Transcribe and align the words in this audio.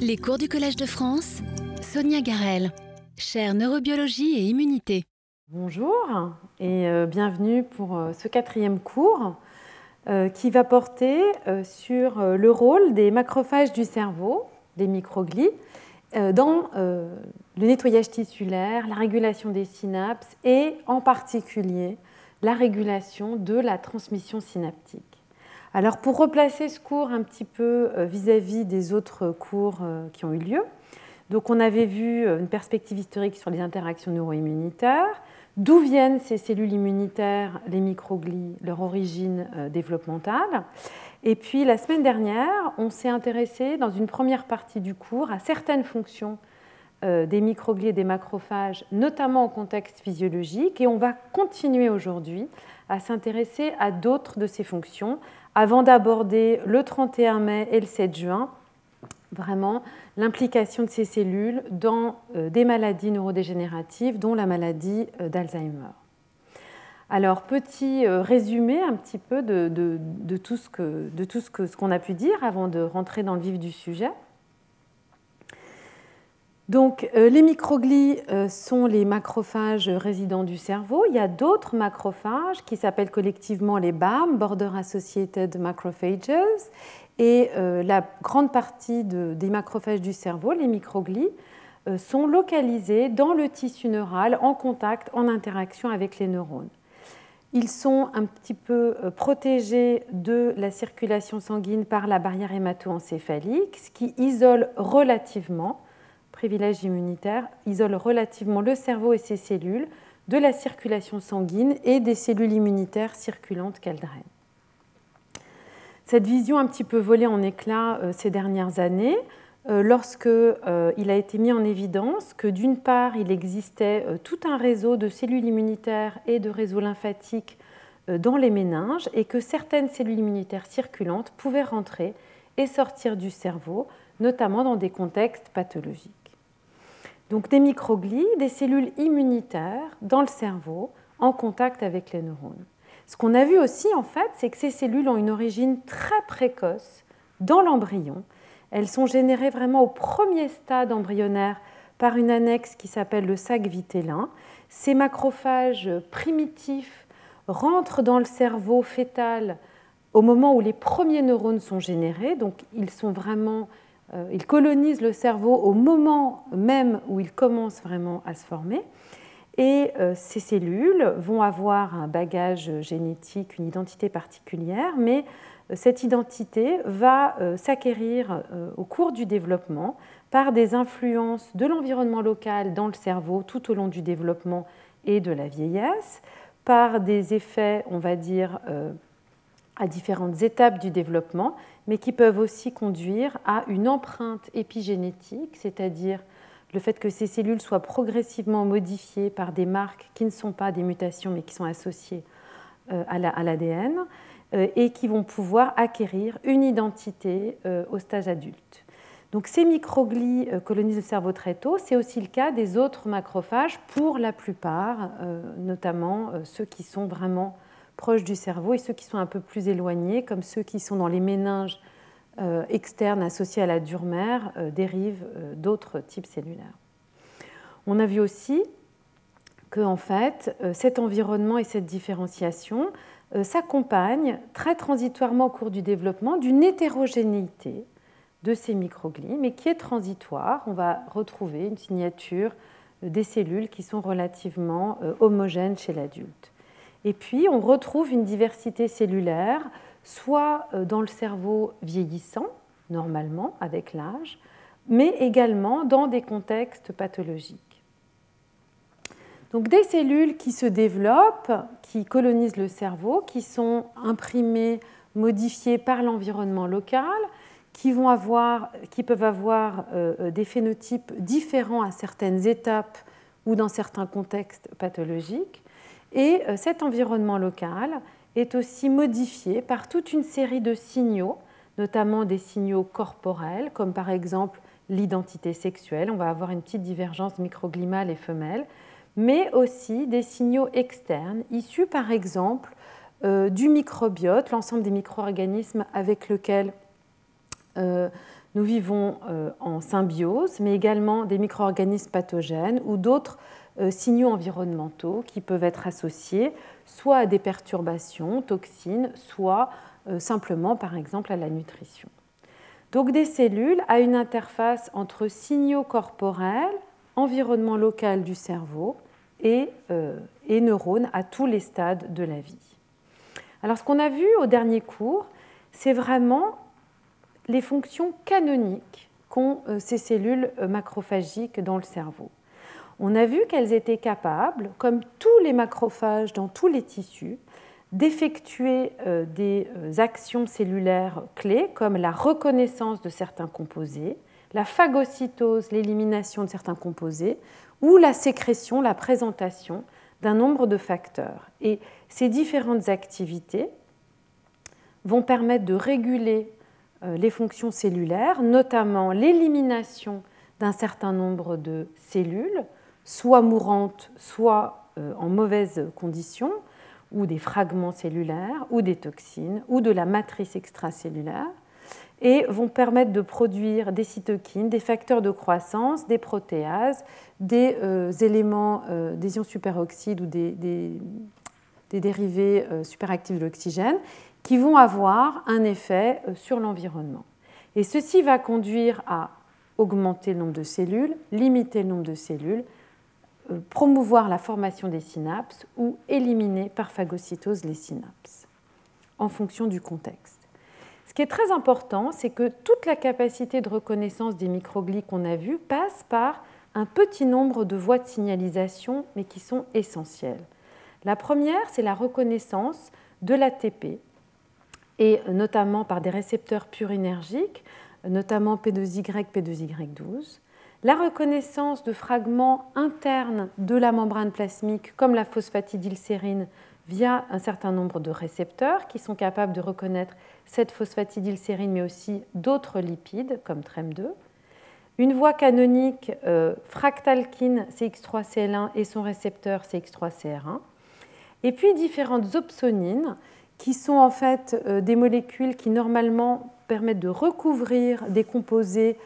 Les 0.00 0.16
cours 0.16 0.38
du 0.38 0.48
Collège 0.48 0.76
de 0.76 0.86
France, 0.86 1.42
Sonia 1.82 2.20
Garel, 2.20 2.72
chaire 3.16 3.54
neurobiologie 3.54 4.38
et 4.38 4.42
immunité. 4.42 5.04
Bonjour 5.48 5.92
et 6.60 6.86
euh, 6.86 7.06
bienvenue 7.06 7.64
pour 7.64 7.96
euh, 7.96 8.12
ce 8.12 8.28
quatrième 8.28 8.78
cours 8.78 9.34
euh, 10.08 10.28
qui 10.28 10.50
va 10.50 10.62
porter 10.62 11.20
sur 11.64 12.20
le 12.20 12.50
rôle 12.50 12.94
des 12.94 13.10
macrophages 13.10 13.72
du 13.72 13.84
cerveau, 13.84 14.46
des 14.76 14.86
microglies, 14.86 15.50
dans 16.14 16.70
le 16.74 17.08
nettoyage 17.56 18.08
tissulaire, 18.08 18.86
la 18.86 18.94
régulation 18.94 19.50
des 19.50 19.64
synapses 19.64 20.36
et 20.44 20.74
en 20.86 21.00
particulier 21.00 21.98
la 22.40 22.54
régulation 22.54 23.36
de 23.36 23.54
la 23.54 23.78
transmission 23.78 24.40
synaptique. 24.40 25.17
Alors 25.74 25.98
pour 25.98 26.16
replacer 26.16 26.68
ce 26.68 26.80
cours 26.80 27.10
un 27.10 27.22
petit 27.22 27.44
peu 27.44 27.90
euh, 27.96 28.06
vis-à-vis 28.06 28.64
des 28.64 28.94
autres 28.94 29.32
cours 29.32 29.80
euh, 29.82 30.08
qui 30.12 30.24
ont 30.24 30.32
eu 30.32 30.38
lieu, 30.38 30.62
donc 31.28 31.50
on 31.50 31.60
avait 31.60 31.84
vu 31.84 32.26
euh, 32.26 32.38
une 32.38 32.48
perspective 32.48 32.98
historique 32.98 33.36
sur 33.36 33.50
les 33.50 33.60
interactions 33.60 34.10
neuroimmunitaires, 34.10 35.22
d'où 35.58 35.78
viennent 35.80 36.20
ces 36.20 36.38
cellules 36.38 36.72
immunitaires, 36.72 37.60
les 37.66 37.80
microglies, 37.80 38.56
leur 38.62 38.80
origine 38.80 39.46
développementale? 39.70 40.64
Et 41.22 41.34
puis 41.34 41.64
la 41.64 41.76
semaine 41.76 42.02
dernière, 42.02 42.72
on 42.78 42.88
s'est 42.88 43.08
intéressé 43.10 43.76
dans 43.76 43.90
une 43.90 44.06
première 44.06 44.44
partie 44.44 44.80
du 44.80 44.94
cours 44.94 45.30
à 45.30 45.38
certaines 45.38 45.84
fonctions 45.84 46.38
des 47.02 47.40
microglies 47.40 47.88
et 47.88 47.92
des 47.92 48.04
macrophages, 48.04 48.84
notamment 48.90 49.44
en 49.44 49.48
contexte 49.48 50.00
physiologique, 50.00 50.80
et 50.80 50.86
on 50.86 50.96
va 50.96 51.12
continuer 51.12 51.88
aujourd'hui 51.88 52.48
à 52.88 53.00
s'intéresser 53.00 53.72
à 53.78 53.90
d'autres 53.90 54.38
de 54.38 54.46
ces 54.46 54.64
fonctions, 54.64 55.18
avant 55.58 55.82
d'aborder 55.82 56.60
le 56.66 56.84
31 56.84 57.40
mai 57.40 57.68
et 57.72 57.80
le 57.80 57.86
7 57.86 58.14
juin, 58.14 58.48
vraiment 59.32 59.82
l'implication 60.16 60.84
de 60.84 60.88
ces 60.88 61.04
cellules 61.04 61.64
dans 61.72 62.14
euh, 62.36 62.48
des 62.48 62.64
maladies 62.64 63.10
neurodégénératives, 63.10 64.20
dont 64.20 64.36
la 64.36 64.46
maladie 64.46 65.08
euh, 65.20 65.28
d'Alzheimer. 65.28 65.88
Alors, 67.10 67.42
petit 67.42 68.06
euh, 68.06 68.22
résumé 68.22 68.80
un 68.80 68.92
petit 68.92 69.18
peu 69.18 69.42
de, 69.42 69.98
tout 70.36 70.56
ce 70.56 71.76
qu'on 71.76 71.90
a 71.90 71.98
pu 71.98 72.14
dire 72.14 72.36
avant 72.44 72.68
de 72.68 72.78
rentrer 72.78 73.24
dans 73.24 73.34
le 73.34 73.40
vif 73.40 73.58
du 73.58 73.72
sujet. 73.72 74.12
Donc, 76.68 77.08
euh, 77.16 77.30
les 77.30 77.40
microglies 77.40 78.18
euh, 78.30 78.50
sont 78.50 78.84
les 78.84 79.06
macrophages 79.06 79.88
résidents 79.88 80.44
du 80.44 80.58
cerveau. 80.58 81.06
Il 81.08 81.14
y 81.14 81.18
a 81.18 81.26
d'autres 81.26 81.74
macrophages 81.74 82.62
qui 82.66 82.76
s'appellent 82.76 83.10
collectivement 83.10 83.78
les 83.78 83.92
BAM, 83.92 84.36
Border 84.36 84.70
Associated 84.76 85.58
Macrophages. 85.58 86.28
Et 87.18 87.50
euh, 87.56 87.82
la 87.82 88.06
grande 88.22 88.52
partie 88.52 89.02
des 89.02 89.48
macrophages 89.48 90.02
du 90.02 90.12
cerveau, 90.12 90.52
les 90.52 90.66
microglies, 90.68 91.30
sont 91.96 92.26
localisés 92.26 93.08
dans 93.08 93.32
le 93.32 93.48
tissu 93.48 93.88
neural 93.88 94.38
en 94.42 94.52
contact, 94.52 95.08
en 95.14 95.26
interaction 95.26 95.88
avec 95.88 96.18
les 96.18 96.28
neurones. 96.28 96.68
Ils 97.54 97.70
sont 97.70 98.10
un 98.12 98.26
petit 98.26 98.52
peu 98.52 98.94
protégés 99.16 100.04
de 100.12 100.52
la 100.58 100.70
circulation 100.70 101.40
sanguine 101.40 101.86
par 101.86 102.06
la 102.06 102.18
barrière 102.18 102.52
hémato-encéphalique, 102.52 103.78
ce 103.78 103.90
qui 103.90 104.12
isole 104.18 104.68
relativement 104.76 105.80
privilège 106.38 106.84
immunitaire, 106.84 107.48
isole 107.66 107.96
relativement 107.96 108.60
le 108.60 108.76
cerveau 108.76 109.12
et 109.12 109.18
ses 109.18 109.36
cellules 109.36 109.88
de 110.28 110.38
la 110.38 110.52
circulation 110.52 111.18
sanguine 111.18 111.74
et 111.82 111.98
des 111.98 112.14
cellules 112.14 112.52
immunitaires 112.52 113.16
circulantes 113.16 113.80
qu'elles 113.80 113.98
drainent. 113.98 114.22
Cette 116.04 116.28
vision 116.28 116.56
un 116.56 116.66
petit 116.68 116.84
peu 116.84 116.98
volée 116.98 117.26
en 117.26 117.42
éclats 117.42 117.98
euh, 117.98 118.12
ces 118.12 118.30
dernières 118.30 118.78
années, 118.78 119.18
euh, 119.68 119.82
lorsqu'il 119.82 120.30
euh, 120.30 120.92
a 120.96 121.14
été 121.14 121.38
mis 121.38 121.50
en 121.50 121.64
évidence 121.64 122.34
que 122.34 122.46
d'une 122.46 122.76
part, 122.76 123.16
il 123.16 123.32
existait 123.32 124.06
tout 124.22 124.38
un 124.44 124.58
réseau 124.58 124.96
de 124.96 125.08
cellules 125.08 125.44
immunitaires 125.44 126.20
et 126.28 126.38
de 126.38 126.50
réseaux 126.50 126.80
lymphatiques 126.80 127.58
dans 128.06 128.36
les 128.36 128.50
méninges 128.50 129.10
et 129.12 129.24
que 129.24 129.40
certaines 129.40 129.88
cellules 129.88 130.20
immunitaires 130.20 130.66
circulantes 130.66 131.32
pouvaient 131.36 131.64
rentrer 131.64 132.14
et 132.56 132.68
sortir 132.68 133.16
du 133.16 133.30
cerveau, 133.30 133.88
notamment 134.20 134.62
dans 134.64 134.76
des 134.76 134.90
contextes 134.90 135.50
pathologiques. 135.52 136.17
Donc 137.30 137.48
des 137.48 137.60
microglies, 137.60 138.26
des 138.38 138.48
cellules 138.48 138.92
immunitaires 138.96 139.96
dans 140.00 140.20
le 140.20 140.26
cerveau 140.26 140.92
en 141.18 141.32
contact 141.32 141.82
avec 141.82 142.12
les 142.12 142.22
neurones. 142.22 142.64
Ce 143.06 143.16
qu'on 143.16 143.34
a 143.34 143.44
vu 143.44 143.58
aussi, 143.58 143.88
en 143.94 144.02
fait, 144.02 144.30
c'est 144.34 144.50
que 144.50 144.56
ces 144.56 144.70
cellules 144.70 145.08
ont 145.08 145.16
une 145.16 145.30
origine 145.30 145.80
très 145.86 146.20
précoce 146.26 147.04
dans 147.40 147.60
l'embryon. 147.60 148.22
Elles 148.70 148.88
sont 148.88 149.06
générées 149.06 149.50
vraiment 149.50 149.82
au 149.82 149.86
premier 149.86 150.48
stade 150.48 150.92
embryonnaire 150.92 151.60
par 151.96 152.16
une 152.16 152.30
annexe 152.30 152.76
qui 152.76 152.86
s'appelle 152.86 153.26
le 153.26 153.36
sac 153.36 153.66
vitellin. 153.66 154.28
Ces 154.68 154.94
macrophages 154.94 155.90
primitifs 156.10 157.06
rentrent 157.46 158.02
dans 158.02 158.18
le 158.18 158.24
cerveau 158.24 158.82
fœtal 158.82 159.56
au 160.12 160.22
moment 160.22 160.54
où 160.54 160.60
les 160.60 160.72
premiers 160.72 161.22
neurones 161.22 161.60
sont 161.60 161.80
générés, 161.80 162.36
donc 162.36 162.64
ils 162.74 162.90
sont 162.90 163.12
vraiment 163.12 163.68
euh, 164.14 164.28
ils 164.32 164.46
colonisent 164.46 165.00
le 165.00 165.12
cerveau 165.12 165.54
au 165.54 165.74
moment 165.74 166.44
même 166.52 167.00
où 167.08 167.20
il 167.20 167.32
commence 167.32 167.82
vraiment 167.82 168.22
à 168.26 168.34
se 168.34 168.44
former. 168.44 168.82
Et 169.58 169.90
euh, 169.98 170.12
ces 170.14 170.40
cellules 170.40 171.14
vont 171.18 171.42
avoir 171.42 171.94
un 171.94 172.06
bagage 172.06 172.70
génétique, 172.80 173.58
une 173.58 173.66
identité 173.66 174.08
particulière, 174.08 174.94
mais 174.96 175.24
euh, 175.70 175.74
cette 175.74 176.02
identité 176.02 176.78
va 176.84 177.36
s'acquérir 177.56 178.42
au 178.76 178.84
cours 178.84 179.12
du 179.12 179.26
développement 179.26 179.96
par 180.30 180.52
des 180.52 180.74
influences 180.74 181.50
de 181.54 181.66
l'environnement 181.66 182.22
local 182.22 182.72
dans 182.72 182.86
le 182.86 182.94
cerveau 182.94 183.42
tout 183.42 183.70
au 183.70 183.74
long 183.74 183.88
du 183.88 184.00
développement 184.00 184.66
et 185.04 185.20
de 185.20 185.32
la 185.32 185.48
vieillesse, 185.48 186.22
par 186.64 187.00
des 187.00 187.34
effets, 187.34 187.84
on 187.90 187.98
va 187.98 188.16
dire, 188.16 188.60
à 189.76 189.86
différentes 189.86 190.42
étapes 190.42 190.78
du 190.78 190.90
développement, 190.90 191.56
mais 191.88 191.98
qui 191.98 192.12
peuvent 192.12 192.38
aussi 192.38 192.70
conduire 192.70 193.38
à 193.46 193.64
une 193.66 193.88
empreinte 193.88 194.50
épigénétique, 194.54 195.56
c'est-à-dire 195.56 196.20
le 196.74 196.80
fait 196.80 196.98
que 196.98 197.08
ces 197.08 197.26
cellules 197.26 197.62
soient 197.62 197.80
progressivement 197.80 198.66
modifiées 198.66 199.30
par 199.30 199.52
des 199.52 199.64
marques 199.64 200.10
qui 200.12 200.26
ne 200.26 200.30
sont 200.30 200.52
pas 200.52 200.70
des 200.70 200.82
mutations, 200.82 201.30
mais 201.30 201.42
qui 201.42 201.54
sont 201.54 201.64
associées 201.64 202.22
euh, 202.92 203.04
à 203.08 203.42
l'ADN, 203.42 204.04
euh, 204.52 204.66
et 204.76 204.90
qui 204.90 205.08
vont 205.08 205.24
pouvoir 205.24 205.72
acquérir 205.76 206.38
une 206.44 206.62
identité 206.62 207.56
euh, 207.64 207.84
au 207.90 207.98
stage 207.98 208.28
adulte. 208.28 208.84
Donc 209.32 209.46
ces 209.46 209.64
microglies 209.64 210.48
colonisent 210.64 210.96
le 210.96 211.02
cerveau 211.02 211.32
très 211.32 211.54
tôt. 211.54 211.76
C'est 211.78 211.96
aussi 211.96 212.18
le 212.20 212.28
cas 212.28 212.50
des 212.50 212.78
autres 212.78 213.08
macrophages, 213.08 213.78
pour 213.88 214.16
la 214.16 214.32
plupart, 214.32 215.10
notamment 215.58 216.32
ceux 216.44 216.64
qui 216.64 216.82
sont 216.82 217.04
vraiment 217.06 217.58
proches 217.98 218.24
du 218.24 218.36
cerveau 218.36 218.72
et 218.72 218.78
ceux 218.78 218.94
qui 218.94 219.04
sont 219.04 219.18
un 219.18 219.26
peu 219.26 219.40
plus 219.40 219.68
éloignés, 219.68 220.24
comme 220.24 220.42
ceux 220.42 220.62
qui 220.62 220.80
sont 220.80 220.96
dans 220.96 221.08
les 221.08 221.20
méninges 221.20 221.78
euh, 222.40 222.64
externes 222.70 223.22
associés 223.22 223.62
à 223.62 223.66
la 223.66 223.80
dure 223.80 224.04
mère, 224.04 224.52
euh, 224.56 224.70
dérivent 224.70 225.26
euh, 225.36 225.54
d'autres 225.56 225.98
types 225.98 226.26
cellulaires. 226.26 226.78
On 227.88 227.98
a 227.98 228.06
vu 228.06 228.20
aussi 228.20 228.62
que 229.70 229.80
en 229.80 229.96
fait, 229.96 230.56
cet 230.72 230.98
environnement 230.98 231.58
et 231.58 231.64
cette 231.64 231.84
différenciation 231.84 232.90
s'accompagnent 233.42 234.38
très 234.54 234.74
transitoirement 234.74 235.46
au 235.46 235.50
cours 235.50 235.70
du 235.70 235.82
développement 235.82 236.38
d'une 236.38 236.62
hétérogénéité 236.62 237.84
de 238.44 238.54
ces 238.54 238.74
microglies, 238.74 239.36
mais 239.38 239.52
qui 239.52 239.68
est 239.68 239.74
transitoire. 239.74 240.62
On 240.66 240.72
va 240.72 241.00
retrouver 241.12 241.66
une 241.66 241.76
signature 241.76 242.52
des 243.02 243.24
cellules 243.24 243.68
qui 243.68 243.82
sont 243.82 244.00
relativement 244.00 244.98
homogènes 245.20 245.76
chez 245.76 245.92
l'adulte. 245.92 246.50
Et 247.08 247.14
puis, 247.14 247.48
on 247.48 247.60
retrouve 247.60 248.12
une 248.12 248.24
diversité 248.24 248.86
cellulaire, 248.86 249.62
soit 250.04 250.68
euh, 250.74 250.84
dans 250.84 251.00
le 251.00 251.06
cerveau 251.06 251.72
vieillissant, 251.80 252.48
normalement, 252.90 253.56
avec 253.62 253.94
l'âge, 253.94 254.38
mais 254.88 255.14
également 255.18 255.84
dans 255.84 256.06
des 256.06 256.20
contextes 256.20 256.92
pathologiques. 256.92 257.82
Donc 259.52 259.68
des 259.68 259.84
cellules 259.84 260.36
qui 260.36 260.52
se 260.52 260.66
développent, 260.66 261.50
qui 261.80 262.04
colonisent 262.04 262.58
le 262.58 262.68
cerveau, 262.68 263.22
qui 263.26 263.40
sont 263.40 263.86
imprimées, 263.96 264.78
modifiées 265.14 265.78
par 265.78 266.02
l'environnement 266.02 266.66
local, 266.66 267.08
qui, 267.72 267.90
vont 267.90 268.10
avoir, 268.10 268.70
qui 268.90 269.02
peuvent 269.02 269.24
avoir 269.24 269.86
euh, 269.94 270.14
euh, 270.20 270.30
des 270.30 270.44
phénotypes 270.44 271.10
différents 271.18 271.80
à 271.80 271.90
certaines 271.90 272.46
étapes 272.46 272.98
ou 273.46 273.54
dans 273.54 273.68
certains 273.68 274.04
contextes 274.04 274.68
pathologiques, 274.76 275.62
et 276.12 276.42
euh, 276.48 276.56
cet 276.56 276.82
environnement 276.82 277.38
local 277.38 278.00
est 278.36 278.54
aussi 278.54 278.88
modifié 278.88 279.62
par 279.62 279.88
toute 279.88 280.12
une 280.12 280.22
série 280.22 280.60
de 280.60 280.74
signaux, 280.74 281.38
notamment 281.76 282.24
des 282.24 282.38
signaux 282.38 282.84
corporels, 282.84 283.70
comme 283.72 283.92
par 283.92 284.10
exemple 284.10 284.60
l'identité 284.88 285.52
sexuelle. 285.52 286.10
On 286.10 286.16
va 286.16 286.30
avoir 286.30 286.50
une 286.50 286.62
petite 286.62 286.82
divergence 286.82 287.38
microglimale 287.38 288.10
et 288.10 288.16
femelle, 288.16 288.66
mais 289.16 289.52
aussi 289.52 290.06
des 290.06 290.22
signaux 290.22 290.68
externes, 290.72 291.42
issus 291.50 291.86
par 291.86 292.10
exemple 292.10 292.74
euh, 293.24 293.50
du 293.50 293.68
microbiote, 293.68 294.50
l'ensemble 294.50 294.82
des 294.82 294.90
micro-organismes 294.90 295.84
avec 295.92 296.28
lesquels 296.28 296.72
euh, 297.76 298.08
nous 298.54 298.62
vivons 298.62 299.18
en 299.60 299.80
symbiose, 299.80 300.58
mais 300.58 300.74
également 300.74 301.26
des 301.26 301.38
micro-organismes 301.38 302.10
pathogènes 302.10 302.80
ou 302.84 302.96
d'autres 302.96 303.38
signaux 303.90 304.30
environnementaux 304.30 305.24
qui 305.26 305.40
peuvent 305.40 305.64
être 305.64 305.86
associés 305.86 306.52
soit 306.84 307.18
à 307.18 307.26
des 307.26 307.38
perturbations, 307.38 308.42
toxines, 308.42 309.10
soit 309.14 309.70
simplement 310.18 310.74
par 310.74 310.96
exemple 310.96 311.32
à 311.32 311.36
la 311.36 311.50
nutrition. 311.50 312.08
Donc 312.92 313.12
des 313.12 313.24
cellules 313.24 313.82
à 313.88 314.00
une 314.00 314.14
interface 314.14 314.90
entre 314.94 315.28
signaux 315.28 315.82
corporels, 315.82 316.74
environnement 317.16 317.76
local 317.76 318.22
du 318.22 318.34
cerveau 318.34 318.96
et, 319.40 319.68
euh, 319.90 320.18
et 320.46 320.60
neurones 320.60 321.10
à 321.12 321.22
tous 321.22 321.46
les 321.46 321.60
stades 321.60 322.14
de 322.14 322.24
la 322.24 322.40
vie. 322.40 322.76
Alors 323.62 323.76
ce 323.76 323.82
qu'on 323.82 323.98
a 323.98 324.08
vu 324.08 324.26
au 324.40 324.46
dernier 324.46 324.80
cours, 324.80 325.26
c'est 325.72 325.92
vraiment 325.92 326.58
les 327.48 327.60
fonctions 327.60 328.12
canoniques 328.24 329.10
qu'ont 329.28 329.60
euh, 329.68 329.78
ces 329.78 329.98
cellules 329.98 330.50
euh, 330.58 330.68
macrophagiques 330.68 331.60
dans 331.60 331.76
le 331.76 331.82
cerveau. 331.82 332.30
On 333.00 333.14
a 333.14 333.26
vu 333.26 333.40
qu'elles 333.48 333.72
étaient 333.72 333.98
capables, 333.98 334.70
comme 334.78 335.00
tous 335.18 335.38
les 335.42 335.52
macrophages 335.52 336.32
dans 336.32 336.48
tous 336.48 336.66
les 336.66 336.82
tissus, 336.82 337.38
d'effectuer 337.92 338.92
euh, 339.06 339.24
des 339.24 339.68
euh, 339.76 339.92
actions 339.98 340.46
cellulaires 340.46 341.22
clés 341.34 341.70
comme 341.74 341.96
la 341.96 342.10
reconnaissance 342.10 343.00
de 343.00 343.08
certains 343.08 343.46
composés, 343.46 344.18
la 344.52 344.64
phagocytose, 344.64 345.70
l'élimination 345.72 346.44
de 346.44 346.48
certains 346.48 346.74
composés, 346.74 347.38
ou 347.80 347.96
la 347.96 348.12
sécrétion, 348.12 348.80
la 348.80 348.94
présentation 348.94 349.84
d'un 350.22 350.34
nombre 350.34 350.66
de 350.66 350.76
facteurs. 350.76 351.50
Et 351.60 351.78
ces 352.08 352.28
différentes 352.28 352.88
activités 352.88 353.68
vont 355.04 355.22
permettre 355.22 355.64
de 355.64 355.74
réguler 355.74 356.52
euh, 357.04 357.16
les 357.16 357.30
fonctions 357.30 357.70
cellulaires, 357.70 358.42
notamment 358.42 359.12
l'élimination 359.12 360.22
d'un 360.58 360.72
certain 360.72 361.12
nombre 361.12 361.56
de 361.56 361.86
cellules, 361.94 362.64
soit 363.08 363.40
mourantes, 363.40 364.10
soit 364.16 364.84
en 365.18 365.28
mauvaise 365.30 365.86
condition, 365.94 366.50
ou 367.10 367.24
des 367.24 367.38
fragments 367.38 367.92
cellulaires, 367.92 368.66
ou 368.70 368.82
des 368.82 368.96
toxines, 368.96 369.62
ou 369.68 369.80
de 369.80 369.90
la 369.90 370.04
matrice 370.04 370.56
extracellulaire, 370.56 371.46
et 372.20 372.44
vont 372.48 372.68
permettre 372.68 373.12
de 373.12 373.20
produire 373.20 373.92
des 373.92 374.04
cytokines, 374.04 374.68
des 374.68 374.80
facteurs 374.80 375.22
de 375.22 375.30
croissance, 375.30 376.06
des 376.06 376.18
protéases, 376.18 377.04
des 377.40 377.78
euh, 377.82 378.12
éléments, 378.12 378.82
euh, 378.90 379.14
des 379.14 379.36
ions 379.36 379.44
superoxydes 379.44 380.20
ou 380.20 380.26
des, 380.26 380.50
des 380.50 382.00
dérivés 382.00 382.66
euh, 382.70 382.84
superactifs 382.84 383.38
de 383.38 383.44
l'oxygène, 383.44 383.96
qui 384.42 384.58
vont 384.58 384.76
avoir 384.76 385.42
un 385.46 385.64
effet 385.64 386.20
sur 386.34 386.60
l'environnement. 386.60 387.24
Et 387.76 387.84
ceci 387.84 388.22
va 388.22 388.38
conduire 388.38 389.02
à 389.06 389.30
augmenter 389.78 390.32
le 390.32 390.40
nombre 390.40 390.52
de 390.52 390.64
cellules, 390.64 391.16
limiter 391.30 391.82
le 391.82 391.88
nombre 391.88 392.02
de 392.02 392.14
cellules, 392.14 392.64
euh, 392.64 392.77
promouvoir 393.70 394.28
la 394.28 394.38
formation 394.38 394.88
des 394.88 395.00
synapses 395.00 395.66
ou 395.76 395.98
éliminer 396.08 396.68
par 396.68 396.90
phagocytose 396.90 397.64
les 397.64 397.74
synapses, 397.74 398.46
en 399.18 399.28
fonction 399.28 399.66
du 399.66 399.80
contexte. 399.80 400.48
Ce 401.06 401.14
qui 401.14 401.22
est 401.22 401.26
très 401.26 401.50
important, 401.50 402.12
c'est 402.12 402.30
que 402.30 402.48
toute 402.48 402.86
la 402.86 402.96
capacité 402.96 403.60
de 403.60 403.68
reconnaissance 403.68 404.36
des 404.36 404.48
microglies 404.48 405.02
qu'on 405.02 405.24
a 405.24 405.36
vues 405.36 405.58
passe 405.58 406.04
par 406.08 406.44
un 406.74 406.84
petit 406.84 407.24
nombre 407.24 407.64
de 407.64 407.76
voies 407.76 407.98
de 407.98 408.06
signalisation, 408.06 409.04
mais 409.16 409.24
qui 409.24 409.40
sont 409.40 409.64
essentielles. 409.74 410.44
La 411.04 411.16
première, 411.16 411.68
c'est 411.70 411.82
la 411.82 411.94
reconnaissance 411.94 412.92
de 413.22 413.34
l'ATP, 413.34 413.98
et 414.98 415.20
notamment 415.28 415.84
par 415.84 416.00
des 416.00 416.10
récepteurs 416.10 416.66
purinergiques, 416.66 417.64
notamment 418.04 418.56
P2Y, 418.56 419.26
P2Y12 419.32 420.40
la 420.84 420.94
reconnaissance 420.94 421.82
de 421.82 421.92
fragments 421.92 422.70
internes 422.76 423.48
de 423.58 423.74
la 423.74 423.90
membrane 423.90 424.30
plasmique 424.30 424.94
comme 424.96 425.14
la 425.14 425.24
phosphatidylsérine 425.24 426.46
via 426.86 427.26
un 427.30 427.38
certain 427.38 427.72
nombre 427.72 428.00
de 428.00 428.10
récepteurs 428.10 428.86
qui 428.86 428.98
sont 428.98 429.14
capables 429.14 429.52
de 429.52 429.60
reconnaître 429.60 430.14
cette 430.46 430.70
phosphatidylsérine 430.70 431.72
mais 431.72 431.82
aussi 431.82 432.22
d'autres 432.34 432.80
lipides 432.80 433.40
comme 433.44 433.60
TREM2. 433.60 434.06
Une 434.98 435.12
voie 435.12 435.32
canonique 435.32 436.12
euh, 436.24 436.54
fractalkine 436.64 437.66
CX3CL1 437.76 438.70
et 438.74 438.84
son 438.84 439.02
récepteur 439.02 439.62
CX3CR1. 439.62 440.60
Et 441.42 441.52
puis 441.52 441.74
différentes 441.74 442.34
opsonines 442.34 443.16
qui 443.58 443.74
sont 443.74 443.96
en 443.96 444.10
fait 444.10 444.56
euh, 444.66 444.80
des 444.80 444.96
molécules 444.96 445.56
qui 445.56 445.70
normalement 445.70 446.54
permettent 446.68 447.00
de 447.00 447.08
recouvrir 447.08 448.04
des 448.08 448.24
composés 448.24 448.96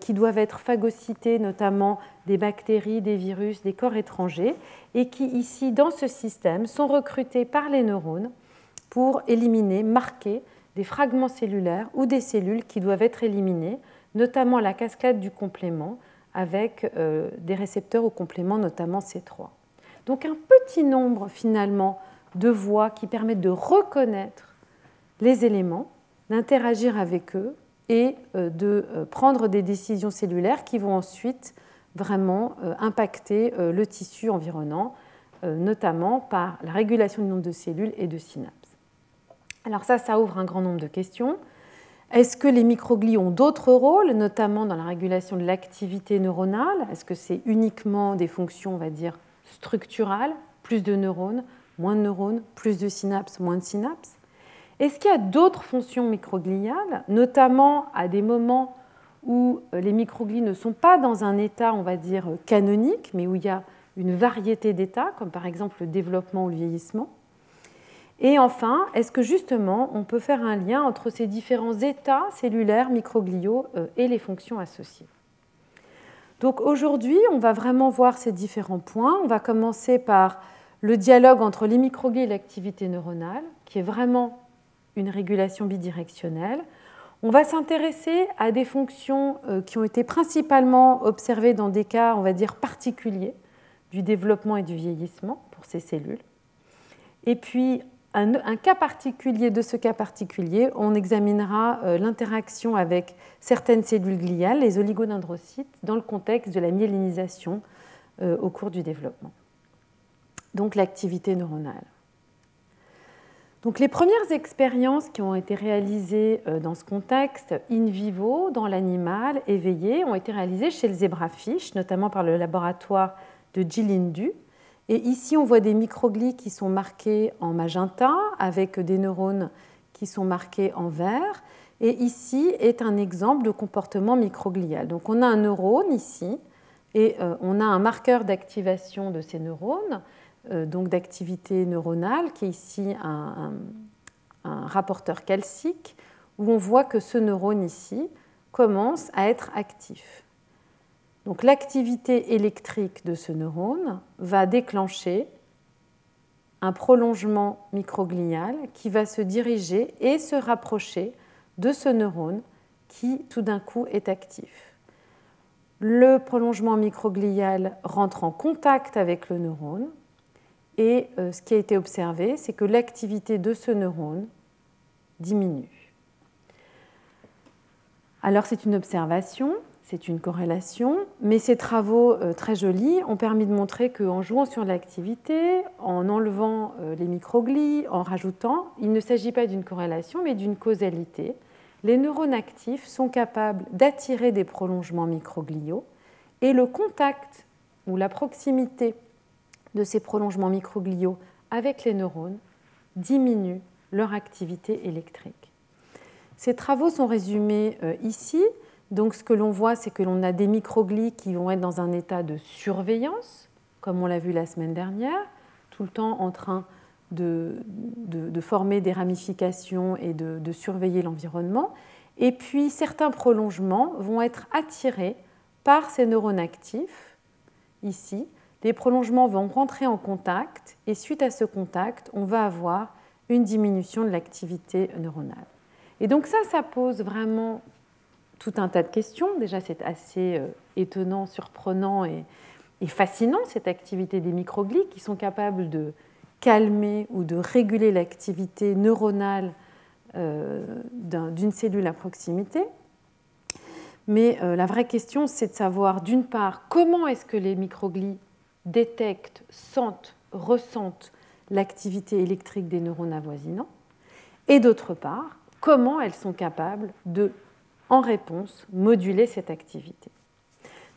qui 0.00 0.14
doivent 0.14 0.38
être 0.38 0.58
phagocytés, 0.58 1.38
notamment 1.38 1.98
des 2.26 2.38
bactéries, 2.38 3.02
des 3.02 3.16
virus, 3.16 3.62
des 3.62 3.74
corps 3.74 3.94
étrangers, 3.94 4.54
et 4.94 5.08
qui 5.08 5.26
ici, 5.26 5.70
dans 5.70 5.90
ce 5.90 6.06
système, 6.06 6.66
sont 6.66 6.86
recrutés 6.86 7.44
par 7.44 7.68
les 7.68 7.82
neurones 7.82 8.30
pour 8.88 9.20
éliminer, 9.28 9.82
marquer 9.82 10.42
des 10.76 10.84
fragments 10.84 11.28
cellulaires 11.28 11.88
ou 11.94 12.06
des 12.06 12.20
cellules 12.20 12.64
qui 12.64 12.80
doivent 12.80 13.02
être 13.02 13.24
éliminées, 13.24 13.78
notamment 14.14 14.60
la 14.60 14.72
cascade 14.72 15.20
du 15.20 15.30
complément 15.30 15.98
avec 16.34 16.90
euh, 16.96 17.30
des 17.38 17.54
récepteurs 17.54 18.04
au 18.04 18.10
complément, 18.10 18.58
notamment 18.58 19.00
C3. 19.00 19.48
Donc 20.04 20.24
un 20.24 20.36
petit 20.48 20.84
nombre 20.84 21.28
finalement 21.28 21.98
de 22.34 22.50
voies 22.50 22.90
qui 22.90 23.06
permettent 23.06 23.40
de 23.40 23.48
reconnaître 23.48 24.54
les 25.20 25.44
éléments, 25.46 25.90
d'interagir 26.28 26.98
avec 26.98 27.34
eux 27.34 27.56
et 27.88 28.16
euh, 28.34 28.50
de 28.50 28.86
euh, 28.94 29.04
prendre 29.04 29.48
des 29.48 29.62
décisions 29.62 30.10
cellulaires 30.10 30.64
qui 30.64 30.78
vont 30.78 30.94
ensuite 30.94 31.54
vraiment 31.94 32.56
euh, 32.62 32.74
impacter 32.78 33.52
le 33.56 33.86
tissu 33.86 34.28
environnant, 34.28 34.94
notamment 35.42 36.20
par 36.20 36.58
la 36.62 36.72
régulation 36.72 37.22
du 37.22 37.28
nombre 37.28 37.42
de 37.42 37.52
cellules 37.52 37.92
et 37.96 38.06
de 38.06 38.18
synapses. 38.18 38.76
Alors 39.64 39.84
ça, 39.84 39.98
ça 39.98 40.18
ouvre 40.18 40.38
un 40.38 40.44
grand 40.44 40.60
nombre 40.60 40.80
de 40.80 40.86
questions. 40.86 41.36
Est-ce 42.12 42.36
que 42.36 42.48
les 42.48 42.64
microglies 42.64 43.18
ont 43.18 43.30
d'autres 43.30 43.72
rôles, 43.72 44.12
notamment 44.12 44.64
dans 44.64 44.76
la 44.76 44.84
régulation 44.84 45.36
de 45.36 45.44
l'activité 45.44 46.18
neuronale? 46.20 46.86
Est-ce 46.90 47.04
que 47.04 47.14
c'est 47.14 47.42
uniquement 47.46 48.14
des 48.14 48.28
fonctions, 48.28 48.74
on 48.74 48.78
va 48.78 48.90
dire, 48.90 49.18
structurales, 49.44 50.32
plus 50.62 50.82
de 50.82 50.96
neurones, 50.96 51.44
moins 51.78 51.96
de 51.96 52.00
neurones, 52.00 52.42
plus 52.54 52.78
de 52.78 52.88
synapses, 52.88 53.40
moins 53.40 53.56
de 53.56 53.62
synapses? 53.62 54.16
Est-ce 54.78 54.98
qu'il 54.98 55.10
y 55.10 55.14
a 55.14 55.18
d'autres 55.18 55.64
fonctions 55.64 56.08
microgliales, 56.08 57.04
notamment 57.08 57.86
à 57.94 58.08
des 58.08 58.22
moments 58.22 58.76
où 59.24 59.60
euh, 59.74 59.80
les 59.80 59.92
microglies 59.92 60.42
ne 60.42 60.52
sont 60.52 60.72
pas 60.72 60.98
dans 60.98 61.24
un 61.24 61.38
état, 61.38 61.72
on 61.72 61.82
va 61.82 61.96
dire, 61.96 62.28
canonique, 62.44 63.10
mais 63.14 63.26
où 63.26 63.34
il 63.34 63.44
y 63.44 63.48
a 63.48 63.62
une 63.96 64.14
variété 64.14 64.72
d'états, 64.72 65.12
comme 65.18 65.30
par 65.30 65.46
exemple 65.46 65.76
le 65.80 65.86
développement 65.86 66.44
ou 66.44 66.48
le 66.50 66.56
vieillissement? 66.56 67.08
Et 68.20 68.38
enfin, 68.38 68.86
est-ce 68.94 69.12
que 69.12 69.22
justement 69.22 69.90
on 69.94 70.04
peut 70.04 70.18
faire 70.18 70.42
un 70.42 70.56
lien 70.56 70.82
entre 70.82 71.10
ces 71.10 71.26
différents 71.26 71.74
états 71.74 72.24
cellulaires 72.32 72.90
microgliaux 72.90 73.66
euh, 73.76 73.86
et 73.96 74.08
les 74.08 74.18
fonctions 74.18 74.58
associées? 74.58 75.06
Donc 76.40 76.60
aujourd'hui, 76.60 77.18
on 77.32 77.38
va 77.38 77.52
vraiment 77.52 77.88
voir 77.88 78.18
ces 78.18 78.32
différents 78.32 78.78
points. 78.78 79.18
On 79.22 79.26
va 79.26 79.40
commencer 79.40 79.98
par 79.98 80.40
le 80.82 80.96
dialogue 80.96 81.40
entre 81.40 81.66
les 81.66 81.78
microglies 81.78 82.22
et 82.22 82.26
l'activité 82.26 82.88
neuronale, 82.88 83.42
qui 83.64 83.78
est 83.78 83.82
vraiment 83.82 84.38
une 84.96 85.10
régulation 85.10 85.66
bidirectionnelle. 85.66 86.60
On 87.22 87.30
va 87.30 87.44
s'intéresser 87.44 88.26
à 88.38 88.52
des 88.52 88.64
fonctions 88.64 89.38
euh, 89.48 89.62
qui 89.62 89.78
ont 89.78 89.84
été 89.84 90.04
principalement 90.04 91.02
observées 91.04 91.54
dans 91.54 91.68
des 91.68 91.84
cas, 91.84 92.14
on 92.16 92.22
va 92.22 92.32
dire, 92.32 92.56
particuliers 92.56 93.34
du 93.90 94.02
développement 94.02 94.56
et 94.56 94.62
du 94.62 94.74
vieillissement 94.74 95.42
pour 95.50 95.64
ces 95.64 95.80
cellules. 95.80 96.18
Et 97.24 97.36
puis, 97.36 97.82
un, 98.14 98.56
cas 98.56 98.74
particulier 98.74 99.50
de 99.50 99.60
ce 99.60 99.76
cas 99.76 99.92
particulier, 99.92 100.70
on 100.74 100.94
examinera 100.94 101.80
euh, 101.84 101.98
l'interaction 101.98 102.74
avec 102.74 103.14
certaines 103.40 103.82
cellules 103.82 104.18
gliales, 104.18 104.60
les 104.60 104.78
oligodendrocytes, 104.78 105.68
dans 105.82 105.94
le 105.94 106.00
contexte 106.00 106.54
de 106.54 106.60
la 106.60 106.70
myélinisation 106.70 107.60
euh, 108.22 108.38
au 108.38 108.48
cours 108.48 108.70
du 108.70 108.82
développement. 108.82 109.32
Donc 110.54 110.74
l'activité 110.74 111.36
neuronale. 111.36 111.84
Donc 113.62 113.78
les 113.78 113.88
premières 113.88 114.30
expériences 114.30 115.08
qui 115.08 115.22
ont 115.22 115.34
été 115.34 115.54
réalisées 115.54 116.42
euh, 116.46 116.60
dans 116.60 116.74
ce 116.74 116.84
contexte 116.84 117.54
in 117.70 117.86
vivo, 117.86 118.50
dans 118.50 118.66
l'animal 118.66 119.42
éveillé, 119.46 120.04
ont 120.04 120.14
été 120.14 120.30
réalisées 120.32 120.70
chez 120.70 120.88
le 120.88 120.94
zébrafiche, 120.94 121.74
notamment 121.74 122.10
par 122.10 122.22
le 122.22 122.36
laboratoire 122.36 123.16
de 123.54 123.64
Jilindu. 123.68 124.32
Et 124.88 124.96
ici, 124.96 125.36
on 125.36 125.44
voit 125.44 125.60
des 125.60 125.74
microglies 125.74 126.36
qui 126.36 126.50
sont 126.50 126.68
marqués 126.68 127.32
en 127.40 127.52
magenta 127.52 128.14
avec 128.38 128.78
des 128.78 128.98
neurones 128.98 129.50
qui 129.92 130.06
sont 130.06 130.24
marqués 130.24 130.72
en 130.74 130.88
vert. 130.88 131.42
Et 131.80 131.90
ici 132.02 132.52
est 132.60 132.82
un 132.82 132.96
exemple 132.96 133.44
de 133.44 133.50
comportement 133.50 134.16
microglial. 134.16 134.86
Donc 134.86 135.08
on 135.08 135.22
a 135.22 135.26
un 135.26 135.36
neurone 135.36 135.92
ici 135.92 136.38
et 136.94 137.16
euh, 137.20 137.34
on 137.40 137.60
a 137.60 137.64
un 137.64 137.78
marqueur 137.78 138.24
d'activation 138.24 139.10
de 139.10 139.20
ces 139.20 139.38
neurones 139.38 140.02
donc 140.50 140.88
d'activité 140.88 141.66
neuronale, 141.66 142.32
qui 142.32 142.46
est 142.46 142.50
ici 142.50 142.94
un, 143.02 143.52
rapporteur 144.44 145.24
calcique, 145.24 145.96
où 146.38 146.52
on 146.52 146.56
voit 146.56 146.84
que 146.84 147.00
ce 147.00 147.18
neurone 147.18 147.64
ici 147.64 148.08
commence 148.52 149.10
à 149.12 149.28
être 149.28 149.50
actif. 149.54 150.24
Donc 151.24 151.42
l'activité 151.42 152.34
électrique 152.34 153.04
de 153.04 153.14
ce 153.14 153.32
neurone 153.32 154.00
va 154.18 154.46
déclencher 154.46 155.26
un 156.62 156.72
prolongement 156.72 157.66
microglial 157.72 158.54
qui 158.72 158.88
va 158.88 159.04
se 159.04 159.20
diriger 159.20 159.94
et 160.00 160.18
se 160.18 160.36
rapprocher 160.36 161.12
de 161.58 161.72
ce 161.72 161.88
neurone 161.88 162.42
qui 162.88 163.24
tout 163.28 163.42
d'un 163.42 163.60
coup 163.60 163.86
est 163.90 164.08
actif. 164.08 164.74
Le 165.80 166.18
prolongement 166.18 166.76
microglial 166.76 167.76
rentre 167.82 168.24
en 168.24 168.30
contact 168.30 168.96
avec 168.96 169.28
le 169.28 169.38
neurone 169.38 169.88
et 170.78 171.08
euh, 171.18 171.32
ce 171.32 171.42
qui 171.42 171.54
a 171.54 171.56
été 171.56 171.76
observé, 171.76 172.36
c'est 172.36 172.52
que 172.52 172.64
l'activité 172.64 173.38
de 173.38 173.54
ce 173.54 173.70
neurone 173.70 174.26
diminue. 175.20 175.92
Alors 178.22 178.46
c'est 178.46 178.64
une 178.64 178.74
observation, 178.74 179.54
c'est 179.84 180.08
une 180.08 180.18
corrélation, 180.18 180.96
mais 181.20 181.38
ces 181.38 181.56
travaux 181.56 182.12
euh, 182.14 182.32
très 182.32 182.56
jolis 182.56 183.00
ont 183.06 183.16
permis 183.16 183.46
de 183.46 183.52
montrer 183.52 183.90
qu'en 183.90 184.20
jouant 184.20 184.44
sur 184.44 184.64
l'activité, 184.64 185.62
en 185.78 186.08
enlevant 186.08 186.74
euh, 186.80 186.96
les 186.96 187.04
microglies, 187.04 187.86
en 187.88 188.02
rajoutant, 188.02 188.66
il 188.80 188.92
ne 188.92 189.00
s'agit 189.00 189.32
pas 189.32 189.46
d'une 189.46 189.62
corrélation, 189.62 190.24
mais 190.24 190.34
d'une 190.34 190.56
causalité. 190.56 191.34
Les 191.84 191.96
neurones 191.96 192.34
actifs 192.34 192.84
sont 192.84 193.08
capables 193.08 193.64
d'attirer 193.70 194.32
des 194.32 194.42
prolongements 194.42 195.06
microgliaux 195.06 195.84
et 196.40 196.52
le 196.52 196.66
contact 196.66 197.46
ou 197.86 197.96
la 197.96 198.08
proximité 198.08 198.96
de 199.76 199.84
ces 199.84 200.00
prolongements 200.00 200.50
microgliaux 200.50 201.18
avec 201.52 201.84
les 201.84 201.94
neurones 201.94 202.38
diminue 202.96 203.60
leur 203.92 204.12
activité 204.12 204.88
électrique. 204.88 205.52
Ces 206.36 206.56
travaux 206.56 206.90
sont 206.90 207.06
résumés 207.06 207.78
euh, 207.84 207.94
ici 208.02 208.42
donc 208.90 209.14
ce 209.14 209.24
que 209.24 209.32
l'on 209.32 209.50
voit, 209.50 209.74
c'est 209.74 209.90
que 209.90 210.02
l'on 210.02 210.22
a 210.22 210.32
des 210.32 210.46
microglies 210.46 211.12
qui 211.12 211.34
vont 211.34 211.50
être 211.50 211.60
dans 211.60 211.80
un 211.80 211.92
état 211.92 212.22
de 212.22 212.36
surveillance, 212.36 213.48
comme 213.80 214.00
on 214.02 214.06
l'a 214.06 214.18
vu 214.18 214.32
la 214.32 214.46
semaine 214.46 214.74
dernière, 214.74 215.26
tout 215.70 215.82
le 215.82 215.88
temps 215.88 216.20
en 216.20 216.30
train 216.30 216.64
de, 217.10 217.56
former 218.40 218.80
des 218.80 218.92
ramifications 218.92 219.96
et 219.96 220.12
de, 220.12 220.38
de 220.38 220.52
surveiller 220.52 221.02
l'environnement. 221.02 221.74
Et 222.18 222.32
puis 222.32 222.70
certains 222.70 223.10
prolongements 223.10 223.94
vont 223.98 224.22
être 224.22 224.46
attirés 224.52 225.16
par 225.64 225.90
ces 225.90 226.06
neurones 226.06 226.38
actifs, 226.38 227.16
ici. 227.82 228.26
Les 228.66 228.72
prolongements 228.72 229.28
vont 229.28 229.46
rentrer 229.46 229.86
en 229.86 229.96
contact 229.96 230.76
et 230.88 230.94
suite 230.94 231.22
à 231.22 231.30
ce 231.30 231.44
contact, 231.44 232.10
on 232.12 232.24
va 232.24 232.44
avoir 232.44 232.96
une 233.28 233.44
diminution 233.44 234.02
de 234.02 234.08
l'activité 234.08 234.90
neuronale. 234.98 235.46
Et 236.00 236.08
donc 236.08 236.26
ça, 236.26 236.38
ça 236.50 236.64
pose 236.64 237.00
vraiment 237.00 237.62
tout 238.40 238.54
un 238.56 238.66
tas 238.66 238.82
de 238.82 238.88
questions. 238.88 239.28
Déjà, 239.38 239.60
c'est 239.60 239.82
assez 239.82 240.38
euh, 240.38 240.48
étonnant, 240.74 241.26
surprenant 241.26 242.04
et, 242.04 242.24
fascinant, 242.88 243.38
cette 243.44 243.68
activité 243.68 244.18
des 244.18 244.32
microglies 244.32 244.88
qui 244.90 244.98
sont 244.98 245.14
capables 245.14 245.70
de 245.70 245.92
calmer 246.40 247.06
ou 247.10 247.22
de 247.22 247.36
réguler 247.36 247.92
l'activité 247.92 248.74
neuronale 248.74 249.52
euh, 250.16 250.66
d'une 250.90 251.52
cellule 251.52 251.86
à 251.86 251.92
proximité. 251.92 252.64
Mais 254.08 254.40
euh, 254.42 254.56
la 254.56 254.66
vraie 254.66 254.88
question, 254.88 255.28
c'est 255.28 255.52
de 255.52 255.54
savoir, 255.54 256.00
d'une 256.00 256.24
part, 256.24 256.66
comment 256.68 257.06
est-ce 257.06 257.24
que 257.24 257.36
les 257.36 257.54
microglies 257.54 258.18
détectent, 258.66 259.42
sentent, 259.48 260.14
ressentent 260.32 261.12
l'activité 261.50 262.20
électrique 262.20 262.68
des 262.68 262.80
neurones 262.80 263.12
avoisinants, 263.12 263.68
et 264.48 264.60
d'autre 264.60 264.94
part, 264.94 265.38
comment 265.60 266.00
elles 266.00 266.14
sont 266.14 266.32
capables 266.32 266.92
de 267.06 267.32
en 267.88 268.00
réponse, 268.00 268.66
moduler 268.72 269.26
cette 269.26 269.50
activité. 269.50 270.10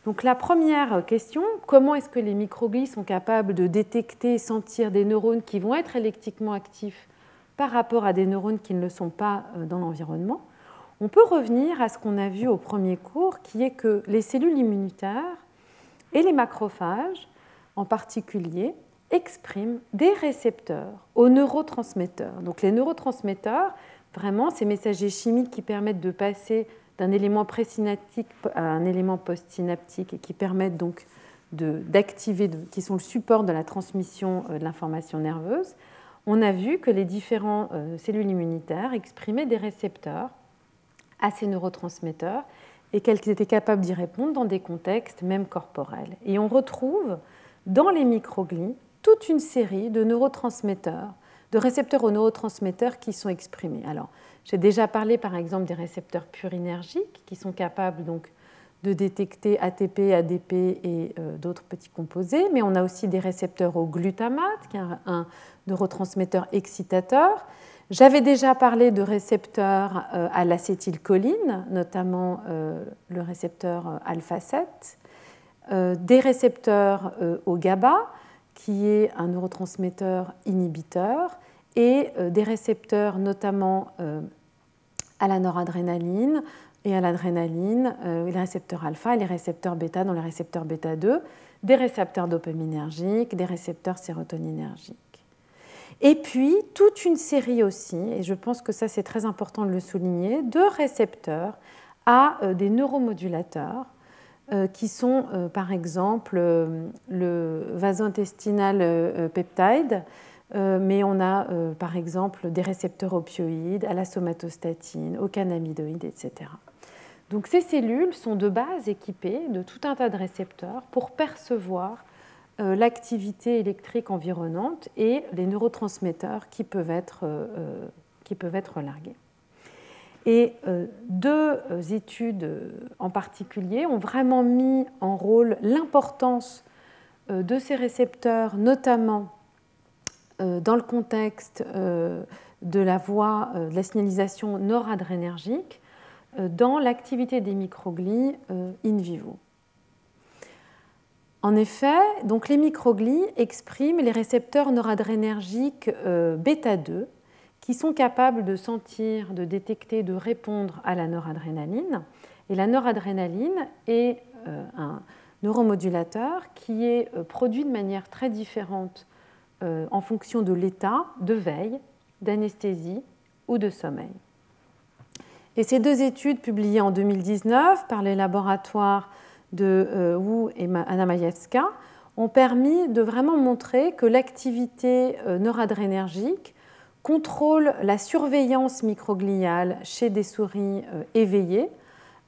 Donc 0.04 0.22
la 0.22 0.34
première 0.34 1.04
question, 1.04 1.42
comment 1.66 1.94
est-ce 1.94 2.08
que 2.08 2.18
les 2.18 2.34
microglies 2.34 2.86
sont 2.86 3.04
capables 3.04 3.54
de 3.54 3.66
détecter 3.66 4.34
et 4.34 4.38
sentir 4.38 4.90
des 4.90 5.04
neurones 5.04 5.42
qui 5.42 5.60
vont 5.60 5.74
être 5.74 5.96
électriquement 5.96 6.52
actifs 6.52 7.08
par 7.56 7.70
rapport 7.70 8.04
à 8.04 8.12
des 8.12 8.26
neurones 8.26 8.58
qui 8.58 8.74
ne 8.74 8.80
le 8.80 8.88
sont 8.88 9.10
pas 9.10 9.44
euh, 9.56 9.66
dans 9.66 9.78
l'environnement? 9.78 10.40
On 11.02 11.08
peut 11.08 11.24
revenir 11.24 11.80
à 11.80 11.88
ce 11.88 11.98
qu'on 11.98 12.18
a 12.18 12.28
vu 12.28 12.48
au 12.48 12.56
premier 12.56 12.96
cours, 12.96 13.40
qui 13.40 13.62
est 13.62 13.70
que 13.70 14.02
les 14.06 14.22
cellules 14.22 14.58
immunitaires 14.58 15.36
et 16.12 16.22
les 16.22 16.32
macrophages 16.32 17.28
en 17.80 17.86
particulier 17.86 18.74
expriment 19.10 19.78
des 19.94 20.12
récepteurs 20.12 20.92
aux 21.14 21.30
neurotransmetteurs. 21.30 22.42
Donc 22.42 22.60
les 22.60 22.72
neurotransmetteurs, 22.72 23.74
vraiment, 24.14 24.50
ces 24.50 24.66
messagers 24.66 25.08
chimiques 25.08 25.50
qui 25.50 25.62
permettent 25.62 26.00
de 26.00 26.10
passer 26.10 26.68
d'un 26.98 27.10
élément 27.10 27.46
présynaptique 27.46 28.28
à 28.54 28.60
un 28.60 28.84
élément 28.84 29.16
postsynaptique 29.16 30.12
et 30.12 30.18
qui 30.18 30.34
permettent 30.34 30.76
donc 30.76 31.06
d'activer, 31.52 32.50
qui 32.70 32.82
sont 32.82 32.94
le 32.94 33.00
support 33.00 33.44
de 33.44 33.52
la 33.52 33.64
transmission 33.64 34.44
euh, 34.50 34.58
de 34.58 34.64
l'information 34.64 35.18
nerveuse, 35.18 35.74
on 36.26 36.42
a 36.42 36.52
vu 36.52 36.78
que 36.78 36.90
les 36.90 37.06
différentes 37.06 37.72
euh, 37.72 37.96
cellules 37.96 38.28
immunitaires 38.28 38.92
exprimaient 38.92 39.46
des 39.46 39.56
récepteurs 39.56 40.28
à 41.18 41.30
ces 41.30 41.46
neurotransmetteurs 41.46 42.44
et 42.92 43.00
qu'elles 43.00 43.26
étaient 43.28 43.46
capables 43.46 43.80
d'y 43.80 43.94
répondre 43.94 44.34
dans 44.34 44.44
des 44.44 44.60
contextes 44.60 45.22
même 45.22 45.46
corporels. 45.46 46.16
Et 46.24 46.38
on 46.38 46.46
retrouve 46.46 47.18
dans 47.66 47.90
les 47.90 48.04
microglies 48.04 48.74
toute 49.02 49.28
une 49.28 49.40
série 49.40 49.90
de 49.90 50.04
neurotransmetteurs, 50.04 51.14
de 51.52 51.58
récepteurs 51.58 52.04
aux 52.04 52.10
neurotransmetteurs 52.10 52.98
qui 52.98 53.12
sont 53.12 53.28
exprimés. 53.28 53.82
Alors, 53.86 54.08
j'ai 54.44 54.58
déjà 54.58 54.88
parlé 54.88 55.18
par 55.18 55.34
exemple 55.34 55.64
des 55.64 55.74
récepteurs 55.74 56.26
purinergiques 56.26 57.22
qui 57.26 57.36
sont 57.36 57.52
capables 57.52 58.04
donc 58.04 58.30
de 58.82 58.92
détecter 58.92 59.58
ATP, 59.60 60.12
ADP 60.12 60.52
et 60.52 61.14
euh, 61.18 61.36
d'autres 61.36 61.62
petits 61.62 61.90
composés, 61.90 62.46
mais 62.52 62.62
on 62.62 62.74
a 62.74 62.82
aussi 62.82 63.08
des 63.08 63.18
récepteurs 63.18 63.76
au 63.76 63.84
glutamate, 63.84 64.68
qui 64.70 64.78
est 64.78 64.80
un, 65.06 65.26
neurotransmetteur 65.66 66.46
excitateur. 66.52 67.46
J'avais 67.90 68.22
déjà 68.22 68.54
parlé 68.54 68.90
de 68.90 69.02
récepteurs 69.02 70.04
euh, 70.14 70.28
à 70.32 70.44
l'acétylcholine, 70.44 71.66
notamment 71.70 72.40
euh, 72.48 72.82
le 73.08 73.20
récepteur 73.20 74.00
alpha-7, 74.06 74.64
des 75.70 76.20
récepteurs 76.20 77.12
au 77.46 77.56
GABA, 77.56 77.96
qui 78.54 78.86
est 78.86 79.10
un 79.16 79.28
neurotransmetteur 79.28 80.34
inhibiteur, 80.46 81.38
et 81.76 82.10
euh, 82.18 82.30
des 82.30 82.42
récepteurs 82.42 83.18
notamment 83.18 83.88
euh, 84.00 84.20
à 85.18 85.28
la 85.28 85.38
noradrénaline 85.38 86.42
et 86.84 86.94
à 86.94 87.00
l'adrénaline, 87.00 87.94
euh, 88.04 88.26
les 88.26 88.38
récepteurs 88.38 88.84
alpha 88.84 89.14
et 89.14 89.18
les 89.18 89.26
récepteurs 89.26 89.76
bêta, 89.76 90.04
dont 90.04 90.12
les 90.12 90.20
récepteurs 90.20 90.64
bêta 90.64 90.96
2, 90.96 91.22
des 91.62 91.74
récepteurs 91.74 92.26
dopaminergiques, 92.26 93.36
des 93.36 93.44
récepteurs 93.44 93.98
sérotoninergiques. 93.98 94.96
Et 96.00 96.14
puis, 96.14 96.56
toute 96.72 97.04
une 97.04 97.16
série 97.16 97.62
aussi, 97.62 97.98
et 97.98 98.22
je 98.22 98.32
pense 98.32 98.62
que 98.62 98.72
ça 98.72 98.88
c'est 98.88 99.02
très 99.02 99.26
important 99.26 99.66
de 99.66 99.70
le 99.70 99.80
souligner, 99.80 100.42
de 100.42 100.74
récepteurs 100.74 101.58
à 102.06 102.38
des 102.54 102.70
neuromodulateurs 102.70 103.84
qui 104.72 104.88
sont 104.88 105.50
par 105.52 105.72
exemple 105.72 106.36
le 107.08 107.64
vaso-intestinal 107.74 109.30
peptide, 109.32 110.02
euh, 110.54 110.78
mais 110.80 111.04
on 111.04 111.20
a 111.20 111.48
euh, 111.50 111.74
par 111.74 111.96
exemple 111.96 112.50
des 112.50 112.62
récepteurs 112.62 113.14
opioïdes, 113.14 113.84
à 113.84 113.94
la 113.94 114.04
somatostatine, 114.04 115.16
aux 115.18 115.28
cannabinoïdes, 115.28 116.04
etc. 116.04 116.50
Donc 117.30 117.46
ces 117.46 117.60
cellules 117.60 118.12
sont 118.12 118.34
de 118.34 118.48
base 118.48 118.88
équipées 118.88 119.40
de 119.48 119.62
tout 119.62 119.80
un 119.84 119.94
tas 119.94 120.08
de 120.08 120.16
récepteurs 120.16 120.82
pour 120.90 121.12
percevoir 121.12 122.04
euh, 122.60 122.74
l'activité 122.74 123.60
électrique 123.60 124.10
environnante 124.10 124.88
et 124.96 125.24
les 125.32 125.46
neurotransmetteurs 125.46 126.48
qui 126.48 126.64
peuvent 126.64 126.90
être, 126.90 127.24
qui 128.24 128.34
peuvent 128.34 128.56
être 128.56 128.80
largués. 128.80 129.16
Et 130.26 130.54
deux 131.08 131.58
études 131.92 132.46
en 132.98 133.08
particulier 133.08 133.86
ont 133.86 133.98
vraiment 133.98 134.42
mis 134.42 134.86
en 135.00 135.16
rôle 135.16 135.56
l'importance 135.62 136.62
de 137.30 137.58
ces 137.58 137.74
récepteurs, 137.74 138.56
notamment 138.56 139.30
euh, 140.40 140.60
dans 140.60 140.74
le 140.74 140.82
contexte 140.82 141.64
euh, 141.74 142.22
de 142.62 142.80
la 142.80 142.96
voie 142.96 143.50
euh, 143.54 143.68
de 143.68 143.74
la 143.74 143.82
signalisation 143.82 144.58
noradrénergique 144.58 145.80
dans 146.38 146.78
l'activité 146.78 147.40
des 147.40 147.56
microglies 147.56 148.36
in 148.48 148.96
vivo. 148.98 149.36
En 151.42 151.56
effet, 151.56 151.98
donc 152.22 152.48
les 152.48 152.56
microglies 152.56 153.24
expriment 153.36 153.98
les 153.98 154.12
récepteurs 154.12 154.70
noradrénergiques 154.70 155.90
bêta 156.38 156.76
2 156.76 157.08
sont 157.74 157.92
capables 157.92 158.44
de 158.44 158.56
sentir, 158.56 159.32
de 159.32 159.44
détecter, 159.44 160.02
de 160.02 160.12
répondre 160.12 160.80
à 160.84 160.94
la 160.94 161.06
noradrénaline. 161.06 162.02
Et 162.48 162.54
la 162.54 162.66
noradrénaline 162.66 163.68
est 163.86 164.22
un 164.76 165.02
neuromodulateur 165.42 166.42
qui 166.54 166.84
est 166.84 167.10
produit 167.24 167.64
de 167.64 167.70
manière 167.70 168.08
très 168.08 168.30
différente 168.30 169.06
euh, 169.62 169.86
en 169.90 170.00
fonction 170.00 170.40
de 170.40 170.54
l'état 170.54 171.04
de 171.20 171.34
veille, 171.34 171.78
d'anesthésie 172.22 173.02
ou 173.46 173.58
de 173.58 173.68
sommeil. 173.68 174.10
Et 175.58 175.64
ces 175.64 175.80
deux 175.80 176.00
études 176.00 176.40
publiées 176.40 176.80
en 176.80 176.90
2019 176.90 177.86
par 177.86 178.02
les 178.02 178.14
laboratoires 178.14 179.10
de 179.52 180.16
Wu 180.18 180.50
et 180.56 180.64
Anna 180.64 181.04
Majewska 181.04 181.68
ont 182.16 182.28
permis 182.28 182.88
de 182.88 183.02
vraiment 183.02 183.36
montrer 183.36 183.92
que 183.92 184.06
l'activité 184.06 185.16
noradrénergique 185.40 186.54
contrôle 187.02 187.74
la 187.82 187.98
surveillance 187.98 188.82
microgliale 188.82 189.78
chez 189.82 190.10
des 190.10 190.22
souris 190.22 190.82
éveillées 191.14 191.70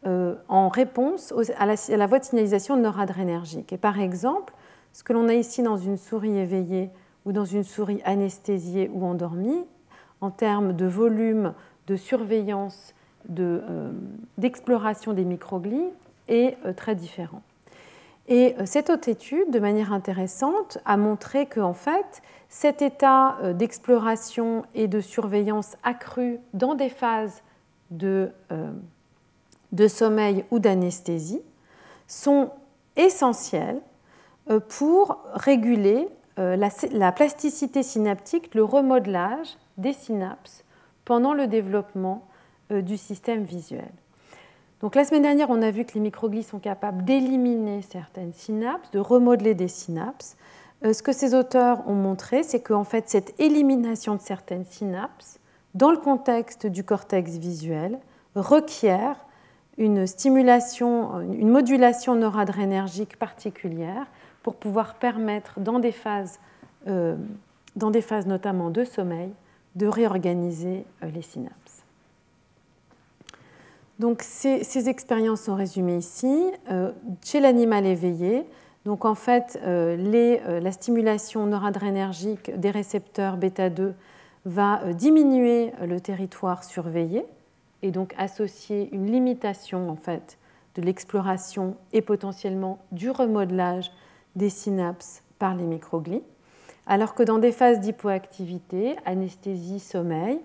en 0.05 0.69
réponse 0.69 1.33
à 1.59 1.67
la, 1.67 2.07
voie 2.07 2.19
de 2.19 2.25
signalisation 2.25 2.76
noradrénergique. 2.76 3.73
Et 3.73 3.76
par 3.76 4.00
exemple, 4.00 4.55
ce 4.93 5.02
que 5.05 5.12
l'on 5.12 5.29
a 5.29 5.35
ici 5.35 5.62
dans 5.62 5.76
une 5.76 5.97
souris 5.97 6.37
éveillée 6.38 6.91
ou 7.25 7.33
dans 7.33 7.45
une 7.45 7.64
souris 7.64 8.00
anesthésiée 8.05 8.91
ou 8.93 9.07
endormie, 9.07 9.64
en 10.21 10.31
termes 10.31 10.75
de 10.75 10.87
volume 10.87 11.55
de 11.87 11.97
surveillance, 11.97 12.95
euh, 13.38 13.93
d'exploration 14.38 15.12
des 15.12 15.25
microglies, 15.25 15.91
est 16.29 16.57
euh, 16.64 16.73
très 16.73 16.95
différent. 16.95 17.43
Et 18.29 18.55
euh, 18.59 18.62
cette 18.67 18.91
autre 18.91 19.09
étude, 19.09 19.50
de 19.50 19.59
manière 19.59 19.93
intéressante, 19.93 20.79
a 20.85 20.97
montré 20.97 21.47
qu'en 21.47 21.75
fait, 21.75 22.23
cet 22.49 22.83
état 22.83 23.38
d'exploration 23.55 24.64
et 24.75 24.87
de 24.87 25.00
surveillance 25.00 25.76
accrue 25.83 26.38
dans 26.52 26.75
des 26.75 26.91
phases 26.91 27.43
de, 27.91 28.31
de 29.73 29.88
sommeil 29.88 30.45
ou 30.50 30.59
d'anesthésie 30.59 31.41
sont 32.07 32.50
essentiels 32.97 33.81
pour 34.69 35.25
réguler 35.33 36.09
euh, 36.38 36.57
la, 36.57 37.12
plasticité 37.12 37.83
synaptique, 37.83 38.55
le 38.55 38.64
remodelage 38.64 39.59
des 39.76 39.93
synapses 39.93 40.64
pendant 41.05 41.35
le 41.35 41.47
développement 41.47 42.26
euh, 42.71 42.81
du 42.81 42.97
système 42.97 43.45
visuel. 43.45 43.91
Donc 44.83 44.97
la 44.97 45.05
semaine 45.05 45.23
dernière, 45.23 45.49
on 45.49 45.62
a 45.62 45.71
vu 45.71 45.85
que 45.85 45.95
les 45.95 46.01
microglies 46.01 46.43
sont 46.43 46.59
capables 46.59 47.05
d'éliminer 47.05 47.83
certaines 47.83 48.33
synapses, 48.33 48.91
de 48.91 48.99
remodeler 48.99 49.55
des 49.55 49.69
synapses. 49.69 50.37
Euh, 50.85 50.93
ce 50.93 51.05
que 51.05 51.12
ces 51.12 51.35
auteurs 51.35 51.89
ont 51.89 51.95
montré, 51.95 52.43
c'est 52.43 52.61
qu'en 52.61 52.83
fait, 52.83 53.09
cette 53.09 53.39
élimination 53.41 54.17
de 54.17 54.21
certaines 54.21 54.65
synapses, 54.65 55.39
dans 55.75 55.93
le 55.93 55.99
contexte 55.99 56.67
du 56.67 56.83
cortex 56.83 57.39
visuel, 57.39 58.01
requiert 58.35 59.17
une 59.79 60.07
stimulation, 60.07 61.21
une 61.21 61.49
modulation 61.49 62.17
noradrénergique 62.17 63.19
particulière 63.19 64.07
pour 64.43 64.57
pouvoir 64.57 64.97
permettre, 64.97 65.61
dans 65.61 65.79
des 65.79 65.93
phases, 65.93 66.41
euh, 66.89 67.17
dans 67.77 67.91
des 67.93 68.03
phases 68.03 68.27
notamment 68.27 68.71
de 68.71 68.83
sommeil, 68.85 69.31
de 69.77 69.87
réorganiser 69.87 70.85
euh, 71.03 71.11
les 71.15 71.23
synapses. 71.23 71.62
Donc 74.02 74.23
ces, 74.23 74.88
expériences 74.88 75.42
sont 75.42 75.54
résumées 75.54 75.99
ici. 75.99 76.50
Euh, 76.73 76.90
chez 77.25 77.38
l'animal 77.38 77.87
éveillé, 77.87 78.44
donc 78.85 79.04
en 79.04 79.14
fait, 79.14 79.61
la 79.64 80.73
stimulation 80.73 81.47
noradrénergique 81.47 82.50
des 82.59 82.73
récepteurs 82.73 83.37
bêta-2 83.37 83.92
va 84.44 84.92
diminuer 84.92 85.71
le 85.87 86.00
territoire 86.00 86.64
surveillé 86.64 87.25
et 87.82 87.92
donc 87.92 88.12
associer 88.18 88.88
une 88.90 89.06
limitation 89.06 89.88
en 89.88 89.94
fait 89.94 90.37
de 90.75 90.82
l'exploration 90.82 91.76
et 91.92 92.02
potentiellement 92.02 92.80
du 92.90 93.09
remodelage 93.09 93.92
des 94.35 94.50
synapses 94.50 95.23
par 95.38 95.54
les 95.54 95.62
microglies, 95.64 96.25
alors 96.88 97.14
que 97.14 97.23
dans 97.23 97.38
des 97.38 97.52
phases 97.52 97.78
d'hypoactivité, 97.78 98.97
anesthésie, 99.04 99.78
sommeil, 99.78 100.40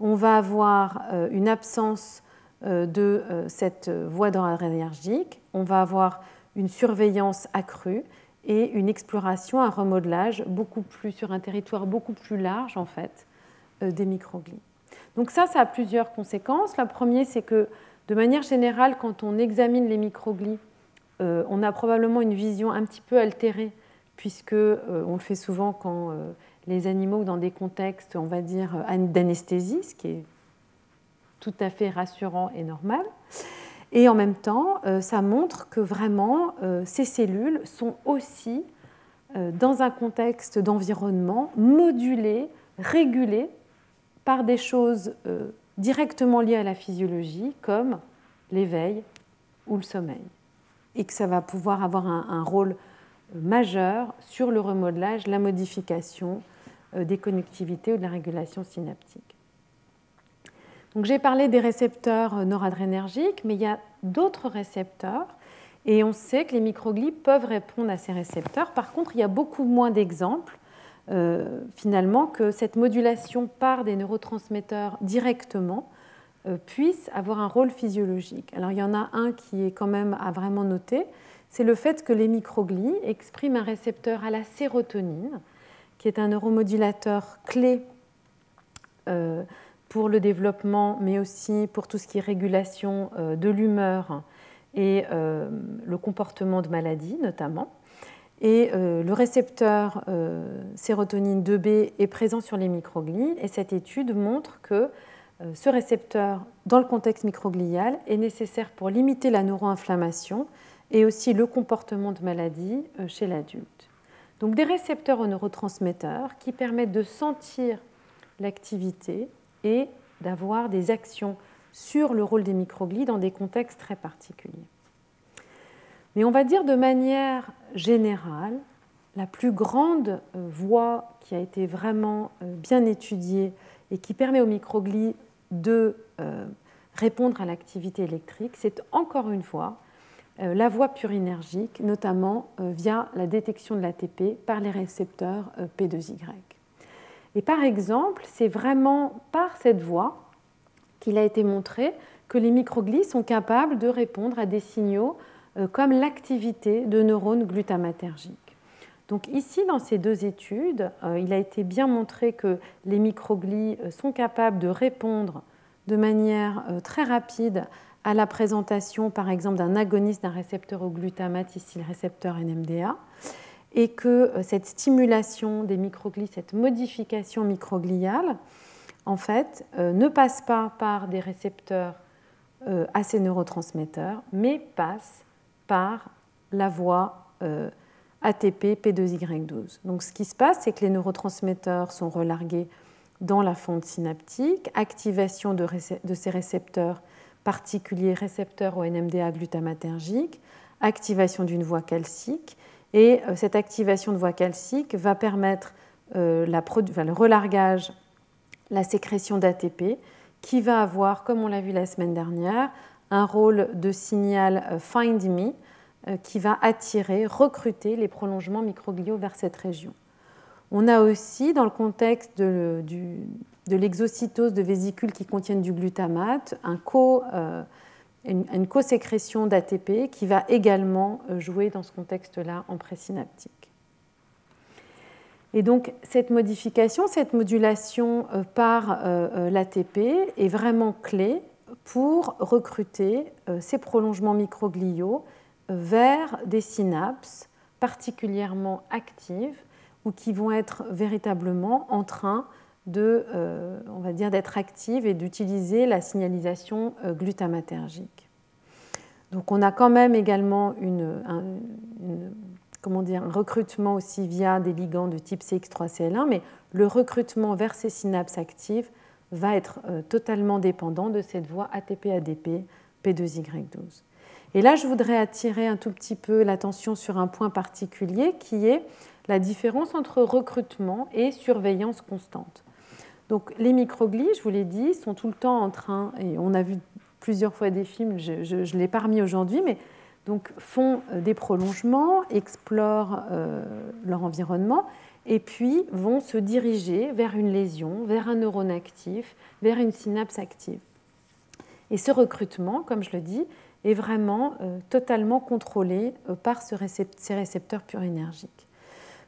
on 0.00 0.14
va 0.14 0.38
avoir 0.38 1.02
euh, 1.12 1.28
une 1.30 1.48
absence 1.48 2.20
euh, 2.20 2.21
de 2.64 3.24
euh, 3.30 3.48
cette 3.48 3.88
voie 3.90 4.30
d'adrénergique, 4.30 5.40
on 5.52 5.62
va 5.62 5.80
avoir 5.80 6.22
une 6.56 6.68
surveillance 6.68 7.48
accrue 7.52 8.04
et 8.44 8.70
une 8.70 8.88
exploration, 8.88 9.60
un 9.60 9.70
remodelage 9.70 10.44
beaucoup 10.46 10.82
plus 10.82 11.12
sur 11.12 11.32
un 11.32 11.40
territoire 11.40 11.86
beaucoup 11.86 12.12
plus 12.12 12.36
large 12.36 12.76
en 12.76 12.84
fait 12.84 13.26
des 13.80 14.04
microglies. 14.04 14.60
Donc 15.16 15.30
ça, 15.30 15.46
ça 15.46 15.60
a 15.60 15.66
plusieurs 15.66 16.12
conséquences. 16.12 16.76
La 16.76 16.86
première, 16.86 17.26
c'est 17.26 17.42
que 17.42 17.68
de 18.08 18.14
manière 18.14 18.42
générale, 18.42 18.96
quand 19.00 19.22
on 19.22 19.38
examine 19.38 19.88
les 19.88 19.96
microglies 19.96 20.58
euh, 21.22 21.44
on 21.48 21.62
a 21.62 21.72
probablement 21.72 22.20
une 22.20 22.34
vision 22.34 22.72
un 22.72 22.84
petit 22.84 23.00
peu 23.00 23.18
altérée, 23.18 23.70
puisque 24.16 24.52
euh, 24.52 25.04
on 25.06 25.14
le 25.14 25.20
fait 25.20 25.34
souvent 25.34 25.72
quand 25.72 26.10
euh, 26.10 26.32
les 26.66 26.86
animaux, 26.86 27.24
dans 27.24 27.36
des 27.36 27.50
contextes, 27.50 28.16
on 28.16 28.26
va 28.26 28.42
dire, 28.42 28.84
d'anesthésie, 28.88 29.82
ce 29.82 29.94
qui 29.94 30.08
est 30.08 30.24
tout 31.42 31.54
à 31.60 31.68
fait 31.68 31.90
rassurant 31.90 32.50
et 32.54 32.62
normal. 32.64 33.04
Et 33.92 34.08
en 34.08 34.14
même 34.14 34.34
temps, 34.34 34.80
ça 35.02 35.20
montre 35.20 35.68
que 35.68 35.80
vraiment, 35.80 36.54
ces 36.86 37.04
cellules 37.04 37.60
sont 37.64 37.96
aussi, 38.06 38.64
dans 39.34 39.82
un 39.82 39.90
contexte 39.90 40.58
d'environnement, 40.58 41.52
modulées, 41.56 42.48
régulées 42.78 43.50
par 44.24 44.44
des 44.44 44.56
choses 44.56 45.14
directement 45.76 46.40
liées 46.40 46.56
à 46.56 46.62
la 46.62 46.74
physiologie, 46.74 47.52
comme 47.60 47.98
l'éveil 48.50 49.02
ou 49.66 49.76
le 49.76 49.82
sommeil 49.82 50.22
et 50.94 51.04
que 51.04 51.12
ça 51.12 51.26
va 51.26 51.40
pouvoir 51.40 51.82
avoir 51.82 52.06
un, 52.06 52.44
rôle 52.44 52.76
majeur 53.34 54.14
sur 54.20 54.50
le 54.50 54.60
remodelage, 54.60 55.26
la 55.26 55.38
modification 55.38 56.42
euh, 56.94 57.04
des 57.04 57.18
connectivités 57.18 57.94
ou 57.94 57.96
de 57.96 58.02
la 58.02 58.08
régulation 58.08 58.62
synaptique. 58.64 59.34
Donc 60.94 61.06
j'ai 61.06 61.18
parlé 61.18 61.48
des 61.48 61.60
récepteurs 61.60 62.38
euh, 62.38 62.44
noradrénergiques, 62.44 63.44
mais 63.44 63.54
il 63.54 63.60
y 63.60 63.66
a 63.66 63.78
d'autres 64.02 64.48
récepteurs 64.48 65.26
et 65.86 66.04
on 66.04 66.12
sait 66.12 66.44
que 66.44 66.52
les 66.52 66.60
microglies 66.60 67.10
peuvent 67.10 67.46
répondre 67.46 67.90
à 67.90 67.96
ces 67.96 68.12
récepteurs. 68.12 68.72
Par 68.72 68.92
contre, 68.92 69.16
il 69.16 69.20
y 69.20 69.22
a 69.22 69.28
beaucoup 69.28 69.64
moins 69.64 69.90
d'exemples 69.90 70.58
euh, 71.10 71.60
finalement 71.74 72.26
que 72.26 72.50
cette 72.50 72.76
modulation 72.76 73.48
par 73.48 73.84
des 73.84 73.96
neurotransmetteurs 73.96 74.98
directement 75.00 75.90
euh, 76.46 76.56
puissent 76.66 77.10
avoir 77.12 77.40
un 77.40 77.48
rôle 77.48 77.70
physiologique. 77.70 78.52
Alors 78.54 78.70
il 78.70 78.78
y 78.78 78.82
en 78.82 78.94
a 78.94 79.08
un 79.12 79.32
qui 79.32 79.64
est 79.64 79.72
quand 79.72 79.86
même 79.86 80.16
à 80.20 80.30
vraiment 80.30 80.62
noter, 80.62 81.06
c'est 81.48 81.64
le 81.64 81.74
fait 81.74 82.04
que 82.04 82.12
les 82.12 82.28
microglies 82.28 82.94
expriment 83.02 83.56
un 83.56 83.62
récepteur 83.62 84.24
à 84.24 84.30
la 84.30 84.44
sérotonine, 84.44 85.40
qui 85.98 86.08
est 86.08 86.18
un 86.18 86.28
neuromodulateur 86.28 87.38
clé 87.46 87.82
pour 89.92 90.08
le 90.08 90.20
développement, 90.20 90.98
mais 91.02 91.18
aussi 91.18 91.68
pour 91.72 91.86
tout 91.86 91.98
ce 91.98 92.08
qui 92.08 92.16
est 92.18 92.22
régulation 92.22 93.10
euh, 93.18 93.36
de 93.36 93.50
l'humeur 93.50 94.22
et 94.74 95.04
le 95.10 95.98
comportement 95.98 96.62
de 96.62 96.68
maladie 96.68 97.18
notamment. 97.22 97.74
Et 98.40 98.70
le 98.72 99.12
récepteur 99.12 100.02
sérotonine 100.76 101.42
2B 101.42 101.92
est 101.98 102.06
présent 102.06 102.40
sur 102.40 102.56
les 102.56 102.68
microglies 102.68 103.34
et 103.36 103.48
cette 103.48 103.74
étude 103.74 104.16
montre 104.16 104.62
que 104.62 104.90
euh, 105.42 105.50
ce 105.54 105.68
récepteur, 105.68 106.44
dans 106.66 106.78
le 106.78 106.84
contexte 106.84 107.24
microglial, 107.24 107.98
est 108.06 108.16
nécessaire 108.16 108.70
pour 108.70 108.90
limiter 108.90 109.30
la 109.30 109.42
neuroinflammation 109.42 110.46
et 110.90 111.04
aussi 111.04 111.32
le 111.32 111.46
comportement 111.46 112.12
de 112.12 112.22
maladie 112.22 112.84
euh, 113.00 113.08
chez 113.08 113.26
l'adulte. 113.26 113.88
Donc 114.40 114.54
des 114.54 114.64
récepteurs 114.64 115.20
aux 115.20 115.26
neurotransmetteurs 115.26 116.36
qui 116.38 116.52
permettent 116.52 116.92
de 116.92 117.02
sentir 117.02 117.78
l'activité 118.40 119.28
et 119.64 119.88
d'avoir 120.20 120.68
des 120.68 120.90
actions 120.90 121.36
sur 121.72 122.14
le 122.14 122.22
rôle 122.22 122.42
des 122.42 122.52
microglies 122.52 123.04
dans 123.04 123.18
des 123.18 123.30
contextes 123.30 123.80
très 123.80 123.96
particuliers. 123.96 124.66
Mais 126.14 126.24
on 126.24 126.30
va 126.30 126.44
dire 126.44 126.64
de 126.64 126.74
manière 126.74 127.50
générale, 127.74 128.58
la 129.16 129.26
plus 129.26 129.52
grande 129.52 130.20
euh, 130.36 130.48
voie 130.50 131.16
qui 131.20 131.34
a 131.34 131.38
été 131.38 131.66
vraiment 131.66 132.30
bien 132.40 132.84
étudiée 132.84 133.52
et 133.90 133.98
qui 133.98 134.14
permet 134.14 134.40
aux 134.40 134.46
microglies 134.46 135.14
de 135.52 135.96
euh, 136.20 136.46
répondre 136.94 137.40
à 137.40 137.44
l'activité 137.44 138.02
électrique, 138.02 138.52
c'est 138.56 138.82
encore 138.90 139.30
une 139.30 139.42
fois 139.42 139.76
euh, 140.40 140.54
la 140.54 140.68
voie 140.68 140.88
purinergique, 140.88 141.80
notamment 141.80 142.48
euh, 142.58 142.72
via 142.72 143.08
la 143.14 143.26
détection 143.26 143.76
de 143.76 143.80
l'ATP 143.80 144.34
par 144.46 144.60
les 144.60 144.70
récepteurs 144.70 145.52
P2Y. 145.78 146.32
Et 147.34 147.42
par 147.42 147.62
exemple, 147.62 148.22
c'est 148.26 148.48
vraiment 148.48 149.22
par 149.32 149.56
cette 149.56 149.80
voie 149.80 150.30
qu'il 151.00 151.18
a 151.18 151.24
été 151.24 151.44
montré 151.44 151.92
que 152.28 152.38
les 152.38 152.50
microglies 152.50 153.04
sont 153.04 153.22
capables 153.22 153.78
de 153.78 153.88
répondre 153.88 154.38
à 154.38 154.46
des 154.46 154.60
signaux 154.60 155.18
comme 155.72 155.92
l'activité 155.92 156.86
de 156.86 157.02
neurones 157.02 157.44
glutamatergiques. 157.44 158.42
Donc 159.12 159.28
ici, 159.28 159.60
dans 159.66 159.78
ces 159.78 159.98
deux 159.98 160.24
études, 160.24 160.90
euh, 161.04 161.18
il 161.18 161.34
a 161.34 161.36
été 161.36 161.64
bien 161.64 161.86
montré 161.86 162.32
que 162.32 162.58
les 162.86 162.98
microglies 162.98 163.76
euh, 163.84 163.90
sont 163.90 164.10
capables 164.10 164.58
de 164.58 164.68
répondre 164.68 165.42
de 165.86 165.96
manière 165.96 166.64
euh, 166.70 166.80
très 166.80 167.02
rapide 167.02 167.66
à 168.04 168.14
la 168.14 168.26
présentation, 168.26 169.10
par 169.10 169.28
exemple, 169.28 169.58
d'un 169.58 169.76
agoniste 169.76 170.22
d'un 170.22 170.30
récepteur 170.30 170.80
au 170.80 170.88
glutamate, 170.88 171.54
ici 171.56 171.78
le 171.78 171.84
récepteur 171.84 172.38
NMDA, 172.38 172.96
et 173.74 173.88
que 173.88 174.32
cette 174.42 174.66
stimulation 174.66 175.64
des 175.64 175.76
microglies, 175.76 176.28
cette 176.32 176.52
modification 176.52 177.44
microgliale, 177.44 178.36
en 179.06 179.16
fait, 179.16 179.64
ne 179.78 180.08
passe 180.08 180.42
pas 180.42 180.72
par 180.78 181.08
des 181.08 181.20
récepteurs 181.20 181.94
à 182.94 183.02
ces 183.02 183.18
neurotransmetteurs, 183.18 184.22
mais 184.32 184.60
passe 184.76 185.24
par 185.66 186.10
la 186.52 186.68
voie 186.68 187.26
ATP 188.22 188.78
P2Y12. 188.80 189.80
Donc 189.84 190.02
ce 190.02 190.12
qui 190.12 190.24
se 190.24 190.34
passe, 190.34 190.58
c'est 190.60 190.72
que 190.72 190.82
les 190.82 190.90
neurotransmetteurs 190.90 191.92
sont 191.92 192.08
relargués 192.08 192.68
dans 193.20 193.42
la 193.42 193.54
fonte 193.54 193.84
synaptique, 193.84 194.70
activation 194.74 195.54
de, 195.54 195.66
ces 196.14 196.30
récepteurs 196.30 197.02
particuliers, 197.44 198.14
récepteurs 198.14 198.76
au 198.78 198.84
NMDA 198.84 199.30
glutamatergique, 199.30 200.40
activation 200.80 201.44
d'une 201.44 201.62
voie 201.62 201.82
calcique, 201.82 202.56
et 202.92 203.20
euh, 203.28 203.36
cette 203.36 203.56
activation 203.56 204.12
de 204.12 204.18
voie 204.18 204.32
calcique 204.32 204.94
va 204.94 205.14
permettre 205.14 205.74
euh, 206.16 206.46
le 206.46 207.12
relargage, 207.12 207.92
la 208.70 208.84
sécrétion 208.84 209.38
d'ATP, 209.38 209.98
qui 210.40 210.60
va 210.60 210.82
avoir, 210.82 211.24
comme 211.24 211.42
on 211.42 211.48
l'a 211.48 211.60
vu 211.60 211.72
la 211.72 211.86
semaine 211.86 212.14
dernière, 212.14 212.70
un 213.10 213.26
rôle 213.26 213.68
de 213.74 213.92
signal 213.92 214.64
euh, 214.70 214.78
Find 214.78 215.22
Me, 215.24 215.52
qui 216.24 216.40
va 216.40 216.58
attirer, 216.62 217.26
recruter 217.26 217.94
les 217.94 218.08
prolongements 218.08 218.62
microgliaux 218.62 219.16
vers 219.16 219.36
cette 219.36 219.56
région. 219.56 219.94
On 220.74 220.88
a 220.88 221.02
aussi, 221.02 221.52
dans 221.52 221.64
le 221.64 221.70
contexte 221.70 222.38
de, 222.38 222.82
l'exocytose 223.68 224.54
de 224.54 224.62
vésicules 224.62 225.12
qui 225.12 225.26
contiennent 225.26 225.60
du 225.60 225.74
glutamate, 225.74 226.58
euh, 226.64 227.62
une, 228.24 228.66
co-sécrétion 228.66 229.46
d'ATP 229.46 230.10
qui 230.10 230.26
va 230.26 230.44
également 230.48 231.20
euh, 231.30 231.40
jouer 231.40 231.70
dans 231.70 231.82
ce 231.82 231.92
contexte-là 231.92 232.64
en 232.68 232.76
présynaptique. 232.76 233.70
Et 235.54 235.62
donc 235.62 235.92
cette 236.02 236.30
modification, 236.30 237.06
cette 237.06 237.34
modulation 237.34 238.26
par 238.54 239.04
l'ATP 239.04 239.98
est 240.38 240.48
vraiment 240.48 240.94
clé 241.02 241.42
pour 241.84 242.36
recruter 242.38 243.30
ces 243.60 243.76
prolongements 243.76 244.32
microgliaux 244.32 245.26
vers 245.68 246.38
des 246.46 246.62
synapses 246.62 247.50
particulièrement 247.80 248.82
actives 248.90 249.60
ou 250.04 250.12
qui 250.12 250.32
vont 250.32 250.50
être 250.50 250.84
véritablement 250.90 251.86
en 251.90 252.04
train 252.04 252.46
euh, 252.96 253.80
on 253.88 254.00
va 254.00 254.12
dire, 254.12 254.30
d'être 254.30 254.58
actives 254.58 255.06
et 255.06 255.14
d'utiliser 255.14 255.86
la 255.86 256.00
signalisation 256.00 256.94
euh, 257.04 257.12
glutamatergique. 257.12 258.28
Donc 259.30 259.50
on 259.52 259.62
a 259.62 259.72
quand 259.72 259.88
même 259.88 260.14
également 260.14 260.74
un 261.26 261.44
recrutement 262.84 263.94
aussi 263.94 264.26
via 264.26 264.60
des 264.60 264.72
ligands 264.72 265.08
de 265.08 265.18
type 265.18 265.42
CX3CL1, 265.42 266.28
mais 266.28 266.42
le 266.72 266.86
recrutement 266.86 267.54
vers 267.54 267.74
ces 267.74 267.88
synapses 267.88 268.36
actives 268.36 268.90
va 269.30 269.56
être 269.56 269.80
euh, 269.88 270.02
totalement 270.02 270.58
dépendant 270.58 271.08
de 271.08 271.22
cette 271.22 271.46
voie 271.46 271.68
ATP-ADP 271.72 272.66
P2Y12. 273.04 274.02
Et 274.54 274.60
là, 274.60 274.76
je 274.76 274.86
voudrais 274.86 275.16
attirer 275.16 275.66
un 275.66 275.76
tout 275.76 275.90
petit 275.90 276.14
peu 276.14 276.42
l'attention 276.42 276.94
sur 276.94 277.16
un 277.16 277.26
point 277.26 277.48
particulier 277.48 278.34
qui 278.38 278.66
est 278.66 278.84
la 279.28 279.38
différence 279.38 279.94
entre 279.94 280.22
recrutement 280.22 281.08
et 281.12 281.32
surveillance 281.32 282.02
constante. 282.02 282.64
Donc 283.32 283.54
les 283.56 283.72
microglies, 283.72 284.28
je 284.36 284.42
vous 284.42 284.50
l'ai 284.50 284.66
dit, 284.66 284.92
sont 284.92 285.14
tout 285.14 285.26
le 285.26 285.32
temps 285.32 285.62
en 285.62 285.70
train, 285.70 286.12
et 286.20 286.36
on 286.36 286.52
a 286.52 286.62
vu 286.62 286.76
plusieurs 287.18 287.54
fois 287.54 287.70
des 287.70 287.84
films, 287.84 288.18
je 288.18 288.56
ne 288.56 288.78
l'ai 288.78 288.88
pas 288.88 288.98
remis 288.98 289.22
aujourd'hui, 289.22 289.62
mais 289.64 289.78
donc 290.26 290.52
font 290.58 291.00
euh, 291.10 291.22
des 291.22 291.32
prolongements, 291.32 292.28
explorent 292.28 293.22
euh, 293.30 293.64
leur 294.04 294.22
environnement, 294.22 294.84
et 295.24 295.38
puis 295.38 295.86
vont 295.92 296.20
se 296.20 296.36
diriger 296.36 297.10
vers 297.12 297.34
une 297.34 297.50
lésion, 297.50 298.04
vers 298.04 298.28
un 298.28 298.34
neurone 298.34 298.70
actif, 298.70 299.34
vers 299.62 299.78
une 299.78 299.92
synapse 299.92 300.38
active. 300.38 300.80
Et 301.90 301.96
ce 301.96 302.10
recrutement, 302.10 302.82
comme 302.82 303.02
je 303.02 303.12
le 303.14 303.22
dis, 303.22 303.46
est 303.84 303.94
vraiment 303.94 304.56
euh, 304.60 304.78
totalement 304.90 305.40
contrôlé 305.40 306.12
par 306.42 306.60
ces 306.60 306.76
récepteurs 306.76 307.82
purinergiques. 307.82 308.66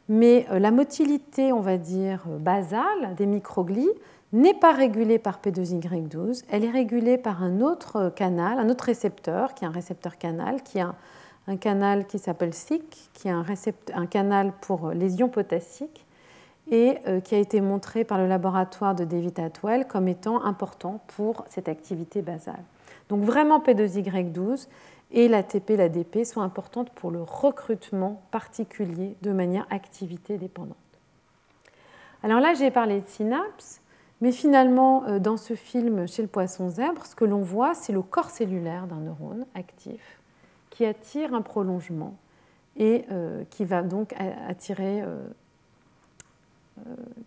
Mais 0.09 0.47
euh, 0.51 0.59
la 0.59 0.71
motilité, 0.71 1.53
on 1.53 1.61
va 1.61 1.79
dire, 1.79 2.25
basale 2.27 3.15
des 3.17 3.27
microglies 3.27 3.91
n'est 4.33 4.55
pas 4.55 4.73
régulée 4.73 5.19
par 5.19 5.41
P2Y12, 5.41 6.45
elle 6.51 6.65
est 6.65 6.71
régulée 6.71 7.19
par 7.19 7.43
un 7.43 7.61
autre 7.61 8.13
canal, 8.15 8.59
un 8.59 8.69
autre 8.69 8.85
récepteur, 8.85 9.55
qui 9.55 9.65
est 9.65 9.69
un 9.69 9.73
récepteur 9.73 10.19
canal, 10.19 10.63
qui 10.63 10.81
a 10.81 10.95
un 11.47 11.57
canal 11.57 12.07
qui 12.07 12.19
s'appelle 12.19 12.53
SIC, 12.53 13.11
qui 13.13 13.29
est 13.29 13.33
un, 13.33 14.07
canal 14.07 14.53
pour 14.61 14.91
les 14.91 15.17
ions 15.17 15.29
potassiques, 15.29 16.05
et 16.71 16.99
qui 17.25 17.35
a 17.35 17.39
été 17.39 17.61
montré 17.61 18.05
par 18.05 18.17
le 18.17 18.27
laboratoire 18.27 18.95
de 18.95 19.05
David 19.05 19.39
Atwell 19.39 19.87
comme 19.87 20.09
étant 20.09 20.43
important 20.43 21.03
pour 21.09 21.45
cette 21.51 21.69
activité 21.69 22.23
basale. 22.23 22.65
Donc 23.09 23.23
vraiment 23.23 23.59
P2Y12 23.61 24.67
et 25.15 25.29
l'ATP, 25.29 25.71
l'ADP 25.71 26.25
sont 26.25 26.43
importantes 26.43 26.91
pour 26.91 27.13
le 27.13 27.23
recrutement 27.23 28.21
particulier 28.33 29.17
de 29.23 29.31
manière 29.31 29.65
activité 29.71 30.39
dépendante. 30.39 30.77
Alors 32.25 32.41
là, 32.41 32.53
j'ai 32.55 32.73
parlé 32.73 33.01
de 33.01 33.07
synapses, 33.07 33.81
mais 34.21 34.33
finalement, 34.33 35.05
euh, 35.05 35.21
dans 35.21 35.37
ce 35.37 35.55
film 35.55 36.09
chez 36.09 36.23
le 36.23 36.29
poisson 36.29 36.69
zèbre, 36.69 37.07
ce 37.07 37.15
que 37.15 37.25
l'on 37.25 37.43
voit, 37.43 37.75
c'est 37.75 37.93
le 37.93 38.03
corps 38.03 38.31
cellulaire 38.31 38.89
d'un 38.89 39.01
neurone 39.01 39.47
actif 39.55 40.19
qui 40.71 40.85
attire 40.85 41.33
un 41.33 41.43
prolongement 41.43 42.17
et 42.77 43.05
euh, 43.13 43.45
qui 43.51 43.65
va 43.65 43.83
donc 43.83 44.15
attirer, 44.49 45.03
euh, 45.03 45.29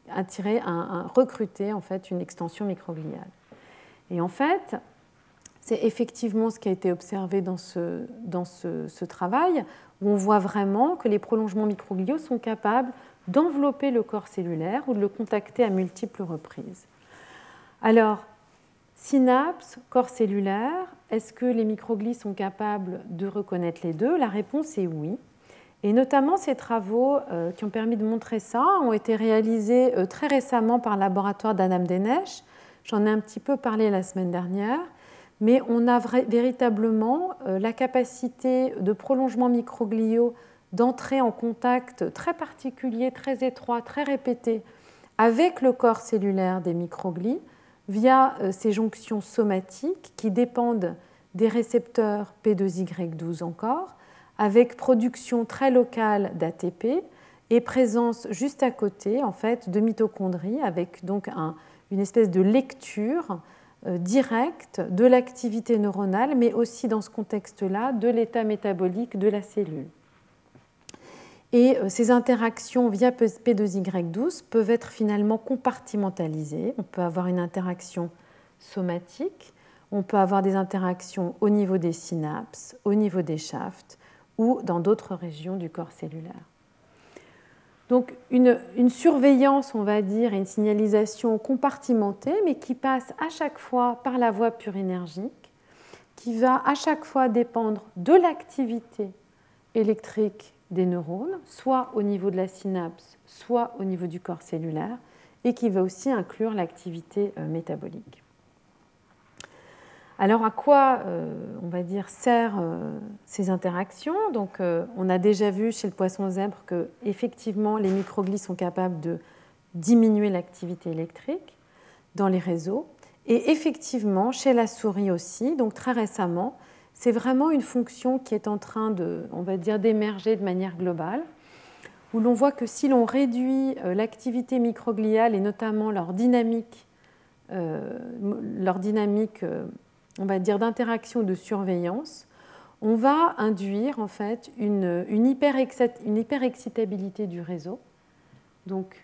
attirer 0.10 0.60
un, 0.60 1.10
recruter 1.16 1.72
en 1.72 1.80
fait 1.80 2.12
une 2.12 2.20
extension 2.20 2.66
microgliale. 2.66 3.30
Et 4.12 4.20
en 4.20 4.28
fait, 4.28 4.76
c'est 5.68 5.84
effectivement 5.84 6.50
ce 6.50 6.62
qui 6.62 6.70
a 6.70 6.72
été 6.72 6.94
observé 6.94 7.42
dans, 7.42 7.58
ce, 7.58 9.06
travail, 9.06 9.66
où 10.02 10.10
on 10.10 10.16
voit 10.16 10.40
vraiment 10.40 10.96
que 10.96 11.10
les 11.10 11.20
prolongements 11.20 11.66
microgliaux 11.66 12.20
sont 12.20 12.38
capables 12.38 12.94
d'envelopper 13.28 13.92
le 13.92 14.02
corps 14.02 14.30
cellulaire 14.30 14.84
ou 14.88 14.94
de 14.94 15.02
le 15.02 15.10
contacter 15.10 15.66
à 15.66 15.70
multiples 15.70 16.24
reprises. 16.24 16.86
Alors, 17.82 18.24
synapse, 18.96 19.78
corps 19.90 20.08
cellulaire, 20.08 20.86
est-ce 21.12 21.34
que 21.34 21.46
les 21.46 21.66
microglies 21.66 22.16
sont 22.16 22.34
capables 22.34 23.02
de 23.10 23.28
reconnaître 23.28 23.82
les 23.84 23.92
deux? 23.92 24.18
La 24.18 24.28
réponse 24.28 24.78
est 24.78 24.88
oui. 24.88 25.18
Et 25.84 25.92
notamment, 25.92 26.38
ces 26.38 26.56
travaux 26.56 27.18
euh, 27.30 27.52
qui 27.52 27.66
ont 27.66 27.70
permis 27.70 27.98
de 27.98 28.06
montrer 28.06 28.40
ça 28.40 28.64
ont 28.84 28.94
été 28.94 29.18
réalisés 29.18 29.98
euh, 29.98 30.06
très 30.06 30.28
récemment 30.28 30.80
par 30.80 30.94
le 30.94 31.02
laboratoire 31.02 31.56
d'Anam 31.56 31.86
Denesh. 31.86 32.44
J'en 32.86 33.06
ai 33.06 33.10
un 33.10 33.20
petit 33.20 33.42
peu 33.42 33.58
parlé 33.58 33.90
la 33.90 34.02
semaine 34.02 34.32
dernière 34.32 34.80
mais 35.40 35.62
on 35.68 35.88
a 35.88 36.00
véritablement 36.00 37.36
euh, 37.46 37.60
la 37.60 37.74
capacité 37.74 38.72
de 38.80 38.94
prolongement 38.94 39.50
microgliaux 39.50 40.34
d'entrer 40.74 41.22
en 41.22 41.32
contact 41.32 42.14
très 42.14 42.34
particulier, 42.34 43.12
très 43.12 43.46
étroit, 43.46 43.82
très 43.82 44.04
répété 44.04 44.64
avec 45.18 45.62
le 45.62 45.72
corps 45.72 46.00
cellulaire 46.00 46.62
des 46.62 46.74
microglies 46.74 47.40
via 47.90 48.36
euh, 48.42 48.52
ces 48.52 48.72
jonctions 48.72 49.22
somatiques 49.22 50.14
qui 50.16 50.32
dépendent 50.32 50.96
des 51.36 51.48
récepteurs 51.48 52.34
P2Y12 52.44 53.44
encore, 53.44 53.96
avec 54.38 54.76
production 54.76 55.46
très 55.46 55.72
locale 55.72 56.32
d'ATP 56.36 57.04
et 57.50 57.62
présence 57.62 58.28
juste 58.32 58.64
à 58.64 58.72
côté 58.72 59.24
en 59.24 59.32
fait 59.32 59.70
de 59.70 59.80
mitochondries 59.80 60.60
avec 60.62 61.06
donc 61.06 61.30
une 61.92 62.00
espèce 62.00 62.30
de 62.30 62.42
lecture 62.42 63.40
euh, 63.88 63.98
direct 63.98 64.82
de 64.90 65.06
l'activité 65.06 65.78
neuronale, 65.78 66.36
mais 66.36 66.54
aussi 66.54 66.88
dans 66.88 67.02
ce 67.02 67.10
contexte-là 67.10 67.94
de 67.94 68.08
l'état 68.08 68.44
métabolique 68.44 69.18
de 69.18 69.28
la 69.28 69.42
cellule. 69.42 69.88
Et 71.54 71.78
euh, 71.78 71.88
ces 71.88 72.12
interactions 72.12 72.90
via 72.90 73.12
P2Y12 73.12 74.44
peuvent 74.50 74.70
être 74.70 74.90
finalement 74.90 75.38
compartimentalisées. 75.38 76.74
On 76.78 76.84
peut 76.84 77.02
avoir 77.02 77.28
une 77.28 77.40
interaction 77.40 78.10
somatique, 78.60 79.54
on 79.92 80.04
peut 80.04 80.18
avoir 80.18 80.42
des 80.42 80.56
interactions 80.56 81.36
au 81.40 81.50
niveau 81.50 81.78
des 81.78 81.94
synapses, 81.94 82.76
au 82.84 82.94
niveau 82.94 83.22
des 83.22 83.38
shafts 83.38 83.98
ou 84.38 84.60
dans 84.64 84.80
d'autres 84.80 85.16
régions 85.16 85.56
du 85.56 85.70
corps 85.70 85.92
cellulaire. 85.92 86.34
Donc 87.90 88.14
une, 88.32 88.90
surveillance, 88.90 89.74
on 89.74 89.84
va 89.84 90.02
dire, 90.02 90.34
et 90.34 90.38
une 90.38 90.46
signalisation 90.46 91.38
compartimentée, 91.38 92.36
mais 92.44 92.56
qui 92.56 92.76
passe 92.76 93.14
à 93.20 93.30
chaque 93.30 93.58
fois 93.58 94.02
par 94.04 94.18
la 94.18 94.32
voie 94.32 94.52
purinergique, 94.52 95.52
qui 96.16 96.38
va 96.38 96.62
à 96.66 96.76
chaque 96.76 97.06
fois 97.06 97.30
dépendre 97.30 97.84
de 97.96 98.14
l'activité 98.14 99.10
électrique 99.74 100.54
des 100.72 100.86
neurones, 100.86 101.40
soit 101.46 101.92
au 101.94 102.02
niveau 102.02 102.30
de 102.30 102.36
la 102.36 102.50
synapse, 102.50 103.18
soit 103.26 103.74
au 103.80 103.86
niveau 103.86 104.08
du 104.08 104.20
corps 104.20 104.42
cellulaire, 104.42 104.98
et 105.46 105.54
qui 105.54 105.70
va 105.70 105.82
aussi 105.82 106.12
inclure 106.12 106.54
l'activité 106.54 107.32
euh, 107.38 107.48
métabolique. 107.48 108.22
Alors 110.20 110.44
à 110.44 110.50
quoi, 110.50 111.02
euh, 111.06 111.32
on 111.62 111.68
va 111.68 111.84
dire, 111.84 112.10
servent 112.10 112.60
euh, 112.60 113.00
ces 113.26 113.52
interactions? 113.52 114.16
Donc 114.34 114.60
euh, 114.60 114.86
on 114.98 115.10
a 115.10 115.20
déjà 115.20 115.52
vu 115.52 115.72
chez 115.72 115.88
le 115.88 115.94
poisson 115.94 116.30
zèbre 116.30 116.64
que 116.66 116.90
effectivement 117.06 117.78
les 117.78 117.90
microglies 117.90 118.40
sont 118.40 118.56
capables 118.56 119.00
de 119.00 119.20
diminuer 119.76 120.30
l'activité 120.30 120.90
électrique 120.90 121.56
dans 122.16 122.30
les 122.30 122.40
réseaux. 122.40 122.88
Et 123.28 123.52
effectivement, 123.52 124.32
chez 124.32 124.54
la 124.54 124.66
souris 124.66 125.12
aussi, 125.12 125.56
donc 125.56 125.76
très 125.76 125.92
récemment, 125.92 126.58
c'est 126.94 127.12
vraiment 127.12 127.52
une 127.52 127.62
fonction 127.62 128.18
qui 128.18 128.34
est 128.34 128.48
en 128.48 128.58
train 128.58 128.90
de, 128.90 129.28
on 129.32 129.44
va 129.44 129.58
dire, 129.58 129.78
d'émerger 129.78 130.36
de 130.36 130.44
manière 130.44 130.78
globale, 130.78 131.22
où 132.14 132.20
l'on 132.20 132.34
voit 132.34 132.52
que 132.52 132.66
si 132.66 132.88
l'on 132.88 133.06
réduit 133.06 133.76
l'activité 133.84 134.58
microgliale 134.58 135.36
et 135.36 135.42
notamment 135.42 135.92
leur 135.92 136.14
dynamique, 136.14 136.88
leur 137.52 138.80
dynamique, 138.80 139.44
on 140.20 140.26
va 140.26 140.40
dire, 140.40 140.60
d'interaction 140.60 141.24
de 141.24 141.36
surveillance, 141.36 142.28
on 142.82 142.96
va 142.96 143.34
induire 143.38 144.00
en 144.00 144.08
fait 144.08 144.52
une, 144.58 145.06
hyperexcitabilité 145.10 147.28
du 147.28 147.42
réseau, 147.42 147.80
donc 148.68 149.04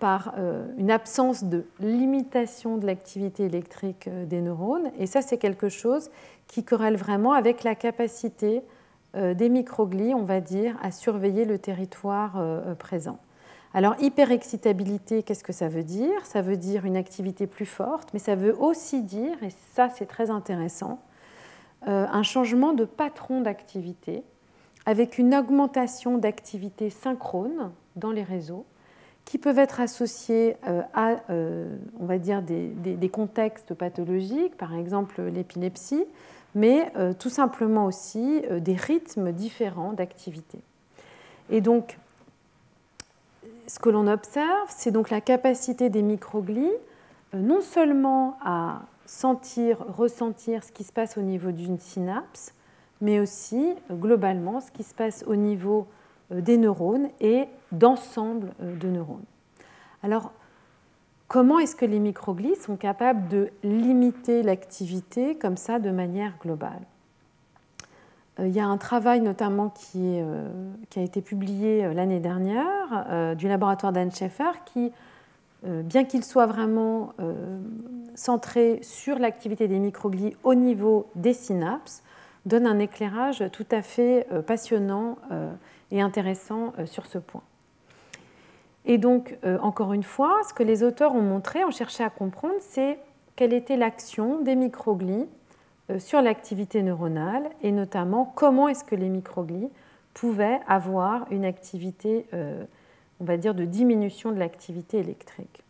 par 0.00 0.34
une 0.78 0.90
absence 0.90 1.44
de 1.44 1.66
limitation 1.78 2.78
de 2.78 2.86
l'activité 2.86 3.44
électrique 3.44 4.08
des 4.08 4.40
neurones. 4.40 4.90
Et 4.98 5.06
ça, 5.06 5.20
c'est 5.20 5.36
quelque 5.36 5.68
chose 5.68 6.10
qui 6.48 6.64
corrèle 6.64 6.96
vraiment 6.96 7.32
avec 7.32 7.62
la 7.62 7.74
capacité 7.74 8.62
euh, 9.16 9.34
des 9.34 9.48
microglies, 9.48 10.14
on 10.14 10.22
va 10.22 10.40
dire, 10.40 10.76
à 10.82 10.92
surveiller 10.92 11.44
le 11.44 11.58
territoire 11.58 12.38
euh, 12.38 12.60
euh, 12.66 12.74
présent. 12.76 13.18
Alors, 13.72 13.94
hyperexcitabilité, 14.00 15.22
qu'est-ce 15.22 15.44
que 15.44 15.52
ça 15.52 15.68
veut 15.68 15.84
dire? 15.84 16.26
Ça 16.26 16.42
veut 16.42 16.56
dire 16.56 16.84
une 16.84 16.96
activité 16.96 17.46
plus 17.46 17.66
forte, 17.66 18.10
mais 18.12 18.18
ça 18.18 18.34
veut 18.34 18.56
aussi 18.58 19.02
dire, 19.02 19.40
et 19.42 19.50
ça 19.74 19.88
c'est 19.88 20.06
très 20.06 20.30
intéressant, 20.30 21.00
un 21.86 22.22
changement 22.22 22.72
de 22.74 22.84
patron 22.84 23.40
d'activité 23.40 24.22
avec 24.86 25.18
une 25.18 25.34
augmentation 25.34 26.18
d'activité 26.18 26.90
synchrone 26.90 27.70
dans 27.96 28.10
les 28.10 28.22
réseaux 28.22 28.66
qui 29.24 29.38
peuvent 29.38 29.58
être 29.58 29.80
associés 29.80 30.56
à, 30.92 31.16
on 31.30 32.04
va 32.04 32.18
dire, 32.18 32.42
des 32.42 33.08
contextes 33.08 33.72
pathologiques, 33.72 34.56
par 34.56 34.74
exemple 34.74 35.22
l'épilepsie, 35.22 36.04
mais 36.54 36.90
euh, 36.96 37.12
tout 37.12 37.30
simplement 37.30 37.86
aussi 37.86 38.42
euh, 38.50 38.60
des 38.60 38.74
rythmes 38.74 39.32
différents 39.32 39.92
d'activité. 39.92 40.58
Et 41.48 41.60
donc, 41.60 41.98
ce 43.70 43.78
que 43.78 43.88
l'on 43.88 44.06
observe, 44.06 44.68
c'est 44.68 44.90
donc 44.90 45.10
la 45.10 45.20
capacité 45.20 45.90
des 45.90 46.02
microglies 46.02 46.72
euh, 47.34 47.38
non 47.38 47.60
seulement 47.60 48.36
à 48.42 48.82
sentir, 49.06 49.78
ressentir 49.88 50.64
ce 50.64 50.72
qui 50.72 50.84
se 50.84 50.92
passe 50.92 51.16
au 51.16 51.22
niveau 51.22 51.52
d'une 51.52 51.78
synapse, 51.78 52.54
mais 53.00 53.20
aussi 53.20 53.74
globalement 53.90 54.60
ce 54.60 54.70
qui 54.70 54.82
se 54.82 54.94
passe 54.94 55.24
au 55.26 55.36
niveau 55.36 55.86
des 56.30 56.58
neurones 56.58 57.08
et 57.20 57.48
d'ensemble 57.72 58.52
de 58.60 58.88
neurones. 58.88 59.24
Alors, 60.04 60.30
Comment 61.30 61.60
est-ce 61.60 61.76
que 61.76 61.84
les 61.84 62.00
microglies 62.00 62.56
sont 62.56 62.76
capables 62.76 63.28
de 63.28 63.50
limiter 63.62 64.42
l'activité 64.42 65.36
comme 65.36 65.56
ça 65.56 65.78
de 65.78 65.92
manière 65.92 66.36
globale? 66.42 66.82
euh, 66.82 66.89
Il 68.44 68.52
y 68.52 68.60
a 68.60 68.66
un 68.66 68.76
travail 68.76 69.20
notamment 69.20 69.68
qui, 69.68 70.18
euh, 70.20 70.48
a 70.96 71.00
été 71.00 71.20
publié 71.20 71.84
euh, 71.84 71.94
l'année 71.94 72.20
dernière 72.20 73.34
du 73.36 73.48
laboratoire 73.48 73.92
d'Anne 73.92 74.12
Schaeffer 74.12 74.50
qui, 74.64 74.92
bien 75.64 76.04
qu'il 76.04 76.24
soit 76.24 76.46
vraiment 76.46 77.12
centré 78.14 78.80
sur 78.82 79.18
l'activité 79.18 79.68
des 79.68 79.78
microglies 79.78 80.34
au 80.42 80.54
niveau 80.54 81.06
des 81.14 81.34
synapses, 81.34 82.02
donne 82.46 82.66
un 82.66 82.78
éclairage 82.78 83.44
tout 83.52 83.66
à 83.70 83.82
fait 83.82 84.26
passionnant 84.46 85.18
et 85.90 86.00
intéressant 86.00 86.72
sur 86.86 87.06
ce 87.06 87.18
point. 87.18 87.42
Et 88.84 88.98
donc, 88.98 89.38
euh, 89.44 89.58
encore 89.60 89.92
une 89.92 90.02
fois, 90.02 90.40
ce 90.48 90.54
que 90.54 90.62
les 90.62 90.82
auteurs 90.82 91.14
ont 91.14 91.22
montré, 91.22 91.64
ont 91.64 91.70
cherché 91.70 92.02
à 92.02 92.10
comprendre, 92.10 92.54
c'est 92.60 92.98
quelle 93.36 93.52
était 93.52 93.76
l'action 93.76 94.40
des 94.40 94.56
microglies 94.56 95.26
euh, 95.26 95.39
sur 95.98 96.22
l'activité 96.22 96.82
neuronale 96.82 97.50
et 97.62 97.72
notamment 97.72 98.30
comment 98.34 98.68
est-ce 98.68 98.84
que 98.84 98.94
les 98.94 99.08
microglies 99.08 99.68
pouvaient 100.14 100.60
avoir 100.68 101.26
une 101.30 101.44
activité, 101.44 102.26
euh, 102.34 102.62
on 103.20 103.24
va 103.24 103.36
dire, 103.36 103.54
de 103.54 103.64
diminution 103.64 104.32
de 104.32 104.38
l'activité 104.38 104.98
électrique. 104.98 105.62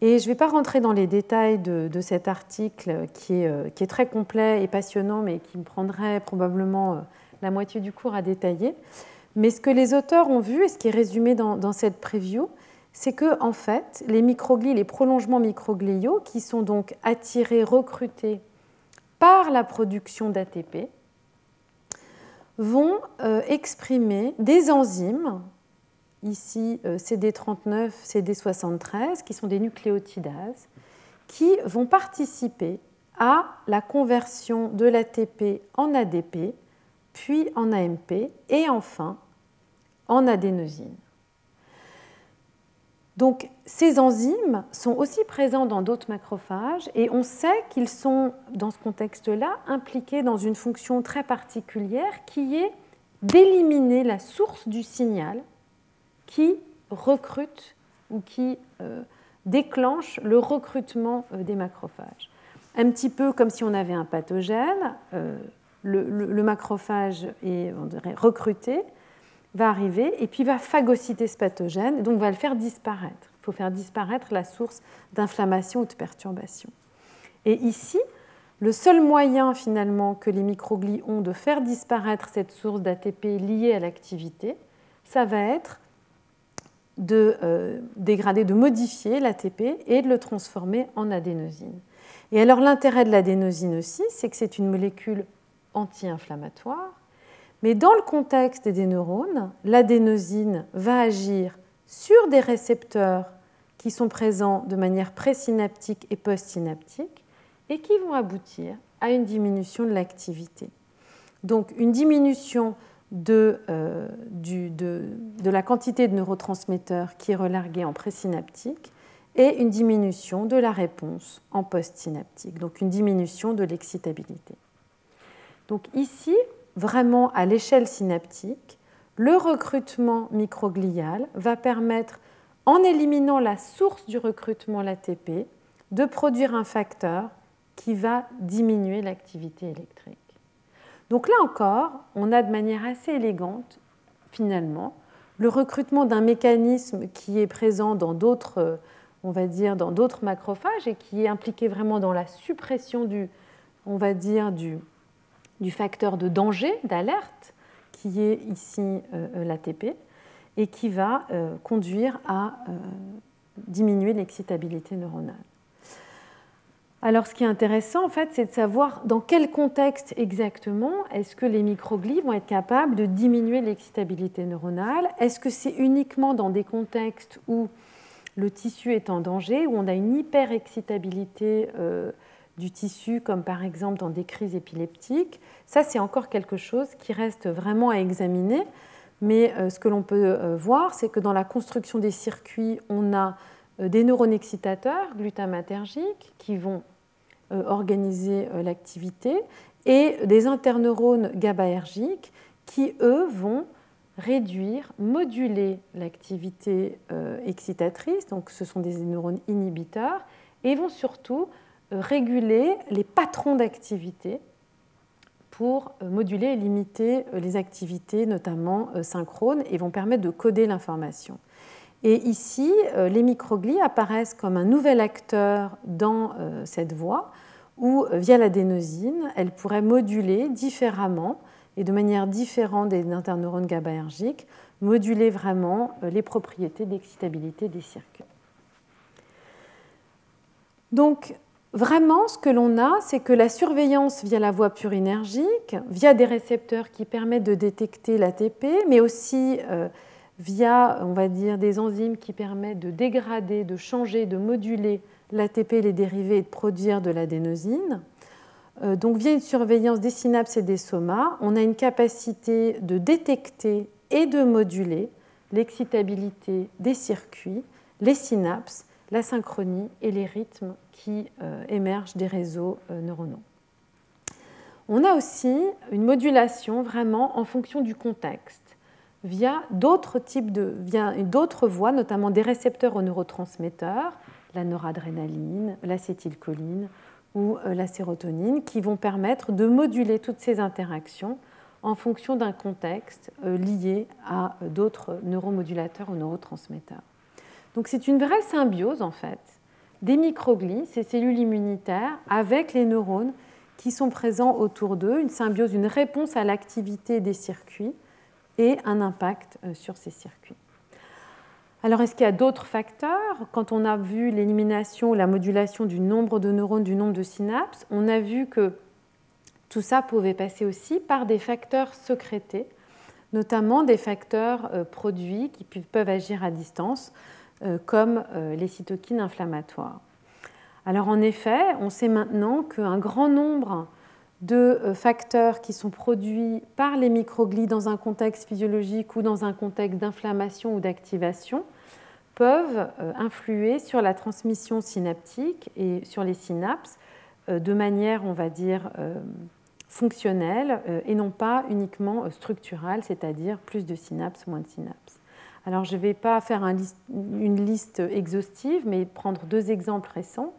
Et 0.00 0.18
je 0.18 0.24
ne 0.24 0.32
vais 0.32 0.34
pas 0.36 0.48
rentrer 0.48 0.80
dans 0.80 0.92
les 0.92 1.06
détails 1.06 1.58
de, 1.58 2.00
cet 2.00 2.28
article 2.28 3.06
qui 3.14 3.34
est, 3.34 3.74
qui 3.74 3.84
est, 3.84 3.86
très 3.86 4.06
complet 4.06 4.62
et 4.62 4.66
passionnant, 4.66 5.22
mais 5.22 5.38
qui 5.38 5.56
me 5.56 5.62
prendrait 5.62 6.20
probablement 6.20 7.04
la 7.40 7.50
moitié 7.50 7.80
du 7.80 7.92
cours 7.92 8.14
à 8.14 8.20
détailler. 8.20 8.74
Mais 9.36 9.50
ce 9.50 9.60
que 9.60 9.70
les 9.70 9.94
auteurs 9.94 10.28
ont 10.30 10.40
vu, 10.40 10.64
et 10.64 10.68
ce 10.68 10.78
qui 10.78 10.88
est 10.88 10.92
résumé 10.92 11.34
dans, 11.34 11.72
cette 11.72 12.00
preview, 12.00 12.48
c'est 12.92 13.12
que 13.12 13.40
en 13.42 13.52
fait, 13.52 14.04
les 14.06 14.22
microglies, 14.22 14.74
les 14.74 14.84
prolongements 14.84 15.40
microgliaux, 15.40 16.20
qui 16.24 16.40
sont 16.40 16.62
donc 16.62 16.94
attirés, 17.02 17.64
recrutés 17.64 18.40
par 19.24 19.50
la 19.50 19.64
production 19.64 20.28
d'ATP, 20.28 20.90
vont 22.58 23.00
euh, 23.22 23.40
exprimer 23.48 24.34
des 24.38 24.70
enzymes, 24.70 25.40
ici 26.22 26.78
euh, 26.84 26.98
CD39, 26.98 27.90
CD73, 28.04 29.24
qui 29.24 29.32
sont 29.32 29.46
des 29.46 29.60
nucléotidases, 29.60 30.68
qui 31.26 31.56
vont 31.64 31.86
participer 31.86 32.78
à 33.18 33.46
la 33.66 33.80
conversion 33.80 34.68
de 34.68 34.84
l'ATP 34.84 35.62
en 35.72 35.94
ADP, 35.94 36.54
puis 37.14 37.48
en 37.56 37.72
AMP, 37.72 38.30
et 38.50 38.68
enfin 38.68 39.16
en 40.06 40.26
adénosine. 40.26 40.96
Donc 43.16 43.48
ces 43.64 43.98
enzymes 43.98 44.64
sont 44.72 44.92
aussi 44.92 45.20
présents 45.28 45.66
dans 45.66 45.82
d'autres 45.82 46.10
macrophages 46.10 46.90
et 46.94 47.10
on 47.10 47.22
sait 47.22 47.64
qu'ils 47.70 47.88
sont, 47.88 48.32
dans 48.52 48.70
ce 48.70 48.78
contexte-là, 48.78 49.58
impliqués 49.66 50.22
dans 50.22 50.36
une 50.36 50.56
fonction 50.56 51.00
très 51.02 51.22
particulière 51.22 52.24
qui 52.26 52.56
est 52.56 52.72
d'éliminer 53.22 54.02
la 54.02 54.18
source 54.18 54.68
du 54.68 54.82
signal 54.82 55.40
qui 56.26 56.56
recrute 56.90 57.76
ou 58.10 58.20
qui 58.20 58.58
euh, 58.80 59.02
déclenche 59.46 60.20
le 60.22 60.38
recrutement 60.38 61.24
euh, 61.32 61.42
des 61.42 61.54
macrophages. 61.54 62.30
Un 62.76 62.90
petit 62.90 63.08
peu 63.08 63.32
comme 63.32 63.50
si 63.50 63.62
on 63.62 63.72
avait 63.72 63.94
un 63.94 64.04
pathogène, 64.04 64.96
euh, 65.14 65.38
le, 65.82 66.42
macrophage 66.42 67.26
est 67.44 67.72
recruté, 68.16 68.80
va 69.54 69.68
arriver 69.68 70.12
et 70.22 70.26
puis 70.26 70.44
va 70.44 70.58
phagocyter 70.58 71.26
ce 71.26 71.36
pathogène, 71.36 72.02
donc 72.02 72.18
va 72.18 72.30
le 72.30 72.36
faire 72.36 72.56
disparaître. 72.56 73.30
Il 73.40 73.44
faut 73.44 73.52
faire 73.52 73.70
disparaître 73.70 74.28
la 74.32 74.44
source 74.44 74.82
d'inflammation 75.12 75.80
ou 75.80 75.84
de 75.84 75.94
perturbation. 75.94 76.70
Et 77.44 77.54
ici, 77.54 78.00
le 78.60 78.72
seul 78.72 79.02
moyen 79.02 79.54
finalement 79.54 80.14
que 80.14 80.30
les 80.30 80.42
microglies 80.42 81.02
ont 81.06 81.20
de 81.20 81.32
faire 81.32 81.60
disparaître 81.60 82.28
cette 82.32 82.50
source 82.50 82.80
d'ATP 82.80 83.24
liée 83.24 83.74
à 83.74 83.78
l'activité, 83.78 84.56
ça 85.04 85.24
va 85.24 85.40
être 85.40 85.80
de 86.96 87.36
euh, 87.42 87.80
dégrader, 87.96 88.44
de 88.44 88.54
modifier 88.54 89.20
l'ATP 89.20 89.78
et 89.86 90.02
de 90.02 90.08
le 90.08 90.18
transformer 90.18 90.86
en 90.96 91.10
adénosine. 91.10 91.78
Et 92.32 92.40
alors 92.40 92.60
l'intérêt 92.60 93.04
de 93.04 93.10
l'adénosine 93.10 93.76
aussi, 93.76 94.02
c'est 94.10 94.28
que 94.28 94.36
c'est 94.36 94.58
une 94.58 94.70
molécule 94.70 95.26
anti-inflammatoire 95.74 96.92
mais 97.64 97.74
dans 97.74 97.94
le 97.94 98.02
contexte 98.02 98.68
des 98.68 98.84
neurones, 98.84 99.50
l'adénosine 99.64 100.66
va 100.74 101.00
agir 101.00 101.58
sur 101.86 102.28
des 102.28 102.40
récepteurs 102.40 103.24
qui 103.78 103.90
sont 103.90 104.08
présents 104.08 104.66
de 104.68 104.76
manière 104.76 105.12
présynaptique 105.12 106.06
et 106.10 106.16
postsynaptique 106.16 107.24
et 107.70 107.78
qui 107.78 107.96
vont 108.00 108.12
aboutir 108.12 108.76
à 109.00 109.12
une 109.12 109.24
diminution 109.24 109.84
de 109.84 109.92
l'activité. 109.92 110.68
Donc 111.42 111.72
une 111.78 111.90
diminution 111.90 112.74
de, 113.12 113.62
euh, 113.70 114.08
la 115.42 115.62
quantité 115.62 116.06
de 116.06 116.14
neurotransmetteurs 116.14 117.16
qui 117.16 117.32
est 117.32 117.36
relarguée 117.36 117.86
en 117.86 117.94
présynaptique 117.94 118.92
et 119.36 119.56
une 119.56 119.70
diminution 119.70 120.44
de 120.44 120.56
la 120.56 120.70
réponse 120.70 121.40
en 121.50 121.64
postsynaptique, 121.64 122.58
donc 122.58 122.82
une 122.82 122.90
diminution 122.90 123.54
de 123.54 123.64
l'excitabilité. 123.64 124.54
Donc 125.68 125.86
ici, 125.94 126.36
vraiment 126.76 127.30
à 127.32 127.46
l'échelle 127.46 127.86
synaptique, 127.86 128.78
le 129.16 129.36
recrutement 129.36 130.28
microglial 130.32 131.28
va 131.34 131.56
permettre, 131.56 132.18
en 132.66 132.78
éliminant 132.82 133.38
la 133.38 133.56
source 133.56 134.06
du 134.06 134.18
recrutement, 134.18 134.82
l'ATP, 134.82 135.46
de 135.92 136.04
produire 136.04 136.54
un 136.54 136.64
facteur 136.64 137.30
qui 137.76 137.94
va 137.94 138.26
diminuer 138.40 139.02
l'activité 139.02 139.66
électrique. 139.66 140.18
Donc 141.10 141.28
là 141.28 141.34
encore, 141.42 141.92
on 142.14 142.32
a 142.32 142.42
de 142.42 142.50
manière 142.50 142.84
assez 142.84 143.12
élégante, 143.12 143.78
finalement, 144.32 144.96
le 145.38 145.48
recrutement 145.48 146.04
d'un 146.04 146.20
mécanisme 146.20 147.08
qui 147.12 147.38
est 147.38 147.46
présent 147.46 147.94
dans 147.94 148.14
d'autres, 148.14 148.78
on 149.22 149.30
va 149.30 149.46
dire, 149.46 149.76
dans 149.76 149.90
d'autres 149.90 150.24
macrophages 150.24 150.86
et 150.86 150.94
qui 150.94 151.24
est 151.24 151.28
impliqué 151.28 151.68
vraiment 151.68 152.00
dans 152.00 152.12
la 152.12 152.26
suppression 152.26 153.04
du, 153.04 153.28
on 153.86 153.96
va 153.96 154.14
dire, 154.14 154.52
du, 154.52 154.78
du 155.60 155.70
facteur 155.70 156.16
de 156.16 156.28
danger, 156.28 156.72
d'alerte, 156.84 157.54
qui 157.92 158.20
est 158.20 158.40
ici 158.50 158.80
euh, 158.80 159.00
euh, 159.36 159.44
l'ATP, 159.44 159.96
et 160.56 160.66
qui 160.66 160.88
va 160.88 161.22
euh, 161.30 161.56
conduire 161.62 162.20
à 162.26 162.54
diminuer 163.56 164.12
l'excitabilité 164.12 164.96
neuronale. 164.96 165.34
Alors, 167.02 167.26
ce 167.26 167.34
qui 167.34 167.44
est 167.44 167.46
intéressant, 167.46 168.04
en 168.04 168.08
fait, 168.08 168.30
c'est 168.32 168.46
de 168.46 168.52
savoir 168.52 169.02
dans 169.04 169.20
quel 169.20 169.50
contexte 169.50 170.14
exactement 170.16 170.92
est-ce 171.12 171.36
que 171.36 171.44
les 171.44 171.62
microglies 171.62 172.20
vont 172.22 172.32
être 172.32 172.46
capables 172.46 172.94
de 172.94 173.04
diminuer 173.04 173.60
l'excitabilité 173.60 174.44
neuronale. 174.44 175.08
Est-ce 175.18 175.38
que 175.38 175.50
c'est 175.50 175.74
uniquement 175.76 176.34
dans 176.34 176.50
des 176.50 176.64
contextes 176.64 177.40
où 177.46 177.68
le 178.36 178.50
tissu 178.50 178.94
est 178.94 179.10
en 179.10 179.20
danger, 179.20 179.66
où 179.66 179.76
on 179.76 179.86
a 179.86 179.92
une 179.92 180.16
hyperexcitabilité 180.16 181.68
du 182.58 182.70
tissu, 182.70 183.20
comme 183.20 183.42
par 183.42 183.64
exemple 183.64 183.98
dans 183.98 184.10
des 184.10 184.24
crises 184.24 184.54
épileptiques 184.54 185.40
Ça, 185.66 185.82
c'est 185.82 185.98
encore 185.98 186.28
quelque 186.28 186.56
chose 186.56 186.88
qui 186.98 187.12
reste 187.12 187.48
vraiment 187.48 187.90
à 187.90 187.96
examiner. 187.96 188.62
Mais 189.20 189.54
euh, 189.54 189.70
ce 189.70 189.78
que 189.78 189.88
l'on 189.88 190.02
peut 190.02 190.24
euh, 190.24 190.56
voir, 190.56 190.94
c'est 190.94 191.08
que 191.08 191.20
dans 191.20 191.32
la 191.32 191.44
construction 191.44 191.98
des 191.98 192.10
circuits, 192.10 192.80
on 192.88 193.14
a 193.14 193.36
des 193.80 194.04
neurones 194.04 194.32
excitateurs 194.32 195.16
glutamatergiques 195.16 196.32
qui 196.38 196.56
vont 196.56 196.82
euh, 197.52 197.62
organiser 197.66 198.48
euh, 198.54 198.62
l'activité, 198.62 199.38
et 199.84 200.16
des 200.24 200.46
interneurones 200.46 201.30
GABAergiques 201.34 202.32
qui, 202.64 202.94
eux, 203.02 203.28
vont 203.28 203.66
réduire, 204.16 204.90
moduler 204.98 205.78
l'activité 205.94 206.98
euh, 207.12 207.38
excitatrice, 207.44 208.28
donc 208.28 208.48
ce 208.48 208.64
sont 208.64 208.80
des 208.80 208.96
neurones 208.96 209.40
inhibiteurs, 209.46 210.22
et 210.62 210.74
vont 210.74 210.88
surtout 210.88 211.48
réguler 211.90 212.76
les 212.90 213.04
patrons 213.04 213.56
d'activité 213.56 214.40
pour 215.50 215.92
moduler 216.02 216.48
et 216.48 216.56
limiter 216.56 217.24
les 217.32 217.56
activités, 217.56 218.26
notamment 218.26 218.88
synchrones, 219.02 219.62
et 219.70 219.78
vont 219.78 219.90
permettre 219.90 220.22
de 220.22 220.30
coder 220.30 220.66
l'information. 220.66 221.38
Et 222.02 222.16
ici, 222.28 222.72
les 222.96 223.22
microglies 223.22 223.80
apparaissent 223.80 224.34
comme 224.34 224.56
un 224.56 224.64
nouvel 224.64 225.00
acteur 225.00 225.76
dans 225.84 226.32
cette 226.64 226.92
voie 226.92 227.30
où, 227.76 228.04
euh, 228.04 228.18
via 228.18 228.38
l'adénosine, 228.38 229.32
elle 229.36 229.50
pourrait 229.50 229.82
moduler 229.82 230.48
différemment 230.48 231.40
et 231.76 231.84
de 231.84 231.92
manière 231.92 232.26
différente 232.26 232.88
des 232.88 233.10
interneurones 233.12 233.66
GABAergiques, 233.66 234.46
moduler 234.80 235.30
vraiment 235.30 235.92
euh, 236.02 236.10
les 236.10 236.22
propriétés 236.22 236.86
d'excitabilité 236.86 237.68
des 237.68 237.80
circuits. 237.80 238.24
Donc, 240.92 241.34
vraiment, 241.74 242.28
ce 242.28 242.38
que 242.38 242.48
l'on 242.48 242.78
a, 242.78 243.00
c'est 243.00 243.20
que 243.20 243.32
la 243.32 243.48
surveillance 243.48 244.24
via 244.24 244.38
la 244.38 244.52
voie 244.52 244.70
purinergique, 244.70 245.76
via 245.90 246.14
des 246.14 246.24
récepteurs 246.24 246.90
qui 246.90 247.04
permettent 247.04 247.44
de 247.44 247.54
détecter 247.54 248.16
l'ATP, 248.16 248.64
mais 248.88 249.00
aussi 249.00 249.58
euh, 249.68 249.88
via, 250.38 251.00
des 251.58 251.78
enzymes 251.78 252.16
qui 252.16 252.32
permettent 252.32 252.78
de 252.78 252.90
dégrader, 252.90 253.64
de 253.64 253.76
changer, 253.76 254.24
de 254.24 254.36
moduler 254.36 255.00
l'ATP, 255.32 255.72
les 255.82 255.92
dérivés 255.92 256.38
et 256.38 256.42
de 256.42 256.46
produire 256.46 257.00
de 257.00 257.10
l'adénosine. 257.10 258.00
Euh, 258.82 258.96
donc, 258.96 259.16
via 259.16 259.32
une 259.32 259.40
surveillance 259.40 260.00
des 260.00 260.10
synapses 260.10 260.56
et 260.56 260.62
des 260.62 260.76
somas, 260.76 261.36
on 261.40 261.56
a 261.56 261.60
une 261.60 261.74
capacité 261.74 262.76
de 262.80 262.98
détecter 262.98 263.88
et 264.10 264.26
de 264.26 264.42
moduler 264.44 265.08
l'excitabilité 265.52 266.68
des 266.78 266.94
circuits, 266.94 267.62
les 268.00 268.14
synapses, 268.14 268.86
la 269.14 269.22
synchronie 269.22 269.88
et 270.02 270.10
les 270.10 270.26
rythmes 270.26 270.74
qui 270.90 271.30
euh, 271.40 271.64
émergent 271.68 272.16
des 272.16 272.26
réseaux 272.26 272.78
euh, 272.90 273.00
neuronaux. 273.00 273.42
On 274.88 275.04
a 275.04 275.14
aussi 275.14 275.56
une 275.92 276.04
modulation 276.04 276.82
vraiment 276.82 277.38
en 277.38 277.44
fonction 277.44 277.80
du 277.80 277.94
contexte 277.94 278.76
via 279.22 279.62
d'autres 279.70 280.18
types 280.18 280.50
de, 280.50 280.74
via 280.80 281.12
d'autres 281.22 281.68
voies, 281.68 281.92
notamment 281.92 282.30
des 282.30 282.42
récepteurs 282.42 282.96
aux 282.96 283.02
neurotransmetteurs, 283.02 284.14
la 284.52 284.64
noradrénaline, 284.64 285.76
l'acétylcholine 285.84 286.88
ou 287.36 287.56
euh, 287.64 287.72
la 287.72 287.86
sérotonine, 287.86 288.64
qui 288.64 288.80
vont 288.80 288.96
permettre 288.96 289.52
de 289.52 289.68
moduler 289.68 290.18
toutes 290.18 290.40
ces 290.40 290.58
interactions 290.58 291.38
en 291.84 291.94
fonction 291.94 292.34
d'un 292.34 292.52
contexte 292.52 293.30
lié 293.44 294.08
à 294.26 294.56
d'autres 294.62 295.20
neuromodulateurs 295.22 296.08
ou 296.10 296.16
neurotransmetteurs. 296.16 297.02
Donc 297.74 297.88
c'est 297.88 298.08
une 298.08 298.18
vraie 298.18 298.42
symbiose 298.42 299.02
en 299.02 299.10
fait 299.10 299.38
des 300.02 300.16
microglies, 300.18 300.84
ces 300.86 301.02
cellules 301.02 301.38
immunitaires, 301.38 302.18
avec 302.28 302.74
les 302.74 302.84
neurones 302.84 303.32
qui 303.78 303.90
sont 303.90 304.10
présents 304.10 304.54
autour 304.54 304.96
d'eux, 304.96 305.18
une 305.18 305.30
symbiose, 305.30 305.72
une 305.72 305.86
réponse 305.86 306.36
à 306.36 306.44
l'activité 306.44 307.20
des 307.20 307.32
circuits 307.32 307.94
et 308.58 308.76
un 308.84 309.00
impact 309.00 309.58
sur 309.72 309.96
ces 309.96 310.10
circuits. 310.10 310.56
Alors, 311.82 312.00
est-ce 312.00 312.14
qu'il 312.14 312.24
y 312.24 312.28
a 312.28 312.32
d'autres 312.32 312.66
facteurs? 312.66 313.46
Quand 313.52 313.72
on 313.72 313.84
a 313.84 313.96
vu 313.96 314.30
l'élimination 314.30 315.10
ou 315.10 315.14
la 315.14 315.26
modulation 315.26 315.86
du 315.86 316.00
nombre 316.00 316.38
de 316.38 316.50
neurones, 316.50 316.84
du 316.84 316.96
nombre 316.96 317.12
de 317.12 317.22
synapses, 317.22 317.86
on 317.90 318.08
a 318.08 318.20
vu 318.20 318.46
que 318.46 318.72
tout 319.68 319.82
ça 319.82 320.02
pouvait 320.02 320.34
passer 320.34 320.64
aussi 320.64 321.00
par 321.00 321.26
des 321.26 321.38
facteurs 321.38 321.92
sécrétés, 321.92 322.66
notamment 323.32 323.82
des 323.82 323.96
facteurs 323.96 324.70
euh, 324.72 324.84
produits 324.84 325.50
qui 325.50 325.64
peuvent 325.64 326.08
agir 326.08 326.44
à 326.44 326.50
distance, 326.50 327.12
euh, 327.12 327.43
comme 327.86 328.24
euh, 328.34 328.56
les 328.56 328.68
cytokines 328.68 329.20
inflammatoires. 329.20 330.00
Alors, 330.86 331.08
en 331.08 331.20
effet, 331.20 331.74
on 331.80 331.90
sait 331.90 332.08
maintenant 332.08 332.62
qu'un 332.62 332.98
grand 332.98 333.28
nombre 333.28 333.86
de 334.42 334.92
facteurs 334.94 335.62
qui 335.62 335.72
sont 335.72 335.88
produits 335.88 336.62
par 336.76 336.98
les 336.98 337.08
microglies 337.08 337.66
dans 337.66 337.88
un 337.88 337.96
contexte 337.96 338.46
physiologique 338.46 339.16
ou 339.16 339.22
dans 339.22 339.44
un 339.46 339.54
contexte 339.54 339.98
d'inflammation 339.98 340.74
ou 340.74 340.80
d'activation 340.80 341.64
peuvent 342.34 342.88
euh, 343.00 343.12
influer 343.16 343.78
sur 343.78 344.02
la 344.02 344.14
transmission 344.14 344.80
synaptique 344.80 345.70
et 345.76 346.04
sur 346.04 346.24
les 346.24 346.34
synapses 346.34 346.98
euh, 347.48 347.58
de 347.58 347.72
manière, 347.72 348.24
on 348.24 348.32
va 348.32 348.48
dire, 348.48 348.90
euh, 348.98 349.14
fonctionnelle 349.88 350.80
et 351.06 351.14
non 351.14 351.30
pas 351.30 351.64
uniquement 351.70 352.28
structurale, 352.28 353.04
c'est-à-dire 353.04 353.58
plus 353.58 353.86
de 353.86 353.94
synapses, 353.94 354.44
moins 354.48 354.58
de 354.58 354.66
synapses. 354.66 355.20
Alors 355.66 355.84
je 355.84 355.96
ne 355.96 356.00
vais 356.00 356.14
pas 356.14 356.40
faire 356.40 356.64
une 356.64 357.64
liste 357.64 358.00
exhaustive, 358.00 358.82
mais 358.86 359.04
prendre 359.06 359.44
deux 359.46 359.70
exemples 359.70 360.10
récents. 360.14 360.52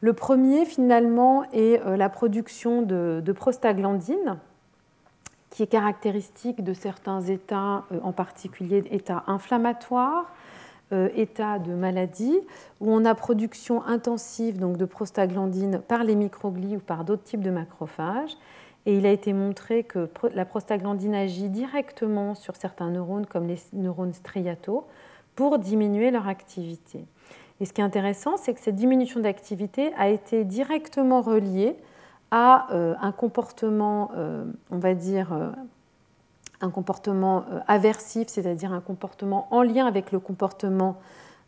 Le 0.00 0.12
premier, 0.12 0.64
finalement, 0.64 1.44
est 1.52 1.80
la 1.96 2.08
production 2.08 2.82
de, 2.82 3.32
prostaglandine, 3.32 4.38
qui 5.50 5.62
est 5.62 5.66
caractéristique 5.66 6.62
de 6.62 6.74
certains 6.74 7.22
états, 7.22 7.84
en 8.02 8.12
particulier 8.12 8.84
états 8.90 9.24
inflammatoires, 9.26 10.32
euh, 10.92 11.08
état 11.14 11.58
de 11.58 11.72
maladie, 11.72 12.38
où 12.80 12.92
on 12.92 13.06
a 13.06 13.14
production 13.14 13.82
intensive 13.86 14.58
donc, 14.58 14.76
de 14.76 14.84
prostaglandine 14.84 15.80
par 15.80 16.04
les 16.04 16.14
microglies 16.14 16.76
ou 16.76 16.80
par 16.80 17.04
d'autres 17.04 17.22
types 17.22 17.42
de 17.42 17.50
macrophages. 17.50 18.36
Et 18.86 18.96
il 18.96 19.06
a 19.06 19.10
été 19.10 19.32
montré 19.32 19.84
que 19.84 20.08
la 20.34 20.44
prostaglandine 20.44 21.14
agit 21.14 21.48
directement 21.48 22.34
sur 22.34 22.56
certains 22.56 22.90
neurones, 22.90 23.26
comme 23.26 23.46
les 23.46 23.58
neurones 23.72 24.12
striataux, 24.12 24.86
pour 25.36 25.58
diminuer 25.58 26.10
leur 26.10 26.28
activité. 26.28 27.04
Et 27.60 27.64
ce 27.64 27.72
qui 27.72 27.80
est 27.80 27.84
intéressant, 27.84 28.36
c'est 28.36 28.52
que 28.52 28.60
cette 28.60 28.76
diminution 28.76 29.20
d'activité 29.20 29.92
a 29.96 30.08
été 30.08 30.44
directement 30.44 31.22
reliée 31.22 31.76
à 32.30 32.72
euh, 32.72 32.94
un 33.00 33.12
comportement, 33.12 34.10
euh, 34.16 34.44
on 34.70 34.78
va 34.78 34.94
dire, 34.94 35.32
un 36.64 36.70
comportement 36.70 37.44
euh, 37.50 37.60
aversif, 37.68 38.28
c'est-à-dire 38.28 38.72
un 38.72 38.80
comportement 38.80 39.46
en 39.50 39.62
lien 39.62 39.86
avec 39.86 40.10
le 40.12 40.18
comportement 40.18 40.96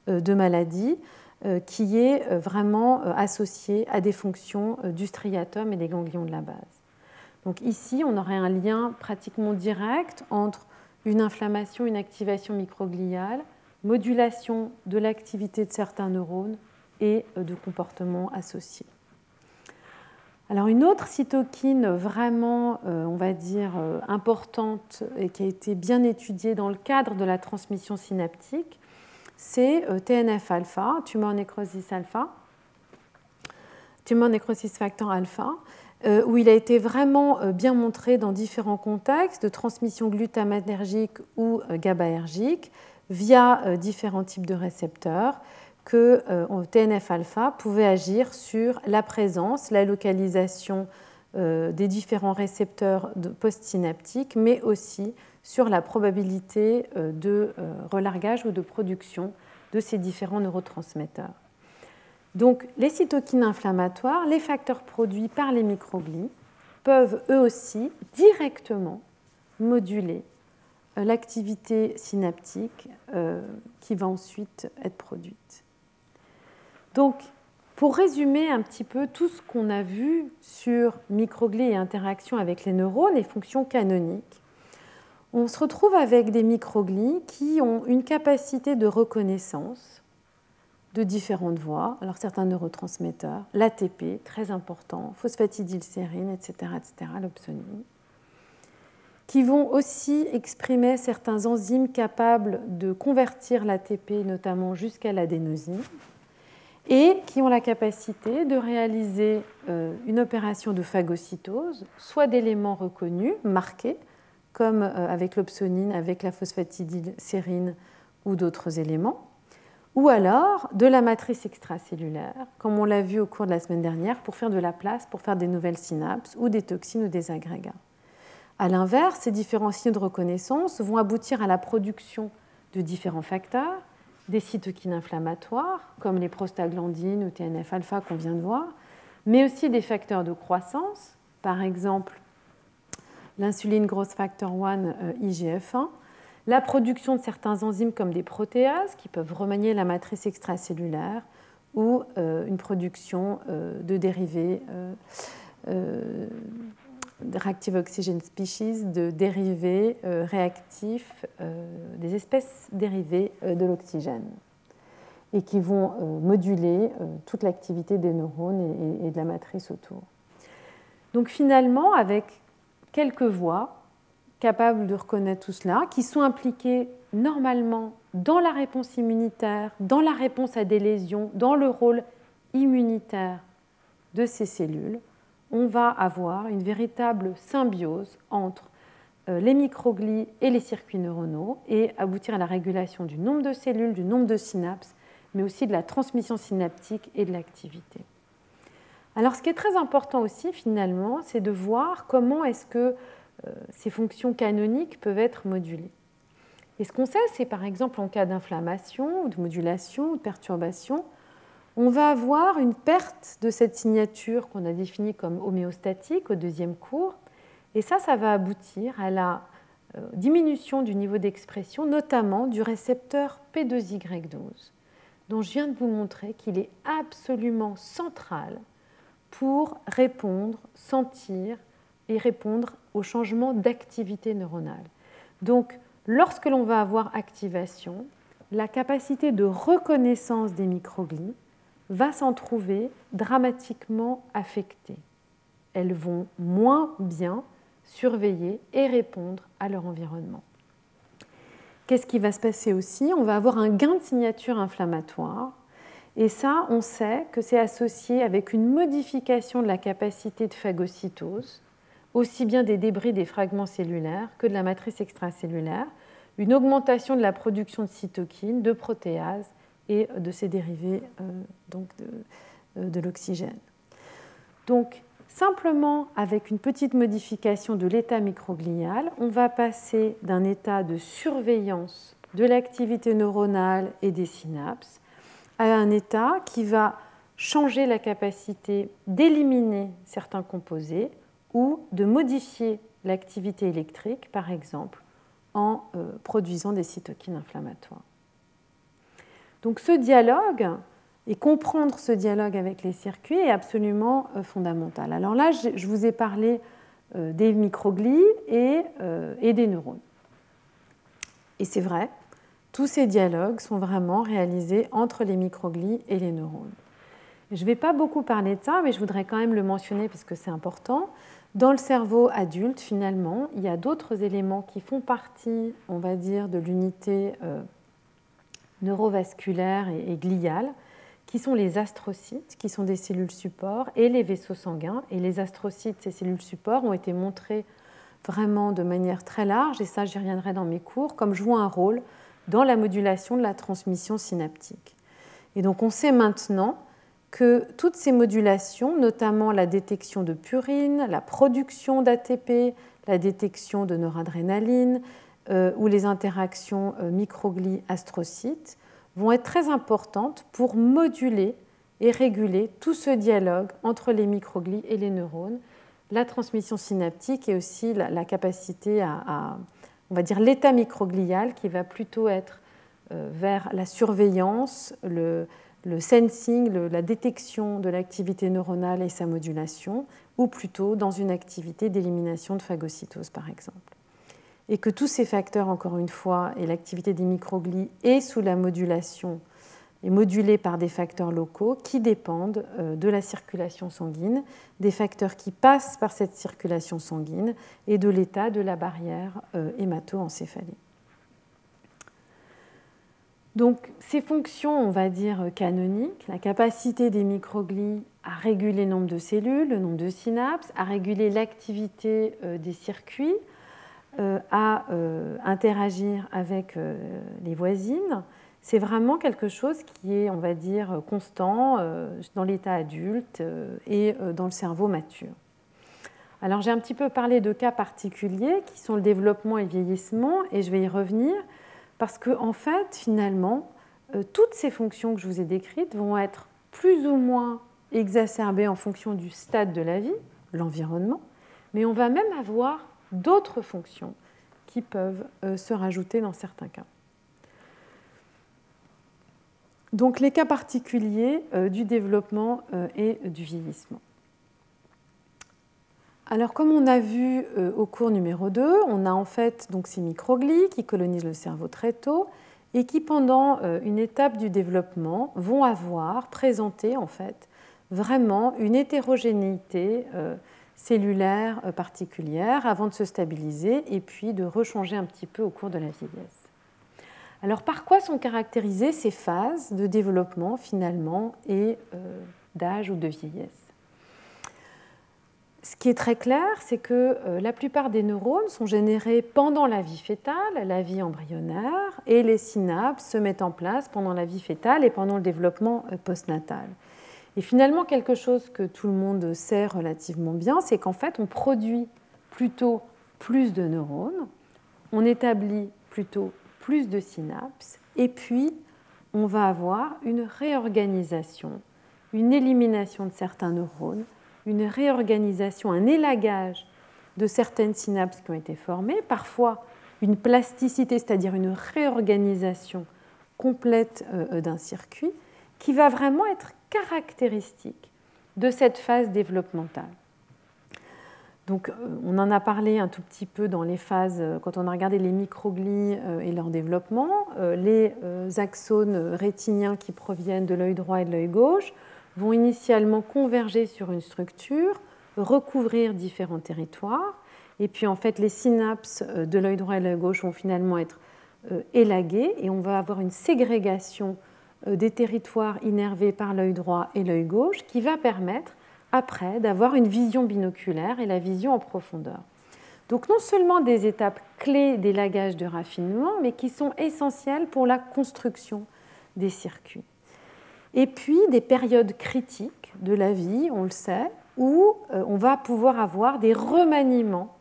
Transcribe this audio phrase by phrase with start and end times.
[0.09, 0.97] euh, de maladie,
[1.45, 6.41] euh, qui est vraiment associé à des fonctions du striatum et des ganglions de la
[6.41, 6.55] base.
[7.47, 10.67] Donc ici, on aurait un lien pratiquement direct entre
[11.05, 13.41] une inflammation, une activation microgliale,
[13.85, 16.59] modulation de l'activité de certains neurones
[17.01, 18.87] et de comportements associés.
[20.51, 25.77] Alors une autre cytokine vraiment, euh, on va dire, euh, importante et qui a été
[25.77, 28.81] bien étudiée dans le cadre de la transmission synaptique,
[29.37, 32.29] c'est euh, TNF-alpha, tumor necrosis alpha,
[34.05, 35.51] tumor necrosis factor alpha,
[36.05, 42.71] où il a été vraiment bien montré dans différents contextes de transmission glutamatergique ou GABAergique
[43.11, 45.41] via différents types de récepteurs
[45.87, 50.89] que euh, TNF-alpha pouvait agir sur la présence, la localisation
[51.37, 57.55] euh, des différents récepteurs postsynaptiques, mais aussi sur la probabilité euh, de
[57.91, 59.33] relargage ou de production
[59.73, 61.46] de ces différents neurotransmetteurs.
[62.37, 66.29] Donc les cytokines inflammatoires, les facteurs produits par les microglies,
[66.85, 69.01] peuvent eux aussi directement
[69.59, 70.23] moduler
[70.99, 73.41] euh, l'activité synaptique euh,
[73.81, 75.65] qui va ensuite être produite.
[76.95, 77.15] Donc,
[77.75, 82.67] pour résumer un petit peu tout ce qu'on a vu sur microglies et interactions avec
[82.67, 84.43] les neurones et fonctions canoniques,
[85.33, 90.03] on se retrouve avec des microglies qui ont une capacité de reconnaissance
[90.97, 91.99] de différentes voies.
[92.01, 97.83] Alors certains neurotransmetteurs, l'ATP, très important, phosphatidylsérine, etc., etc., l'opsonine,
[99.27, 105.83] qui vont aussi exprimer certains enzymes capables de convertir l'ATP, notamment jusqu'à l'adénosine,
[106.89, 113.35] et qui ont la capacité de réaliser euh, une opération de phagocytose, soit d'éléments reconnus,
[113.45, 113.99] marqués,
[114.53, 117.75] comme euh, avec l'opsonine, avec la phosphatidylsérine
[118.25, 119.29] ou d'autres éléments,
[119.97, 123.83] ou alors de la matrice extracellulaire, comme on l'a vu au cours de la semaine
[123.83, 127.09] dernière, pour faire de la place, pour faire des nouvelles synapses ou des toxines ou
[127.09, 127.73] des agrégats.
[128.59, 132.31] A l'inverse, ces différents signes de reconnaissance vont aboutir à la production
[132.75, 133.83] de différents facteurs,
[134.29, 138.67] des cytokines inflammatoires, comme les prostaglandines ou TNF-alpha qu'on vient de voir,
[139.25, 142.21] mais aussi des facteurs de croissance, par exemple
[143.39, 145.89] l'insuline growth factor 1 euh, IGF1,
[146.47, 151.23] la production de certains enzymes comme des protéases qui peuvent remanier la matrice extracellulaire
[151.75, 154.63] ou euh, une production euh, de dérivés
[155.67, 161.27] de reactive oxygen species, de dérivés réactifs,
[161.97, 164.23] des espèces dérivées de l'oxygène
[165.33, 166.91] et qui vont moduler
[167.25, 170.03] toute l'activité des neurones et de la matrice autour.
[171.15, 172.25] Donc finalement, avec
[172.93, 173.76] quelques voix
[174.41, 180.13] capables de reconnaître tout cela, qui sont impliquées normalement dans la réponse immunitaire, dans la
[180.13, 182.03] réponse à des lésions, dans le rôle
[182.55, 183.41] immunitaire
[184.15, 185.01] de ces cellules,
[185.53, 188.71] on va avoir une véritable symbiose entre
[189.29, 193.53] euh, les microglies et les circuits neuronaux et aboutir à la régulation du nombre de
[193.53, 194.95] cellules, du nombre de synapses,
[195.35, 198.01] mais aussi de la transmission synaptique et de l'activité.
[199.15, 202.95] Alors ce qui est très important aussi finalement, c'est de voir comment est-ce que
[203.71, 205.91] ces fonctions canoniques peuvent être modulées.
[206.79, 210.21] Et ce qu'on sait, c'est par exemple en cas d'inflammation ou de modulation ou de
[210.21, 211.05] perturbation,
[211.77, 216.75] on va avoir une perte de cette signature qu'on a définie comme homéostatique au deuxième
[216.75, 217.15] cours.
[217.75, 219.43] Et ça, ça va aboutir à la
[219.97, 224.73] euh, diminution du niveau d'expression, notamment du récepteur P2Y12,
[225.29, 228.59] dont je viens de vous montrer qu'il est absolument central
[229.31, 231.59] pour répondre, sentir
[232.09, 234.85] et répondre au changement d'activité neuronale.
[235.43, 238.07] Donc, lorsque l'on va avoir activation,
[238.53, 241.35] la capacité de reconnaissance des microglies
[241.91, 244.99] va s'en trouver dramatiquement affectée.
[245.75, 247.45] Elles vont moins bien
[247.85, 250.43] surveiller et répondre à leur environnement.
[251.87, 253.13] Qu'est-ce qui va se passer aussi?
[253.17, 255.53] On va avoir un gain de signature inflammatoire
[256.17, 261.61] et ça, on sait que c'est associé avec une modification de la capacité de phagocytose,
[262.17, 265.87] aussi bien des débris des fragments cellulaires que de la matrice extracellulaire,
[266.39, 269.53] une augmentation de la production de cytokines, de protéases
[269.91, 273.59] et de ces dérivés euh, donc euh, de l'oxygène.
[274.67, 280.97] Donc, simplement avec une petite modification de l'état microglial, on va passer d'un état de
[280.97, 285.03] surveillance de l'activité neuronale et des synapses
[285.59, 286.99] à un état qui va
[287.37, 291.11] changer la capacité d'éliminer certains composés
[291.57, 295.03] ou de modifier l'activité électrique, par exemple,
[295.55, 298.03] en euh, produisant des cytokines inflammatoires.
[299.63, 300.69] Donc ce dialogue
[301.27, 305.15] et comprendre ce dialogue avec les circuits est absolument euh, fondamental.
[305.15, 306.61] Alors là, je vous ai parlé
[307.15, 308.83] euh, des microglies et,
[309.41, 310.01] et des neurones.
[311.59, 312.11] Et c'est vrai,
[312.73, 316.75] tous ces dialogues sont vraiment réalisés entre les microglies et les neurones.
[317.51, 320.09] Je ne vais pas beaucoup parler de ça, mais je voudrais quand même le mentionner
[320.09, 321.09] parce que c'est important.
[321.57, 326.15] Dans le cerveau adulte, finalement, il y a d'autres éléments qui font partie, on va
[326.15, 327.63] dire, de l'unité euh,
[328.83, 330.69] neurovasculaire et, gliale,
[331.25, 335.03] qui sont les astrocytes, qui sont des cellules supports, et les vaisseaux sanguins.
[335.11, 337.65] Et les astrocytes, ces cellules supports, ont été montrés
[338.27, 341.69] vraiment de manière très large, et ça, j'y reviendrai dans mes cours, comme jouant un
[341.69, 342.03] rôle
[342.49, 344.95] dans la modulation de la transmission synaptique.
[345.55, 346.77] Et donc on sait maintenant
[347.31, 352.75] que toutes ces modulations, notamment la détection de purine, la production d'ATP,
[353.07, 355.01] la détection de noradrénaline
[355.51, 358.79] euh, ou les interactions euh, microglie-astrocytes,
[359.17, 361.55] vont être très importantes pour moduler
[362.01, 365.59] et réguler tout ce dialogue entre les microglies et les neurones,
[366.11, 369.57] la transmission synaptique et aussi la, capacité à,
[370.11, 372.61] on va dire, l'état microglial qui va plutôt être
[373.13, 375.47] euh, vers la surveillance, le,
[376.01, 380.07] sensing, la détection de l'activité neuronale et sa modulation,
[380.37, 383.95] ou plutôt dans une activité d'élimination de phagocytose, par exemple.
[384.69, 388.57] Et que tous ces facteurs, encore une fois, et l'activité des microglies et sous la
[388.57, 389.41] modulation
[390.03, 394.43] est modulée par des facteurs locaux qui dépendent euh, de la circulation sanguine,
[394.81, 397.55] des facteurs qui passent par cette circulation sanguine
[397.87, 400.86] et de l'état de la barrière euh, hémato-encéphalique.
[403.57, 409.07] Donc ces fonctions, on va dire canoniques, la capacité des microglies à réguler le nombre
[409.07, 413.35] de cellules, le nombre de synapses, à réguler l'activité euh, des circuits,
[414.51, 414.87] à
[415.45, 416.79] interagir avec
[417.45, 418.23] les voisines,
[418.67, 423.77] c'est vraiment quelque chose qui est, on va dire, constant euh, dans l'état adulte euh,
[423.87, 425.31] et euh, dans le cerveau mature.
[426.43, 429.69] Alors j'ai un petit peu parlé de cas particuliers qui sont le développement et le
[429.69, 431.33] vieillissement, et je vais y revenir
[431.99, 433.73] parce que en fait, finalement,
[434.33, 437.61] toutes ces fonctions que je vous ai décrites vont être plus ou moins
[437.93, 440.15] exacerbées en fonction du stade de la vie,
[440.53, 441.21] l'environnement,
[441.75, 444.15] mais on va même avoir d'autres fonctions
[444.67, 445.25] qui peuvent
[445.57, 446.85] se rajouter dans certains cas.
[449.97, 454.01] Donc les cas particuliers euh, du développement euh, et du vieillissement.
[456.29, 459.87] Alors comme on a vu euh, au cours numéro 2, on a en fait donc
[459.87, 462.27] ces microglies qui colonisent le cerveau très tôt
[462.75, 467.49] et qui pendant une étape du développement vont avoir présenté en fait
[467.91, 470.05] vraiment une hétérogénéité
[470.75, 475.71] cellulaire particulière avant de se stabiliser et puis de rechanger un petit peu au cours
[475.71, 476.47] de la vieillesse.
[477.43, 482.21] Alors par quoi sont caractérisées ces phases de développement finalement et euh,
[482.55, 483.66] d'âge ou de vieillesse?
[485.67, 489.67] Ce qui est très clair, c'est que euh, la plupart des neurones sont générés pendant
[489.67, 494.25] la vie fétale, la vie embryonnaire, et les synapses se mettent en place pendant la
[494.25, 496.69] vie fétale et pendant le développement euh, postnatal.
[497.37, 501.27] Et finalement, quelque chose que tout le monde sait relativement bien, c'est qu'en fait, on
[501.27, 501.89] produit
[502.31, 502.83] plutôt
[503.19, 504.29] plus de neurones,
[504.93, 508.55] on établit plutôt plus de synapses, et puis
[509.15, 511.61] on va avoir une réorganisation,
[512.13, 514.05] une élimination de certains neurones,
[514.47, 516.67] une réorganisation, un élagage
[517.17, 519.65] de certaines synapses qui ont été formées, parfois
[520.03, 522.87] une plasticité, c'est-à-dire une réorganisation
[523.39, 525.11] complète euh, d'un circuit,
[525.59, 527.91] qui va vraiment être caractéristique
[528.37, 529.89] de cette phase développementale.
[531.47, 531.73] Donc, euh,
[532.05, 534.71] on en a parlé un tout petit peu dans les phases, euh, quand on a
[534.71, 537.09] regardé les microglies euh, et leur développement.
[537.39, 537.93] Les
[538.39, 541.73] axones rétiniens qui proviennent de l'œil droit et de l'œil gauche
[542.17, 544.81] vont initialement converger sur une structure,
[545.17, 547.23] recouvrir différents territoires.
[547.61, 550.79] Et puis, en fait, les synapses de l'œil droit et de l'œil gauche vont finalement
[550.79, 550.99] être
[551.75, 554.17] élaguées et on va avoir une ségrégation
[554.67, 558.53] des territoires innervés par l'œil droit et l'œil gauche qui va permettre
[558.93, 562.21] après d'avoir une vision binoculaire et la vision en profondeur.
[562.89, 567.67] Donc non seulement des étapes clés des lagages de raffinement, mais qui sont essentielles pour
[567.67, 568.65] la construction
[569.17, 569.85] des circuits.
[570.77, 575.39] Et puis des périodes critiques de la vie, on le sait, où euh, on va
[575.39, 577.35] pouvoir avoir des remaniements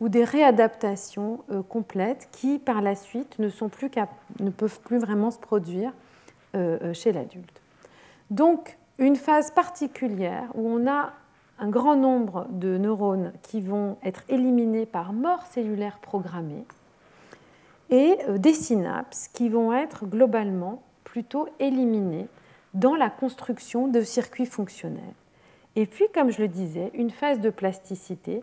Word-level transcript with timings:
ou 0.00 0.10
des 0.10 0.22
réadaptations 0.22 1.40
euh, 1.50 1.62
complètes 1.62 2.28
qui, 2.30 2.58
par 2.58 2.82
la 2.82 2.94
suite, 2.94 3.38
ne, 3.38 3.48
sont 3.48 3.70
plus 3.70 3.90
ne 4.38 4.50
peuvent 4.50 4.80
plus 4.80 4.98
vraiment 4.98 5.30
se 5.30 5.38
produire 5.38 5.92
euh, 6.54 6.92
chez 6.92 7.10
l'adulte. 7.10 7.62
Donc, 8.30 8.76
une 8.98 9.16
phase 9.16 9.50
particulière 9.50 10.44
où 10.54 10.68
on 10.68 10.86
a 10.86 11.12
un 11.58 11.70
grand 11.70 11.96
nombre 11.96 12.46
de 12.50 12.76
neurones 12.76 13.32
qui 13.42 13.62
vont 13.62 13.96
être 14.04 14.22
éliminés 14.28 14.84
par 14.84 15.14
mort 15.14 15.46
cellulaire 15.46 15.98
programmée 16.00 16.64
et 17.90 18.18
des 18.36 18.52
synapses 18.52 19.28
qui 19.28 19.48
vont 19.48 19.72
être 19.72 20.04
globalement 20.04 20.82
plutôt 21.04 21.48
éliminées 21.58 22.28
dans 22.74 22.94
la 22.94 23.10
construction 23.10 23.88
de 23.88 24.02
circuits 24.02 24.46
fonctionnels. 24.46 25.14
Et 25.76 25.86
puis, 25.86 26.06
comme 26.12 26.30
je 26.30 26.42
le 26.42 26.48
disais, 26.48 26.90
une 26.94 27.10
phase 27.10 27.40
de 27.40 27.50
plasticité 27.50 28.42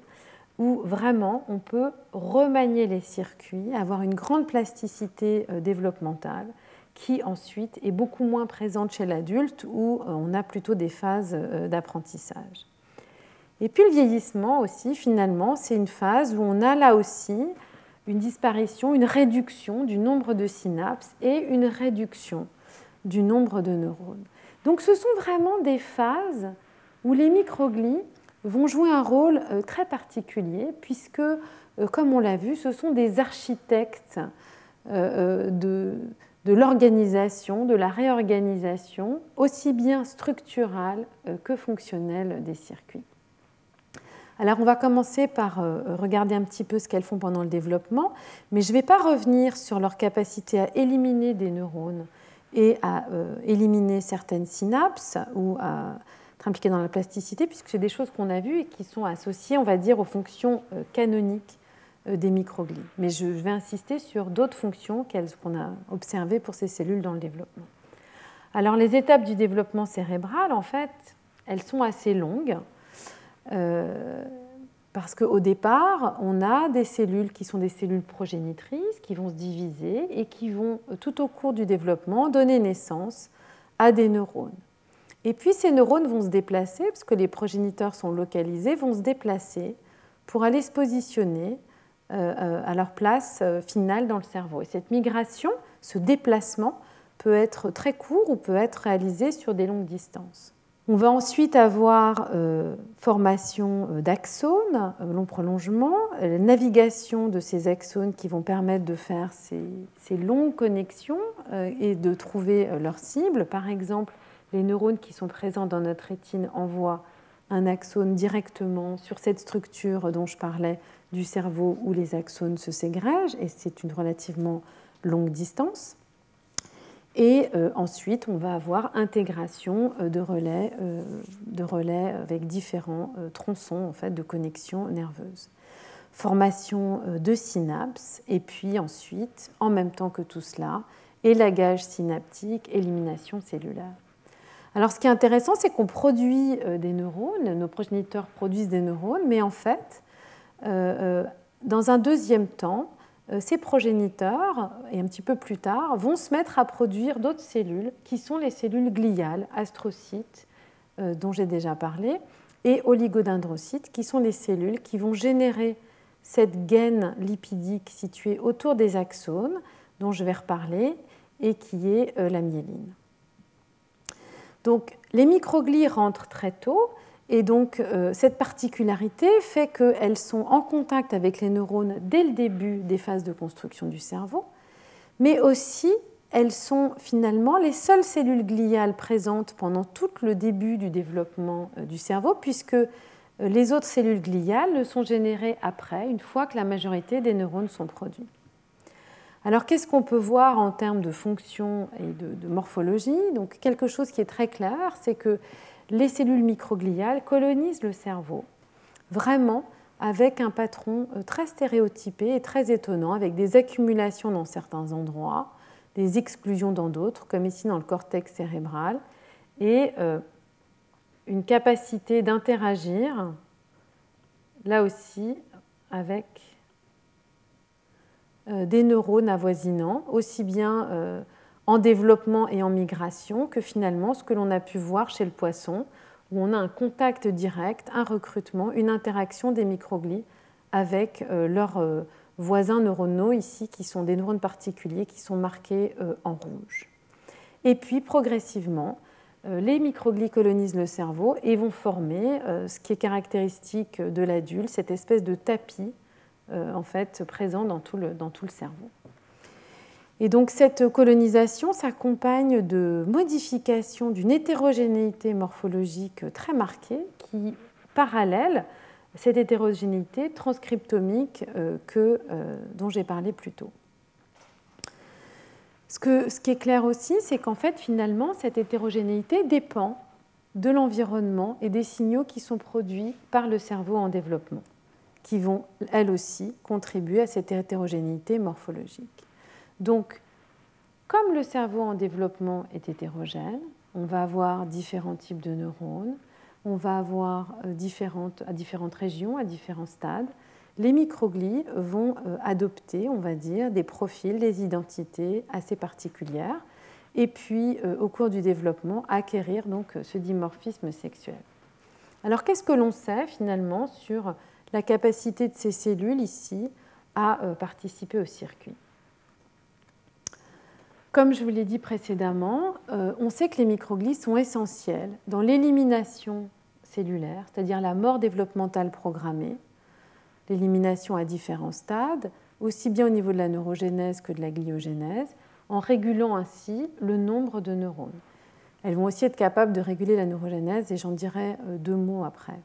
où 0.58 0.82
vraiment 0.84 1.44
on 1.50 1.60
peut 1.60 1.92
remanier 2.14 2.88
les 2.88 3.02
circuits, 3.02 3.74
avoir 3.76 4.02
une 4.02 4.14
grande 4.14 4.48
plasticité 4.48 5.46
euh, 5.50 5.60
développementale 5.60 6.48
qui 6.94 7.22
ensuite 7.24 7.78
est 7.84 7.92
beaucoup 7.92 8.24
moins 8.24 8.46
présente 8.46 8.94
chez 8.94 9.06
l'adulte 9.06 9.66
où 9.70 10.02
euh, 10.02 10.14
on 10.14 10.34
a 10.34 10.44
plutôt 10.44 10.76
des 10.76 10.88
phases 10.88 11.34
euh, 11.34 11.68
d'apprentissage. 11.68 12.66
Et 13.62 13.70
puis 13.70 13.84
le 13.84 13.90
vieillissement 13.90 14.62
aussi, 14.62 14.96
finalement, 14.96 15.56
c'est 15.56 15.76
une 15.76 15.88
phase 15.88 16.36
où 16.36 16.42
on 16.42 16.62
a 16.62 16.76
là 16.76 16.96
aussi 16.96 17.38
une 18.08 18.20
disparition, 18.20 18.94
une 18.94 19.06
réduction 19.06 19.84
du 19.84 19.98
nombre 19.98 20.34
de 20.34 20.48
synapses 20.48 21.16
et 21.22 21.38
une 21.38 21.66
réduction 21.66 22.48
du 23.06 23.24
nombre 23.24 23.62
de 23.62 23.72
neurones. 23.72 24.26
Donc 24.66 24.82
ce 24.82 24.94
sont 24.96 25.08
vraiment 25.18 25.60
des 25.64 25.78
phases 25.78 26.50
où 27.04 27.14
les 27.14 27.30
microglies 27.30 28.02
vont 28.44 28.68
jouer 28.68 28.92
un 28.92 29.04
rôle 29.04 29.42
euh, 29.52 29.62
très 29.62 29.86
particulier 29.86 30.68
puisque, 30.82 31.22
comme 31.92 32.14
on 32.14 32.20
l'a 32.20 32.38
vu, 32.38 32.56
ce 32.56 32.72
sont 32.72 32.92
des 32.92 33.20
architectes 33.20 34.20
de, 34.88 35.98
de 36.46 36.54
l'organisation, 36.54 37.66
de 37.66 37.74
la 37.74 37.90
réorganisation, 37.90 39.20
aussi 39.36 39.74
bien 39.74 40.06
structurale 40.06 41.06
euh, 41.28 41.38
que 41.44 41.56
fonctionnelle 41.56 42.44
des 42.44 42.54
circuits. 42.54 43.04
Alors 44.38 44.60
on 44.60 44.64
va 44.64 44.76
commencer 44.76 45.28
par 45.28 45.60
euh, 45.60 45.96
regarder 45.96 46.36
un 46.36 46.44
petit 46.44 46.64
peu 46.64 46.78
ce 46.78 46.88
qu'elles 46.88 47.04
font 47.04 47.18
pendant 47.18 47.42
le 47.42 47.50
développement, 47.50 48.14
mais 48.52 48.62
je 48.62 48.72
ne 48.72 48.78
vais 48.78 48.84
pas 48.84 49.00
revenir 49.00 49.58
sur 49.58 49.80
leur 49.80 49.98
capacité 49.98 50.60
à 50.60 50.70
éliminer 50.76 51.34
des 51.34 51.50
neurones 51.50 52.06
et 52.56 52.78
à 52.82 53.06
éliminer 53.44 54.02
certaines 54.02 54.46
synapses 54.46 55.18
ou 55.36 55.58
à 55.60 55.98
être 56.40 56.48
impliqué 56.48 56.70
dans 56.70 56.82
la 56.82 56.88
plasticité, 56.88 57.48
puisque 57.48 57.70
c'est 57.70 57.80
des 57.80 57.90
choses 57.90 58.10
qu'on 58.10 58.30
a 58.30 58.40
vues 58.40 58.62
et 58.62 58.66
qui 58.66 58.84
sont 58.84 59.06
associées, 59.06 59.58
on 59.58 59.64
va 59.64 59.78
dire, 59.78 60.00
aux 60.00 60.06
fonctions 60.06 60.64
canoniques 60.94 61.60
des 62.08 62.30
microglies. 62.30 62.82
Mais 62.98 63.10
je 63.10 63.26
vais 63.26 63.50
insister 63.50 64.00
sur 64.00 64.26
d'autres 64.26 64.58
fonctions 64.58 65.06
qu'on 65.44 65.60
a 65.60 65.72
observées 65.92 66.40
pour 66.40 66.56
ces 66.56 66.68
cellules 66.68 67.02
dans 67.02 67.14
le 67.14 67.20
développement. 67.20 67.66
Alors 68.56 68.78
les 68.78 68.96
étapes 68.96 69.26
du 69.26 69.36
développement 69.36 69.86
cérébral, 69.86 70.54
en 70.54 70.62
fait, 70.62 70.90
elles 71.46 71.62
sont 71.62 71.84
assez 71.84 72.14
longues. 72.14 72.58
Euh, 73.52 74.24
parce 74.96 75.14
qu'au 75.14 75.42
départ, 75.42 76.16
on 76.22 76.42
a 76.42 76.70
des 76.70 76.86
cellules 76.86 77.34
qui 77.34 77.44
sont 77.44 77.58
des 77.58 77.68
cellules 77.68 78.02
progénitrices, 78.02 79.02
qui 79.02 79.14
vont 79.14 79.28
se 79.28 79.34
diviser 79.34 80.08
et 80.18 80.26
qui 80.26 80.52
vont, 80.52 80.80
tout 81.02 81.20
au 81.20 81.28
cours 81.28 81.52
du 81.52 81.66
développement, 81.66 82.30
donner 82.30 82.60
naissance 82.60 83.30
à 83.78 83.92
des 83.92 84.08
neurones. 84.08 84.56
Et 85.26 85.34
puis 85.34 85.52
ces 85.52 85.74
neurones 85.74 86.08
vont 86.08 86.22
se 86.22 86.30
déplacer, 86.30 86.86
parce 86.86 87.04
que 87.04 87.14
les 87.14 87.28
progéniteurs 87.28 87.94
sont 87.94 88.10
localisés, 88.10 88.76
vont 88.76 88.94
se 88.94 89.02
déplacer 89.02 89.76
pour 90.28 90.46
aller 90.46 90.62
se 90.62 90.72
positionner 90.72 91.60
euh, 92.14 92.34
euh, 92.40 92.62
à 92.66 92.74
leur 92.74 92.92
place 92.92 93.44
finale 93.68 94.08
dans 94.08 94.18
le 94.18 94.24
cerveau. 94.24 94.62
Et 94.62 94.66
cette 94.66 94.92
migration, 94.92 95.52
ce 95.82 95.98
déplacement, 95.98 96.80
peut 97.18 97.34
être 97.34 97.70
très 97.70 97.92
court 97.92 98.30
ou 98.30 98.38
peut 98.38 98.56
être 98.56 98.76
réalisé 98.78 99.34
sur 99.34 99.56
des 99.56 99.68
longues 99.68 99.84
distances. 99.84 100.55
On 100.88 100.98
va 100.98 101.10
ensuite 101.10 101.56
avoir 101.56 102.30
euh, 102.36 102.76
formation 102.98 103.88
euh, 103.90 104.02
d'axones, 104.02 104.94
euh, 105.02 105.14
long 105.14 105.26
prolongement, 105.26 105.96
navigation 106.22 107.28
de 107.28 107.40
ces 107.40 107.68
axones 107.68 108.14
qui 108.14 108.28
vont 108.28 108.44
permettre 108.44 108.86
de 108.86 108.94
faire 108.94 109.34
ces, 109.34 109.64
ces 109.98 110.16
longues 110.16 110.54
connexions 110.54 111.20
et 111.80 111.96
de 111.96 112.14
trouver 112.14 112.68
leur 112.80 113.00
cible. 113.00 113.46
Par 113.46 113.70
exemple, 113.70 114.14
les 114.54 114.64
neurones 114.64 114.98
qui 114.98 115.14
sont 115.14 115.28
présents 115.28 115.66
dans 115.66 115.82
notre 115.82 116.06
rétine 116.06 116.50
envoient 116.54 117.04
un 117.50 117.66
axone 117.66 118.16
directement 118.16 118.98
sur 118.98 119.20
cette 119.20 119.40
structure 119.40 120.12
dont 120.12 120.26
je 120.26 120.38
parlais 120.38 120.80
du 121.14 121.24
cerveau 121.24 121.78
où 121.84 121.94
les 121.94 122.16
axones 122.16 122.58
se 122.58 122.72
ségrègent, 122.72 123.36
et 123.40 123.48
c'est 123.48 123.84
une 123.84 123.92
relativement 123.92 124.62
longue 125.04 125.30
distance. 125.30 125.98
Et 127.16 127.50
euh, 127.56 127.70
ensuite, 127.76 128.28
on 128.28 128.38
va 128.38 128.54
avoir 128.54 128.92
intégration 128.94 129.94
euh, 130.02 130.10
de 130.10 130.20
relais, 130.20 130.74
euh, 130.82 131.02
de 131.48 131.64
relais 131.64 132.12
avec 132.12 132.46
différents 132.46 133.14
tronçons 133.34 133.86
en 133.86 133.94
fait, 133.94 134.14
de 134.14 134.22
connexion 134.22 134.88
nerveuse. 134.88 135.50
Formation 136.12 137.02
de 137.20 137.36
synapses, 137.36 138.22
et 138.30 138.40
puis 138.40 138.80
ensuite, 138.80 139.52
en 139.60 139.70
même 139.70 139.92
temps 139.92 140.10
que 140.10 140.22
tout 140.22 140.40
cela, 140.40 140.84
élagage 141.26 141.84
synaptique, 141.84 142.70
élimination 142.72 143.42
cellulaire. 143.42 143.92
Alors, 144.76 144.94
ce 144.94 145.00
qui 145.02 145.08
est 145.08 145.10
intéressant, 145.10 145.56
c'est 145.56 145.70
qu'on 145.72 145.88
produit 145.88 146.58
des 146.80 146.94
neurones, 146.94 147.60
nos 147.60 147.68
progéniteurs 147.68 148.28
produisent 148.28 148.70
des 148.70 148.80
neurones, 148.80 149.28
mais 149.28 149.42
en 149.42 149.50
fait, 149.50 150.04
dans 150.64 151.92
un 151.92 151.98
deuxième 151.98 152.48
temps, 152.48 152.90
euh, 153.32 153.40
ces 153.40 153.58
progéniteurs, 153.58 154.72
et 154.92 155.00
un 155.00 155.06
petit 155.06 155.22
peu 155.22 155.36
plus 155.36 155.58
tard, 155.58 155.98
vont 155.98 156.16
se 156.16 156.34
mettre 156.34 156.60
à 156.60 156.66
produire 156.66 157.20
d'autres 157.20 157.42
cellules 157.42 157.92
qui 158.04 158.18
sont 158.18 158.38
les 158.38 158.52
cellules 158.52 158.92
gliales, 158.92 159.48
astrocytes, 159.56 160.48
euh, 161.00 161.16
dont 161.16 161.32
j'ai 161.32 161.46
déjà 161.46 161.76
parlé, 161.76 162.18
et 162.64 162.82
oligodendrocytes, 162.86 163.92
qui 163.92 164.04
sont 164.04 164.20
les 164.20 164.32
cellules 164.32 164.80
qui 164.82 164.98
vont 164.98 165.14
générer 165.14 165.76
cette 166.22 166.66
gaine 166.66 167.16
lipidique 167.20 167.90
située 167.90 168.40
autour 168.40 168.76
des 168.76 168.96
axones, 168.96 169.60
dont 170.00 170.12
je 170.12 170.24
vais 170.24 170.34
reparler, 170.34 170.96
et 171.40 171.56
qui 171.56 171.90
est 171.90 172.18
euh, 172.18 172.30
la 172.30 172.42
myéline. 172.42 172.94
Donc 174.64 174.98
les 175.14 175.26
microglies 175.26 175.88
rentrent 175.88 176.28
très 176.28 176.52
tôt, 176.52 176.90
et 177.30 177.42
donc, 177.42 177.80
euh, 177.80 178.14
cette 178.14 178.38
particularité 178.38 179.28
fait 179.42 179.68
qu'elles 179.68 180.18
sont 180.18 180.42
en 180.42 180.62
contact 180.62 181.14
avec 181.14 181.42
les 181.42 181.50
neurones 181.50 181.96
dès 182.02 182.24
le 182.24 182.34
début 182.34 182.78
des 182.78 182.98
phases 182.98 183.24
de 183.24 183.34
construction 183.34 183.88
du 183.88 184.00
cerveau, 184.00 184.46
mais 185.20 185.40
aussi 185.40 185.92
elles 186.32 186.52
sont 186.52 186.92
finalement 186.98 187.58
les 187.58 187.72
seules 187.72 188.04
cellules 188.04 188.46
gliales 188.46 188.96
présentes 188.96 189.54
pendant 189.58 189.86
tout 189.86 190.10
le 190.22 190.36
début 190.36 190.78
du 190.78 190.90
développement 190.90 191.72
euh, 191.78 191.86
du 191.86 191.98
cerveau, 191.98 192.36
puisque 192.36 192.76
euh, 192.76 192.88
les 193.40 193.74
autres 193.74 193.88
cellules 193.88 194.22
gliales 194.22 194.74
ne 194.74 194.84
sont 194.84 195.04
générées 195.04 195.58
après, 195.64 196.08
une 196.08 196.20
fois 196.20 196.46
que 196.46 196.58
la 196.58 196.64
majorité 196.64 197.22
des 197.22 197.34
neurones 197.34 197.70
sont 197.70 197.88
produits. 197.88 198.28
Alors, 199.46 199.66
qu'est-ce 199.66 199.88
qu'on 199.88 200.02
peut 200.02 200.18
voir 200.18 200.58
en 200.58 200.72
termes 200.72 201.02
de 201.02 201.12
fonction 201.12 201.88
et 202.00 202.04
de, 202.04 202.34
de 202.34 202.48
morphologie? 202.48 203.18
Donc, 203.34 203.60
quelque 203.62 203.88
chose 203.88 204.12
qui 204.12 204.20
est 204.20 204.26
très 204.26 204.48
clair, 204.48 204.96
c'est 205.00 205.14
que 205.14 205.40
les 205.90 206.10
cellules 206.10 206.44
microgliales 206.44 207.24
colonisent 207.24 207.84
le 207.84 207.92
cerveau, 207.92 208.46
vraiment 209.12 209.64
avec 210.00 210.42
un 210.42 210.52
patron 210.52 211.08
euh, 211.16 211.24
très 211.24 211.48
stéréotypé 211.48 212.36
et 212.36 212.42
très 212.42 212.72
étonnant, 212.72 213.14
avec 213.14 213.36
des 213.36 213.56
accumulations 213.56 214.32
dans 214.32 214.46
certains 214.46 214.92
endroits, 214.92 215.54
des 215.96 216.18
exclusions 216.18 216.72
dans 216.72 216.90
d'autres, 216.90 217.28
comme 217.28 217.46
ici 217.46 217.68
dans 217.68 217.78
le 217.78 217.84
cortex 217.84 218.34
cérébral, 218.34 219.00
et 219.60 219.92
euh, 219.98 220.20
une 221.28 221.44
capacité 221.44 222.22
d'interagir, 222.22 223.32
là 224.66 224.84
aussi, 224.84 225.38
avec 225.92 226.26
euh, 228.50 228.66
des 228.66 228.84
neurones 228.84 229.30
avoisinants, 229.30 230.04
aussi 230.10 230.44
bien 230.44 231.26
en 231.68 231.78
développement 231.78 232.48
et 232.48 232.62
en 232.64 232.70
migration 232.70 233.48
que 233.48 233.62
finalement 233.62 234.14
ce 234.14 234.24
que 234.24 234.34
l'on 234.34 234.52
a 234.52 234.60
pu 234.60 234.78
voir 234.78 235.10
chez 235.10 235.26
le 235.26 235.32
poisson, 235.32 235.86
où 236.32 236.40
on 236.42 236.54
a 236.54 236.58
un 236.58 236.68
contact 236.68 237.28
direct, 237.28 237.90
un 237.94 238.04
recrutement, 238.04 238.72
une 238.72 238.90
interaction 238.90 239.52
des 239.52 239.66
microglies 239.66 240.24
avec 240.72 241.24
euh, 241.30 241.48
leurs 241.48 241.78
euh, 241.78 242.02
voisins 242.38 242.82
neuronaux 242.82 243.32
ici, 243.32 243.68
qui 243.68 243.84
sont 243.84 244.04
des 244.04 244.16
neurones 244.16 244.40
particuliers 244.40 245.06
qui 245.06 245.20
sont 245.20 245.36
marqués 245.36 245.96
euh, 246.02 246.16
en 246.24 246.34
rouge. 246.34 246.90
Et 247.64 247.76
puis 247.76 248.02
progressivement, 248.02 249.00
les 249.48 249.78
microglies 249.78 250.32
colonisent 250.32 250.76
le 250.76 250.88
cerveau 250.88 251.36
et 251.44 251.56
vont 251.56 251.70
former 251.70 252.40
ce 252.68 252.80
qui 252.80 252.94
est 252.94 252.96
caractéristique 252.96 254.02
de 254.02 254.24
l'adulte, 254.24 254.70
cette 254.70 254.90
espèce 254.90 255.24
de 255.24 255.36
tapis 255.36 255.94
en 256.52 256.82
fait 256.82 257.24
présent 257.28 257.64
dans 257.64 257.80
dans 258.18 258.30
tout 258.32 258.46
le 258.46 258.52
cerveau. 258.52 258.90
Et 260.20 260.30
donc 260.30 260.50
cette 260.50 260.88
colonisation 260.88 261.74
s'accompagne 261.74 262.66
de 262.66 263.04
modifications 263.08 264.12
d'une 264.12 264.32
hétérogénéité 264.32 265.34
morphologique 265.34 266.24
très 266.34 266.54
marquée 266.54 267.06
qui 267.18 267.54
parallèle 267.96 268.66
cette 269.16 269.38
hétérogénéité 269.38 270.30
transcriptomique 270.30 271.46
euh, 271.56 271.78
que, 271.88 272.22
euh, 272.30 272.58
dont 272.76 272.90
j'ai 272.90 273.04
parlé 273.04 273.32
plus 273.32 273.52
tôt. 273.52 273.72
Ce, 275.88 276.00
que, 276.00 276.30
ce 276.30 276.40
qui 276.40 276.52
est 276.52 276.58
clair 276.58 276.84
aussi, 276.84 277.16
c'est 277.22 277.38
qu'en 277.38 277.56
fait, 277.56 277.80
finalement, 277.80 278.34
cette 278.34 278.58
hétérogénéité 278.58 279.44
dépend 279.44 280.02
de 280.56 280.70
l'environnement 280.70 281.58
et 281.62 281.70
des 281.70 281.84
signaux 281.84 282.24
qui 282.24 282.40
sont 282.40 282.58
produits 282.58 283.14
par 283.32 283.48
le 283.48 283.60
cerveau 283.60 283.96
en 283.96 284.10
développement, 284.10 284.64
qui 285.24 285.40
vont, 285.40 285.64
elles 285.92 286.10
aussi, 286.10 286.54
contribuer 286.64 287.22
à 287.22 287.28
cette 287.28 287.52
hétérogénéité 287.52 288.40
morphologique. 288.40 289.25
Donc, 289.80 290.22
comme 291.08 291.34
le 291.34 291.44
cerveau 291.44 291.82
en 291.82 291.94
développement 291.94 292.66
est 292.74 292.90
hétérogène, 292.90 293.60
on 293.94 294.06
va 294.06 294.24
avoir 294.24 294.66
différents 294.66 295.16
types 295.16 295.42
de 295.42 295.52
neurones, 295.52 296.16
on 296.66 296.76
va 296.76 296.98
avoir 296.98 297.56
euh, 297.64 297.74
différentes, 297.74 298.44
à 298.48 298.54
différentes 298.54 298.96
régions, 298.96 299.38
à 299.38 299.44
différents 299.44 299.86
stades. 299.86 300.30
Les 300.78 300.92
microglies 300.92 301.64
vont 301.76 302.16
euh, 302.26 302.38
adopter, 302.44 303.08
on 303.08 303.20
va 303.20 303.36
dire, 303.36 303.72
des 303.72 303.84
profils, 303.84 304.40
des 304.40 304.64
identités 304.64 305.46
assez 305.54 305.76
particulières, 305.76 306.60
et 307.14 307.28
puis 307.28 307.78
euh, 307.86 307.96
au 308.00 308.10
cours 308.10 308.30
du 308.30 308.42
développement 308.42 309.06
acquérir 309.08 309.68
donc 309.68 309.94
ce 310.04 310.18
dimorphisme 310.18 310.92
sexuel. 310.92 311.36
Alors 312.24 312.44
qu'est-ce 312.44 312.64
que 312.64 312.74
l'on 312.74 312.92
sait 312.92 313.28
finalement 313.28 313.88
sur 313.88 314.34
la 314.74 314.82
capacité 314.82 315.48
de 315.48 315.56
ces 315.56 315.72
cellules 315.72 316.20
ici 316.20 316.70
à 317.14 317.38
participer 317.60 318.20
au 318.20 318.26
circuit? 318.26 318.76
Comme 321.16 321.34
je 321.34 321.46
vous 321.46 321.50
l'ai 321.50 321.64
dit 321.64 321.80
précédemment, 321.80 322.74
euh, 322.92 323.14
on 323.22 323.30
sait 323.30 323.48
que 323.48 323.56
les 323.56 323.64
microglies 323.64 324.16
sont 324.16 324.36
essentiels 324.36 325.12
dans 325.28 325.40
l'élimination 325.40 326.50
cellulaire, 326.84 327.46
c'est-à-dire 327.46 327.80
la 327.80 327.94
mort 327.94 328.20
développementale 328.20 328.92
programmée, 328.92 329.56
l'élimination 330.50 331.16
à 331.16 331.24
différents 331.24 331.72
stades, 331.72 332.32
aussi 332.60 332.90
bien 332.90 333.06
au 333.06 333.10
niveau 333.10 333.32
de 333.32 333.38
la 333.38 333.48
neurogénèse 333.48 334.20
que 334.20 334.34
de 334.34 334.42
la 334.42 334.52
gliogénèse, 334.52 335.30
en 335.70 335.80
régulant 335.80 336.36
ainsi 336.36 336.90
le 337.00 337.16
nombre 337.16 337.62
de 337.62 337.74
neurones. 337.74 338.20
Elles 338.84 338.96
vont 338.96 339.06
aussi 339.06 339.24
être 339.24 339.38
capables 339.38 339.72
de 339.72 339.80
réguler 339.80 340.18
la 340.18 340.26
neurogénèse 340.26 340.92
et 340.92 340.98
j'en 340.98 341.12
dirai 341.12 341.56
euh, 341.70 341.78
deux 341.78 341.96
mots 341.96 342.26
après. 342.26 342.60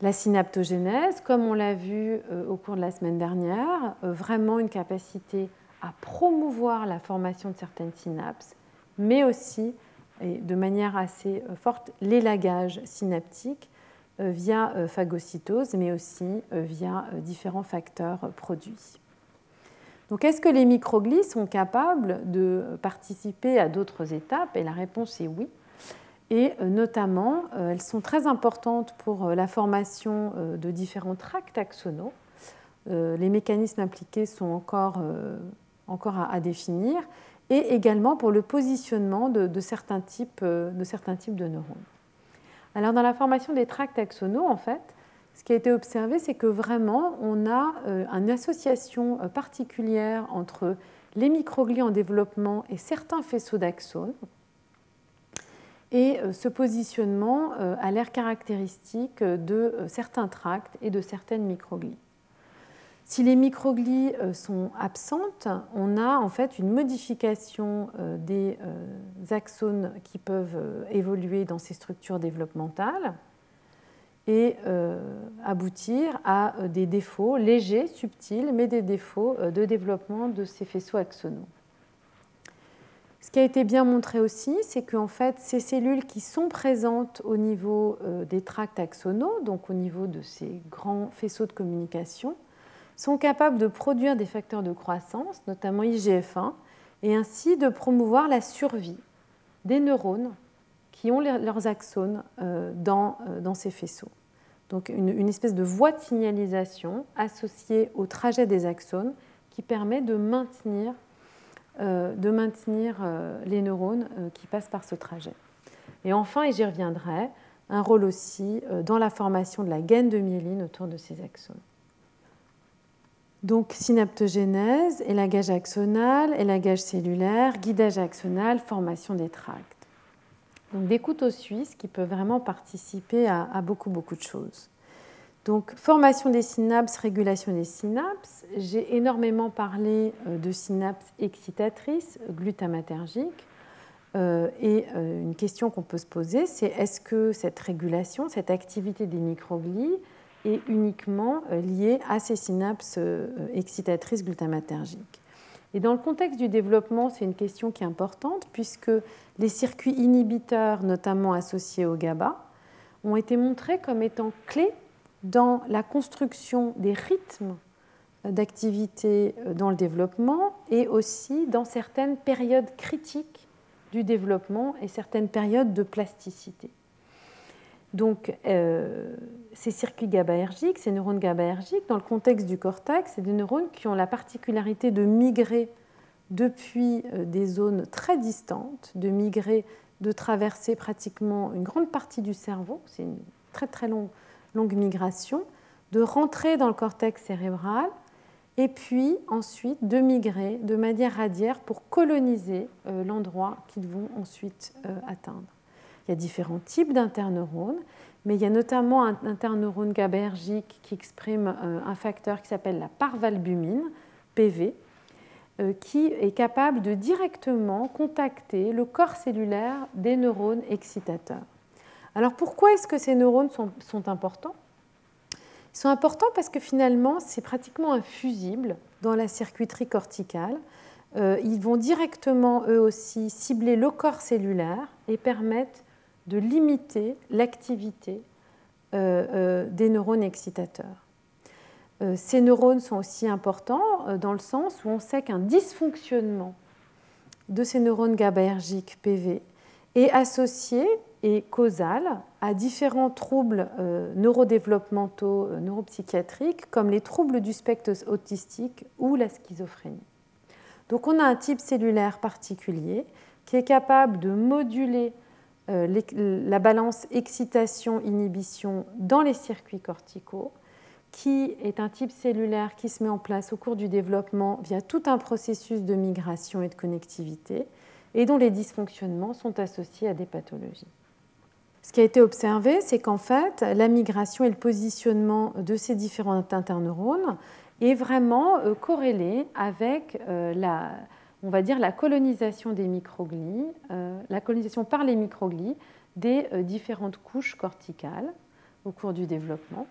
La 0.00 0.14
synaptogénèse, 0.14 1.20
comme 1.20 1.42
on 1.42 1.52
l'a 1.52 1.74
vu 1.74 2.20
euh, 2.32 2.48
au 2.48 2.56
cours 2.56 2.76
de 2.76 2.80
la 2.80 2.90
semaine 2.90 3.18
dernière, 3.18 3.96
vraiment 4.02 4.58
une 4.58 4.70
capacité 4.70 5.50
à 5.82 5.92
promouvoir 6.00 6.86
la 6.86 6.98
formation 6.98 7.50
de 7.50 7.56
certaines 7.56 7.92
synapses, 7.94 8.54
mais 8.98 9.24
aussi, 9.24 9.74
et 10.20 10.38
de 10.38 10.54
manière 10.54 10.96
assez 10.96 11.42
forte, 11.56 11.92
l'élagage 12.00 12.80
synaptique 12.84 13.70
via 14.18 14.74
phagocytose, 14.86 15.72
mais 15.74 15.92
aussi 15.92 16.42
via 16.52 17.06
différents 17.22 17.62
facteurs 17.62 18.18
produits. 18.36 19.00
Donc, 20.10 20.24
est-ce 20.24 20.40
que 20.40 20.48
les 20.48 20.64
microglies 20.64 21.24
sont 21.24 21.46
capables 21.46 22.20
de 22.30 22.64
participer 22.82 23.58
à 23.58 23.68
d'autres 23.68 24.12
étapes? 24.12 24.56
Et 24.56 24.64
la 24.64 24.72
réponse 24.72 25.20
est 25.20 25.28
oui. 25.28 25.48
Et 26.30 26.52
euh, 26.60 26.68
notamment, 26.68 27.44
euh, 27.54 27.70
elles 27.70 27.82
sont 27.82 28.00
très 28.00 28.26
importantes 28.26 28.94
pour 28.98 29.26
euh, 29.26 29.34
la 29.34 29.46
formation 29.46 30.32
de 30.56 30.70
différents 30.70 31.14
tracts 31.14 31.58
axonaux. 31.58 32.12
Les 32.86 33.28
mécanismes 33.28 33.82
impliqués 33.82 34.26
sont 34.26 34.46
encore, 34.46 35.00
encore 35.90 36.18
à, 36.18 36.40
définir, 36.40 36.96
et 37.50 37.74
également 37.74 38.16
pour 38.16 38.30
le 38.30 38.42
positionnement 38.42 39.28
de, 39.28 39.60
certains 39.60 40.00
types, 40.00 40.44
de 40.44 40.84
certains 40.84 41.16
types 41.16 41.36
de 41.36 41.48
neurones. 41.48 41.84
Alors, 42.74 42.92
dans 42.92 43.02
la 43.02 43.12
formation 43.14 43.52
des 43.52 43.66
tracts 43.66 43.98
axonaux, 43.98 44.46
en 44.46 44.56
fait, 44.56 44.94
ce 45.34 45.44
qui 45.44 45.52
a 45.52 45.56
été 45.56 45.72
observé, 45.72 46.18
c'est 46.18 46.34
que 46.34 46.46
vraiment, 46.46 47.16
on 47.20 47.46
a 47.46 47.74
euh, 47.86 48.06
une 48.12 48.30
association 48.30 49.20
euh, 49.20 49.28
particulière 49.28 50.26
entre 50.32 50.76
les 51.16 51.28
microglies 51.28 51.82
en 51.82 51.90
développement 51.90 52.64
et 52.68 52.76
certains 52.76 53.22
faisceaux 53.22 53.58
d'axones. 53.58 54.14
Et 55.92 56.20
euh, 56.20 56.32
ce 56.32 56.48
positionnement 56.48 57.52
a 57.52 57.90
l'air 57.90 58.12
caractéristique 58.12 59.24
de 59.24 59.74
certains 59.88 60.28
tracts 60.28 60.76
et 60.82 60.90
de 60.90 61.00
certaines 61.00 61.44
microglies. 61.44 61.96
Si 63.10 63.24
les 63.24 63.34
microglies 63.34 64.12
sont 64.32 64.70
absentes, 64.78 65.48
on 65.74 65.96
a 65.96 66.18
en 66.18 66.28
fait 66.28 66.60
une 66.60 66.70
modification 66.70 67.88
des 68.18 68.56
axones 69.32 69.92
qui 70.04 70.18
peuvent 70.18 70.86
évoluer 70.92 71.44
dans 71.44 71.58
ces 71.58 71.74
structures 71.74 72.20
développementales 72.20 73.16
et 74.30 74.56
euh, 74.66 75.00
aboutir 75.44 76.20
à 76.24 76.56
euh, 76.60 76.68
des 76.68 76.86
défauts 76.86 77.36
légers, 77.36 77.88
subtils, 77.88 78.52
mais 78.52 78.68
des 78.68 78.82
défauts 78.82 79.36
euh, 79.40 79.50
de 79.50 79.64
développement 79.64 80.28
de 80.28 80.44
ces 80.44 80.64
faisceaux 80.64 80.98
axonaux. 80.98 81.48
Ce 83.20 83.30
qui 83.30 83.40
a 83.40 83.44
été 83.44 83.64
bien 83.64 83.84
montré 83.84 84.20
aussi, 84.20 84.56
c'est 84.62 84.82
qu'en 84.82 85.08
fait, 85.08 85.36
ces 85.38 85.58
cellules 85.58 86.06
qui 86.06 86.20
sont 86.20 86.48
présentes 86.48 87.20
au 87.24 87.36
niveau 87.36 87.98
des 88.30 88.40
tracts 88.40 88.78
axonaux, 88.78 89.40
donc 89.44 89.68
au 89.68 89.74
niveau 89.74 90.06
de 90.06 90.22
ces 90.22 90.62
grands 90.70 91.10
faisceaux 91.10 91.44
de 91.44 91.52
communication, 91.52 92.34
sont 93.00 93.18
capables 93.18 93.58
de 93.58 93.66
produire 93.66 94.16
des 94.16 94.26
facteurs 94.26 94.62
de 94.62 94.72
croissance, 94.72 95.42
notamment 95.46 95.82
IGF-1, 95.82 96.52
et 97.02 97.14
ainsi 97.14 97.56
de 97.56 97.68
promouvoir 97.68 98.28
la 98.28 98.40
survie 98.40 98.98
des 99.64 99.80
neurones 99.80 100.34
qui 100.92 101.10
ont 101.10 101.20
leurs 101.20 101.66
axones 101.66 102.22
dans, 102.74 103.16
dans 103.40 103.54
ces 103.54 103.70
faisceaux 103.70 104.10
donc 104.70 104.88
une, 104.88 105.28
espèce 105.28 105.54
de 105.54 105.64
voie 105.64 105.92
de 105.92 105.98
signalisation 105.98 107.04
associée 107.16 107.90
au 107.94 108.06
trajet 108.06 108.46
des 108.46 108.66
axones 108.66 109.12
qui 109.50 109.62
permet 109.62 110.00
de 110.00 110.14
maintenir, 110.14 110.94
euh, 111.80 112.14
euh, 112.16 113.44
les 113.44 113.62
neurones 113.62 114.08
euh, 114.18 114.30
qui 114.32 114.46
passent 114.46 114.68
par 114.68 114.84
ce 114.84 114.94
trajet. 114.94 115.34
Et 116.04 116.12
enfin, 116.12 116.44
et 116.44 116.52
j'y 116.52 116.64
reviendrai, 116.64 117.28
un 117.68 117.82
rôle 117.82 118.04
aussi 118.04 118.62
dans 118.84 118.98
la 118.98 119.10
formation 119.10 119.62
de 119.62 119.70
la 119.70 119.80
gaine 119.80 120.08
de 120.08 120.18
myéline 120.18 120.62
autour 120.62 120.88
de 120.88 120.96
ces 120.96 121.22
axones. 121.22 121.60
Donc 123.42 123.72
synaptogénèse, 123.72 125.02
élagage 125.06 125.48
axonal, 125.48 126.38
élagage 126.38 126.80
cellulaire, 126.80 127.56
guidage 127.56 127.96
axonal, 127.96 128.58
formation 128.58 129.14
des 129.14 129.30
tracts. 129.30 129.86
Donc 130.74 130.86
des 130.86 130.98
couteaux 130.98 131.30
suisses 131.30 131.74
qui 131.74 131.88
peuvent 131.88 132.10
vraiment 132.10 132.38
participer 132.38 133.26
à, 133.26 133.60
beaucoup, 133.62 133.90
beaucoup 133.90 134.14
de 134.14 134.22
choses. 134.22 134.68
Donc 135.46 135.72
formation 135.74 136.28
des 136.28 136.42
synapses, 136.42 136.98
régulation 136.98 137.52
des 137.52 137.64
synapses. 137.64 138.44
J'ai 138.58 138.94
énormément 138.94 139.48
parlé 139.48 140.12
euh, 140.26 140.36
de 140.36 140.52
synapses 140.52 141.12
excitatrices, 141.18 142.18
glutamatergiques. 142.30 143.46
Euh, 144.16 144.48
et 144.60 144.84
euh, 144.94 145.22
une 145.22 145.34
question 145.34 145.70
qu'on 145.70 145.82
peut 145.82 145.98
se 145.98 146.06
poser, 146.06 146.46
c'est 146.46 146.66
est-ce 146.66 147.00
que 147.00 147.32
cette 147.32 147.58
régulation, 147.58 148.28
cette 148.28 148.50
activité 148.50 149.06
des 149.06 149.18
microglies 149.18 149.96
est 150.44 150.60
uniquement 150.68 151.42
liée 151.50 151.98
à 152.08 152.18
ces 152.18 152.36
synapses 152.36 152.98
excitatrices 153.52 154.24
glutamatergiques 154.24 155.20
Et 155.74 155.80
dans 155.80 155.92
le 155.92 155.98
contexte 155.98 156.38
du 156.38 156.48
développement, 156.48 157.10
c'est 157.10 157.24
une 157.24 157.34
question 157.34 157.70
qui 157.70 157.82
est 157.82 157.86
importante 157.86 158.48
puisque 158.52 158.90
les 159.38 159.48
circuits 159.48 159.92
inhibiteurs, 159.92 160.82
notamment 160.82 161.32
associés 161.32 161.86
au 161.86 161.96
GABA, 161.96 162.36
ont 163.04 163.16
été 163.16 163.36
montrés 163.36 163.78
comme 163.78 164.02
étant 164.02 164.32
clés 164.46 164.72
dans 165.22 165.62
la 165.68 165.82
construction 165.82 166.74
des 166.76 166.92
rythmes 166.92 167.56
d'activité 168.24 169.34
dans 169.54 169.70
le 169.70 169.76
développement 169.76 170.54
et 170.70 170.88
aussi 170.88 171.46
dans 171.46 171.64
certaines 171.64 172.16
périodes 172.16 172.76
critiques 172.76 173.48
du 173.92 174.04
développement 174.04 174.74
et 174.82 174.88
certaines 174.88 175.28
périodes 175.28 175.72
de 175.72 175.82
plasticité. 175.82 176.70
Donc, 177.92 178.36
euh, 178.46 179.16
ces 179.52 179.70
circuits 179.70 180.06
GABAergiques, 180.06 180.78
ces 180.78 180.92
neurones 180.92 181.18
GABAergiques, 181.18 181.88
dans 181.88 181.96
le 181.96 182.02
contexte 182.02 182.46
du 182.46 182.56
cortex, 182.56 183.12
c'est 183.14 183.22
des 183.22 183.32
neurones 183.32 183.68
qui 183.72 183.88
ont 183.88 183.94
la 183.94 184.06
particularité 184.06 184.90
de 184.90 185.04
migrer 185.04 185.68
depuis 186.30 187.02
euh, 187.12 187.24
des 187.24 187.46
zones 187.46 187.86
très 187.86 188.16
distantes, 188.16 188.92
de 188.94 189.08
migrer, 189.08 189.64
de 190.00 190.12
traverser 190.12 190.76
pratiquement 190.76 191.52
une 191.52 191.64
grande 191.64 191.90
partie 191.90 192.22
du 192.22 192.32
cerveau, 192.32 192.80
c'est 192.86 193.02
une 193.02 193.18
très 193.52 193.66
très 193.66 193.88
longue, 193.88 194.08
longue 194.54 194.74
migration, 194.74 195.42
de 195.90 196.00
rentrer 196.00 196.56
dans 196.56 196.68
le 196.68 196.74
cortex 196.74 197.20
cérébral 197.24 197.90
et 198.56 198.68
puis 198.68 199.16
ensuite 199.26 199.78
de 199.82 199.98
migrer 199.98 200.58
de 200.62 200.76
manière 200.76 201.16
radiaire 201.16 201.58
pour 201.58 201.88
coloniser 201.88 202.68
euh, 202.86 203.02
l'endroit 203.02 203.56
qu'ils 203.66 203.88
vont 203.88 204.08
ensuite 204.16 204.72
atteindre. 205.08 205.42
Il 206.06 206.10
y 206.10 206.12
a 206.12 206.16
différents 206.16 206.60
types 206.64 206.92
d'interneurones, 206.92 207.80
mais 208.24 208.34
il 208.34 208.40
y 208.40 208.46
a 208.46 208.50
notamment 208.50 209.04
un 209.04 209.18
interneurone 209.24 209.92
GABAergique 209.92 210.80
qui 210.82 210.94
exprime 210.94 211.54
un 211.86 211.94
facteur 211.94 212.42
qui 212.42 212.48
s'appelle 212.48 212.78
la 212.78 212.88
parvalbumine, 212.88 213.82
PV, 214.34 214.74
euh, 215.60 215.72
qui 215.78 216.06
est 216.06 216.30
capable 216.30 216.80
de 216.80 216.94
directement 216.94 217.86
contacter 217.88 218.72
le 218.72 218.84
corps 218.86 219.16
cellulaire 219.16 219.88
des 219.94 220.16
neurones 220.16 220.62
excitateurs. 220.70 221.42
Alors 222.14 222.32
pourquoi 222.32 222.72
est-ce 222.72 222.86
que 222.86 222.96
ces 222.96 223.14
neurones 223.14 223.50
sont, 223.50 224.08
importants? 224.08 224.54
Ils 225.32 225.78
sont 225.78 225.88
importants 225.88 226.28
parce 226.34 226.48
que 226.48 226.60
finalement, 226.60 227.20
c'est 227.20 227.42
pratiquement 227.42 227.92
infusible 227.92 228.76
dans 229.02 229.14
la 229.14 229.28
circuiterie 229.28 229.86
corticale. 229.86 230.56
Euh, 231.16 231.38
ils 231.44 231.60
vont 231.60 231.76
directement, 231.76 232.64
eux 232.66 232.80
aussi, 232.80 233.28
cibler 233.28 233.76
le 233.76 233.90
corps 233.90 234.20
cellulaire 234.20 234.88
et 235.08 235.18
permettent 235.18 235.84
de 236.26 236.38
limiter 236.38 237.16
l'activité 237.30 238.22
euh, 238.94 239.66
des 239.70 239.88
neurones 239.88 240.22
excitateurs. 240.22 241.06
Euh, 242.02 242.14
ces 242.16 242.40
neurones 242.40 242.80
sont 242.80 242.96
aussi 242.96 243.28
importants 243.28 244.08
euh, 244.08 244.16
dans 244.16 244.32
le 244.32 244.38
sens 244.38 244.84
où 244.84 244.88
on 244.88 245.00
sait 245.00 245.22
qu'un 245.22 245.38
dysfonctionnement 245.38 246.54
de 247.48 247.62
ces 247.62 247.80
neurones 247.80 248.14
GABAergiques 248.14 248.98
PV 249.02 249.42
est 249.96 250.10
associé 250.10 250.86
et 251.22 251.42
causal 251.42 252.22
à 252.40 252.54
différents 252.54 253.10
troubles 253.10 253.68
euh, 253.78 254.14
neurodéveloppementaux, 254.14 255.48
neuropsychiatriques, 255.60 256.70
comme 256.70 256.88
les 256.88 257.02
troubles 257.02 257.40
du 257.40 257.52
spectre 257.52 257.92
autistique 258.06 258.86
ou 258.98 259.16
la 259.16 259.28
schizophrénie. 259.28 259.98
Donc 260.88 261.06
on 261.06 261.18
a 261.18 261.24
un 261.24 261.36
type 261.36 261.60
cellulaire 261.60 262.18
particulier 262.18 263.04
qui 263.44 263.56
est 263.56 263.64
capable 263.64 264.18
de 264.20 264.30
moduler 264.30 265.12
la 265.70 266.58
balance 266.58 267.06
excitation-inhibition 267.10 268.86
dans 268.98 269.22
les 269.22 269.34
circuits 269.34 269.80
corticaux 269.80 270.52
qui 271.12 271.56
est 271.62 271.80
un 271.80 271.88
type 271.88 272.10
cellulaire 272.10 272.76
qui 272.76 272.88
se 272.88 273.02
met 273.02 273.08
en 273.08 273.18
place 273.18 273.52
au 273.52 273.56
cours 273.56 273.76
du 273.76 273.88
développement 273.88 274.60
via 274.62 274.80
tout 274.80 275.02
un 275.06 275.18
processus 275.18 275.82
de 275.82 275.94
migration 275.94 276.62
et 276.62 276.68
de 276.68 276.74
connectivité, 276.74 277.66
et 278.14 278.26
dont 278.26 278.36
les 278.36 278.50
dysfonctionnements 278.50 279.34
sont 279.34 279.58
associés 279.58 280.08
à 280.08 280.14
des 280.14 280.26
pathologies. 280.26 280.86
Ce 281.82 281.92
qui 281.92 282.00
a 282.00 282.04
été 282.04 282.20
observé, 282.20 282.80
c'est 282.80 282.98
qu'en 282.98 283.18
fait, 283.18 283.62
la 283.62 283.88
migration 283.88 284.44
et 284.44 284.50
le 284.50 284.56
positionnement 284.56 285.52
de 285.56 285.76
ces 285.76 285.94
différents 285.94 286.44
interneurones 286.52 287.36
est 287.80 287.94
vraiment 287.94 288.58
euh, 288.58 288.74
corrélé 288.74 289.46
avec 289.54 290.20
euh, 290.28 290.52
la, 290.54 290.90
on 291.42 291.50
va 291.50 291.62
dire, 291.62 291.78
la 291.78 291.92
colonisation 291.92 292.72
des 292.72 292.86
microglies, 292.86 293.64
euh, 293.90 294.20
la 294.28 294.40
colonisation 294.40 294.84
par 294.84 295.04
les 295.04 295.16
microglies 295.16 295.76
des 296.16 296.46
différentes 296.64 297.16
couches 297.18 297.54
corticales 297.54 298.32
au 298.84 298.90
cours 298.90 299.12
du 299.12 299.26
développement. 299.26 299.86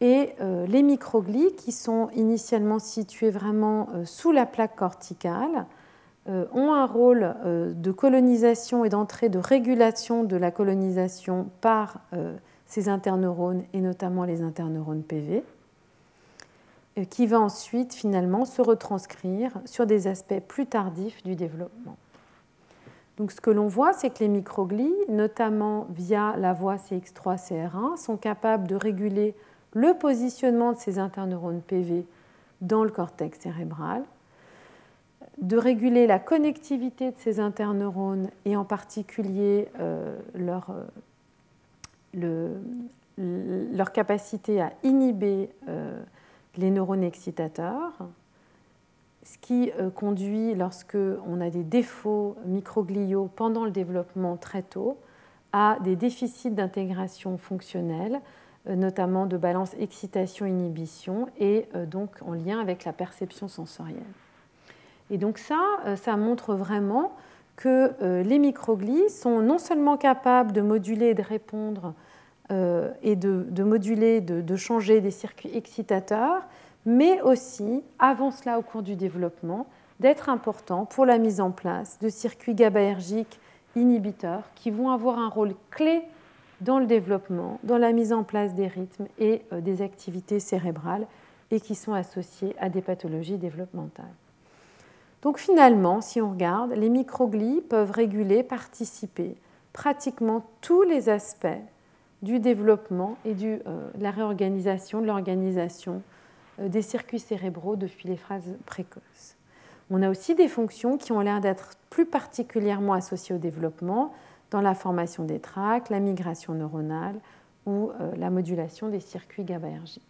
Et 0.00 0.30
euh, 0.40 0.66
les 0.66 0.82
microglies, 0.82 1.54
qui 1.56 1.72
sont 1.72 2.08
initialement 2.14 2.78
situées 2.78 3.30
vraiment 3.30 3.88
euh, 3.94 4.04
sous 4.04 4.32
la 4.32 4.46
plaque 4.46 4.76
corticale, 4.76 5.66
ont 6.52 6.74
un 6.74 6.86
rôle 6.86 7.34
de 7.44 7.90
colonisation 7.90 8.84
et 8.84 8.88
d'entrée 8.88 9.30
de 9.30 9.38
régulation 9.38 10.22
de 10.22 10.36
la 10.36 10.52
colonisation 10.52 11.48
par 11.60 12.02
ces 12.66 12.88
interneurones 12.88 13.64
et 13.72 13.80
notamment 13.80 14.24
les 14.24 14.42
interneurones 14.42 15.02
PV, 15.02 15.42
qui 17.04 17.26
va 17.26 17.40
ensuite 17.40 17.94
finalement 17.94 18.44
se 18.44 18.62
retranscrire 18.62 19.52
sur 19.64 19.86
des 19.86 20.06
aspects 20.06 20.40
plus 20.46 20.66
tardifs 20.66 21.22
du 21.22 21.36
développement. 21.36 21.96
Donc 23.16 23.32
ce 23.32 23.40
que 23.40 23.50
l'on 23.50 23.66
voit, 23.66 23.92
c'est 23.92 24.10
que 24.10 24.20
les 24.20 24.28
microglies, 24.28 24.94
notamment 25.08 25.86
via 25.90 26.34
la 26.38 26.52
voie 26.52 26.76
CX3-CR1, 26.76 27.96
sont 27.96 28.16
capables 28.16 28.66
de 28.66 28.76
réguler 28.76 29.34
le 29.74 29.94
positionnement 29.94 30.72
de 30.72 30.78
ces 30.78 30.98
interneurones 30.98 31.60
PV 31.60 32.06
dans 32.60 32.82
le 32.82 32.90
cortex 32.90 33.38
cérébral, 33.38 34.02
de 35.40 35.56
réguler 35.56 36.06
la 36.06 36.18
connectivité 36.18 37.10
de 37.10 37.16
ces 37.18 37.40
interneurones 37.40 38.30
et 38.44 38.56
en 38.56 38.64
particulier 38.64 39.68
euh, 39.80 40.18
leur, 40.34 40.72
euh, 42.14 42.58
leur, 43.16 43.92
capacité 43.92 44.60
à 44.60 44.72
inhiber 44.82 45.50
euh, 45.68 46.02
les 46.56 46.70
neurones 46.70 47.04
excitateurs, 47.04 47.92
ce 49.22 49.38
qui 49.38 49.70
euh, 49.78 49.90
conduit, 49.90 50.54
lorsque 50.54 50.96
on 51.26 51.40
a 51.40 51.50
des 51.50 51.62
défauts 51.62 52.36
microgliaux 52.46 53.30
pendant 53.36 53.64
le 53.64 53.70
développement 53.70 54.36
très 54.36 54.62
tôt, 54.62 54.98
à 55.52 55.78
des 55.82 55.96
déficits 55.96 56.50
d'intégration 56.50 57.36
fonctionnelle, 57.36 58.20
euh, 58.68 58.76
notamment 58.76 59.26
de 59.26 59.36
balance 59.36 59.74
excitation-inhibition, 59.78 61.28
et 61.38 61.68
euh, 61.74 61.86
donc 61.86 62.10
en 62.26 62.32
lien 62.32 62.60
avec 62.60 62.84
la 62.84 62.92
perception 62.92 63.48
sensorielle. 63.48 64.02
Et 65.10 65.18
donc 65.18 65.38
ça, 65.38 65.58
ça 65.96 66.16
montre 66.16 66.54
vraiment 66.54 67.12
que 67.56 68.22
les 68.22 68.38
microglies 68.38 69.10
sont 69.10 69.42
non 69.42 69.58
seulement 69.58 69.96
capables 69.96 70.52
de 70.52 70.60
moduler 70.60 71.06
et 71.06 71.14
de 71.14 71.22
répondre 71.22 71.94
et 72.50 73.16
de, 73.16 73.62
moduler, 73.62 74.20
de 74.20 74.56
changer 74.56 75.00
des 75.00 75.12
circuits 75.12 75.50
excitateurs, 75.54 76.42
mais 76.86 77.20
aussi, 77.22 77.82
avant 77.98 78.30
cela 78.30 78.58
au 78.58 78.62
cours 78.62 78.82
du 78.82 78.96
développement, 78.96 79.66
d'être 80.00 80.28
important 80.28 80.86
pour 80.86 81.04
la 81.04 81.18
mise 81.18 81.40
en 81.40 81.50
place 81.50 81.98
de 82.00 82.08
circuits 82.08 82.54
GABAergiques 82.54 83.38
inhibiteurs 83.76 84.44
qui 84.54 84.70
vont 84.70 84.90
avoir 84.90 85.18
un 85.18 85.28
rôle 85.28 85.54
clé 85.70 86.02
dans 86.60 86.78
le 86.78 86.86
développement, 86.86 87.58
dans 87.62 87.78
la 87.78 87.92
mise 87.92 88.12
en 88.12 88.24
place 88.24 88.54
des 88.54 88.66
rythmes 88.66 89.06
et 89.18 89.42
euh, 89.52 89.60
des 89.60 89.82
activités 89.82 90.40
cérébrales 90.40 91.06
et 91.50 91.60
qui 91.60 91.74
sont 91.74 91.92
associés 91.92 92.54
à 92.58 92.68
des 92.68 92.82
pathologies 92.82 93.38
développementales. 93.38 94.12
Donc 95.22 95.38
finalement, 95.38 96.00
si 96.00 96.20
on 96.20 96.30
regarde, 96.30 96.72
les 96.72 96.88
microglies 96.88 97.60
peuvent 97.60 97.90
réguler, 97.90 98.42
participer 98.42 99.36
pratiquement 99.72 100.44
tous 100.60 100.82
les 100.82 101.08
aspects 101.08 101.46
du 102.22 102.38
développement 102.38 103.16
et 103.24 103.34
euh, 103.44 103.90
de 103.94 104.02
la 104.02 104.10
réorganisation 104.10 105.00
de 105.00 105.06
l'organisation 105.06 106.02
euh, 106.60 106.68
des 106.68 106.82
circuits 106.82 107.18
cérébraux 107.18 107.76
depuis 107.76 108.08
les 108.08 108.16
phases 108.16 108.54
précoces. 108.66 109.36
On 109.90 110.02
a 110.02 110.10
aussi 110.10 110.34
des 110.34 110.48
fonctions 110.48 110.98
qui 110.98 111.12
ont 111.12 111.20
l'air 111.20 111.40
d'être 111.40 111.72
plus 111.88 112.06
particulièrement 112.06 112.92
associées 112.92 113.34
au 113.34 113.38
développement 113.38 114.12
dans 114.50 114.60
la 114.60 114.74
formation 114.74 115.24
des 115.24 115.40
tracts, 115.40 115.90
la 115.90 116.00
migration 116.00 116.54
neuronale 116.54 117.16
ou 117.66 117.90
euh, 118.00 118.12
la 118.16 118.30
modulation 118.30 118.88
des 118.88 119.00
circuits 119.00 119.44
GABAergiques. 119.44 120.02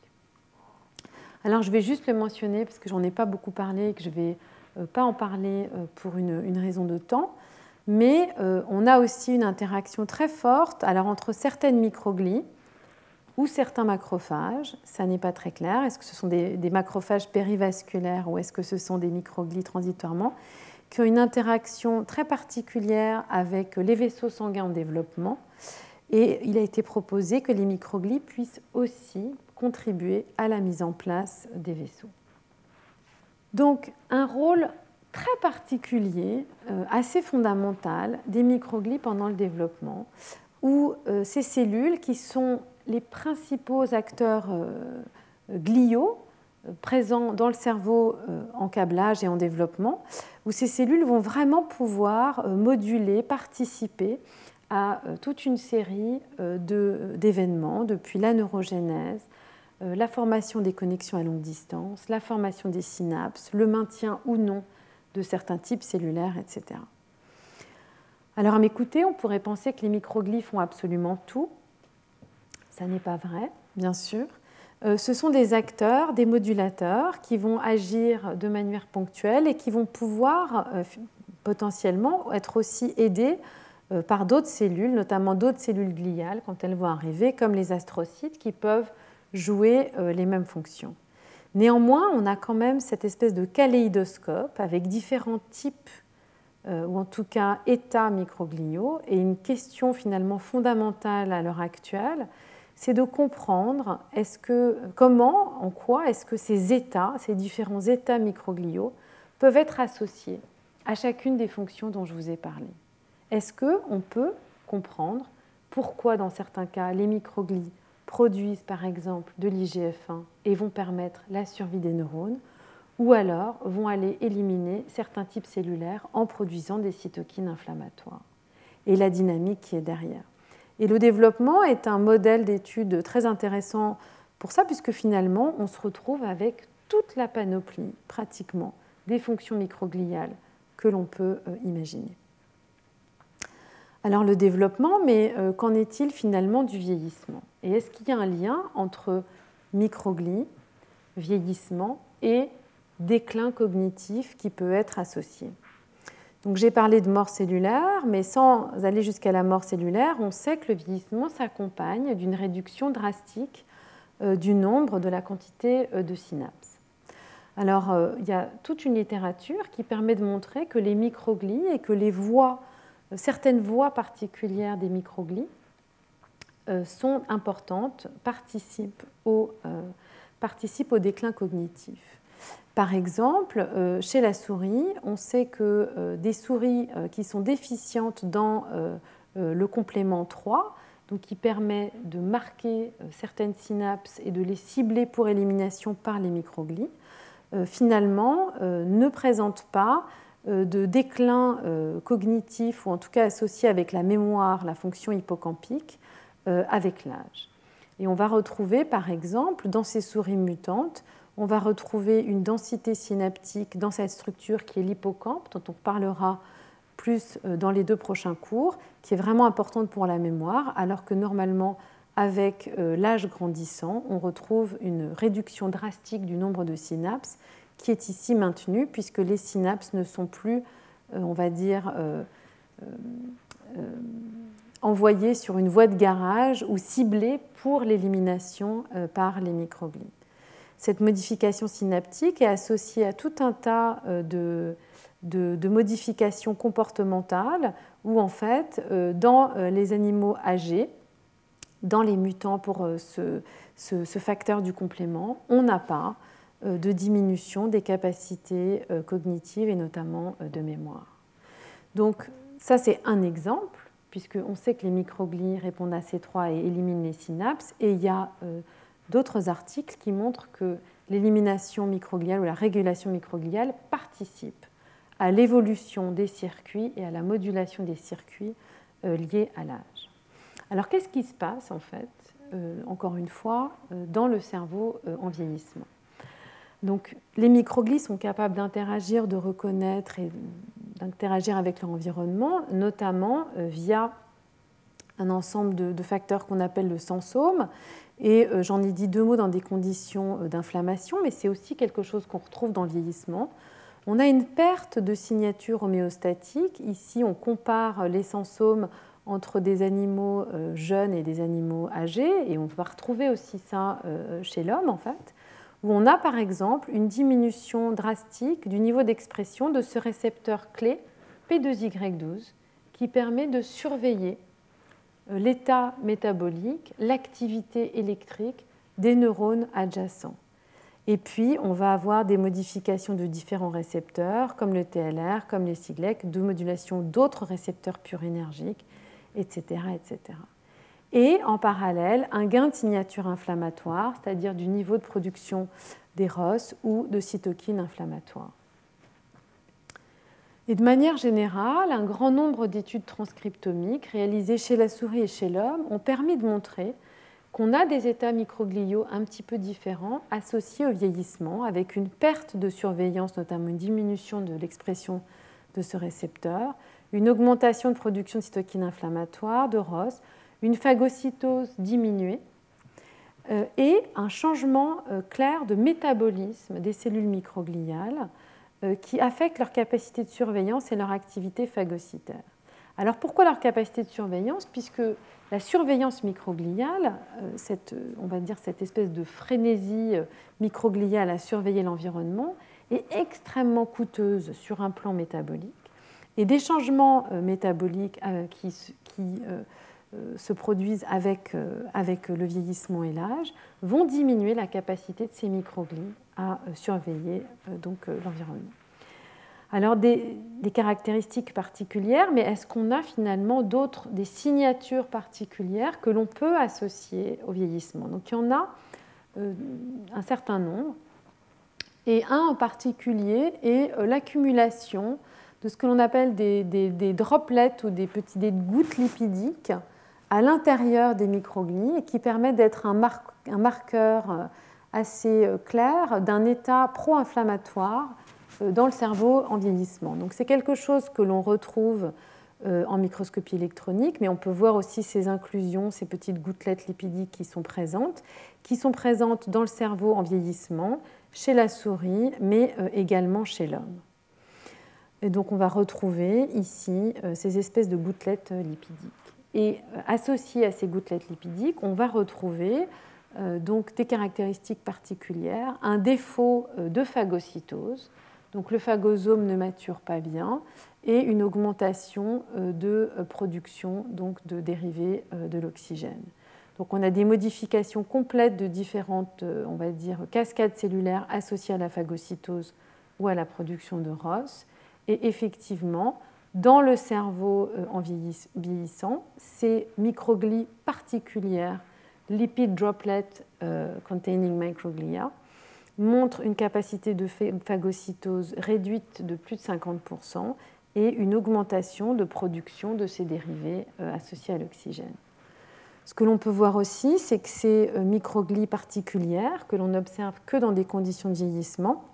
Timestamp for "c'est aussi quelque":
301.30-302.02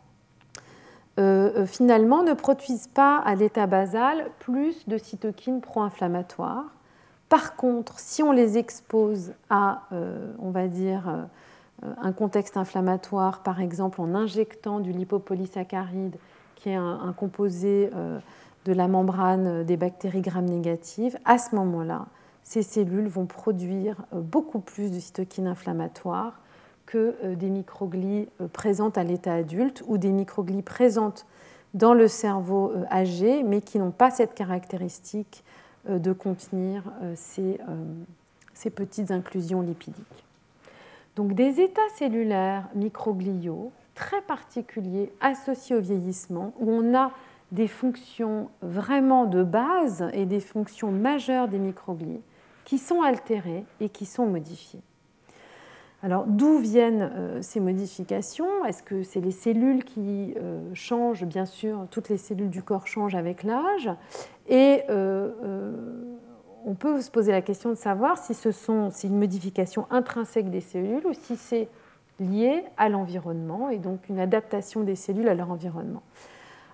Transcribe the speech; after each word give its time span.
euh, 1.19 1.67
finalement 1.67 2.23
ne 2.23 2.35
produisent 2.35 2.89
pas 2.89 3.19
à 3.19 3.35
l'état 3.35 3.67
basal 3.67 4.31
plus 4.39 4.87
de 4.89 4.99
cytokines 4.99 5.61
pro-inflammatoires. 5.61 6.65
Par 7.29 7.57
contre, 7.57 7.99
si 7.99 8.23
on 8.23 8.33
les 8.33 8.57
expose 8.59 9.33
à, 9.51 9.83
on 10.39 10.51
va 10.51 10.69
dire, 10.69 11.27
un 11.83 12.13
contexte 12.13 12.57
inflammatoire, 12.57 13.43
par 13.43 13.61
exemple 13.61 14.01
en 14.01 14.15
injectant 14.15 14.79
du 14.79 14.93
lipopolysaccharide, 14.93 16.15
qui 16.55 16.69
est 16.69 16.77
un, 16.77 17.13
composé 17.17 17.91
de 18.65 18.73
la 18.73 18.87
membrane 18.87 19.65
des 19.65 19.77
bactéries 19.77 20.21
gram-négatives, 20.21 21.19
à 21.25 21.39
ce 21.39 21.57
moment-là, 21.57 22.07
ces 22.47 22.63
cellules 22.63 23.09
vont 23.09 23.27
produire 23.27 23.97
euh, 24.15 24.21
beaucoup 24.21 24.61
plus 24.61 24.93
de 24.93 25.01
cytokines 25.01 25.49
inflammatoires 25.49 26.35
que 26.87 27.17
euh, 27.23 27.35
des 27.35 27.51
microglies 27.51 28.29
euh, 28.41 28.49
présentes 28.49 28.97
à 28.97 29.05
l'état 29.05 29.35
adulte 29.35 29.83
ou 29.87 29.99
des 29.99 30.11
microglies 30.11 30.63
présentes 30.63 31.27
dans 31.75 31.93
le 31.93 32.09
cerveau 32.09 32.73
âgé, 32.91 33.43
mais 33.43 33.61
qui 33.61 33.79
n'ont 33.79 33.91
pas 33.91 34.11
cette 34.11 34.35
caractéristique 34.35 35.45
de 35.87 36.13
contenir 36.15 36.85
ces, 37.17 37.59
ces 38.55 38.71
petites 38.71 39.11
inclusions 39.11 39.61
lipidiques. 39.61 40.25
Donc 41.17 41.35
des 41.35 41.61
états 41.61 41.89
cellulaires 41.99 42.67
microgliaux 42.75 43.73
très 43.95 44.23
particuliers 44.23 45.13
associés 45.21 45.77
au 45.77 45.81
vieillissement, 45.81 46.55
où 46.61 46.71
on 46.71 46.97
a 46.97 47.11
des 47.53 47.69
fonctions 47.69 48.49
vraiment 48.63 49.25
de 49.25 49.43
base 49.43 50.09
et 50.13 50.27
des 50.27 50.41
fonctions 50.41 50.91
majeures 50.91 51.49
des 51.49 51.59
microglies 51.59 52.21
qui 52.65 52.79
sont 52.79 53.03
altérées 53.03 53.65
et 53.81 53.89
qui 53.89 54.05
sont 54.07 54.27
modifiées. 54.27 54.83
Alors 56.07 56.25
d'où 56.29 56.59
viennent 56.59 57.11
euh, 57.17 57.43
ces 57.43 57.59
modifications? 57.59 58.65
Est-ce 58.65 58.85
que 58.85 59.03
c'est 59.03 59.19
les 59.19 59.33
cellules 59.33 59.83
qui 59.83 60.35
euh, 60.37 60.61
changent? 60.73 61.25
Bien 61.25 61.47
sûr, 61.47 61.85
toutes 61.91 62.11
les 62.11 62.17
cellules 62.17 62.49
du 62.49 62.63
corps 62.63 62.87
changent 62.87 63.17
avec 63.17 63.43
l'âge. 63.43 63.91
Et 64.49 64.83
euh, 64.89 65.33
on 66.65 66.75
peut 66.75 67.01
se 67.01 67.11
poser 67.11 67.33
la 67.33 67.43
question 67.43 67.71
de 67.71 67.75
savoir 67.75 68.19
si 68.19 68.35
ce 68.35 68.53
sont 68.53 68.93
si 68.93 69.09
une 69.09 69.19
modification 69.19 69.89
intrinsèque 69.91 70.49
des 70.49 70.61
cellules 70.61 71.05
ou 71.09 71.13
si 71.13 71.35
c'est 71.35 71.67
lié 72.21 72.63
à 72.77 72.89
l'environnement 72.89 73.69
et 73.71 73.79
donc 73.79 74.09
une 74.09 74.21
adaptation 74.21 74.85
des 74.85 74.95
cellules 74.95 75.29
à 75.29 75.35
leur 75.35 75.51
environnement. 75.51 76.03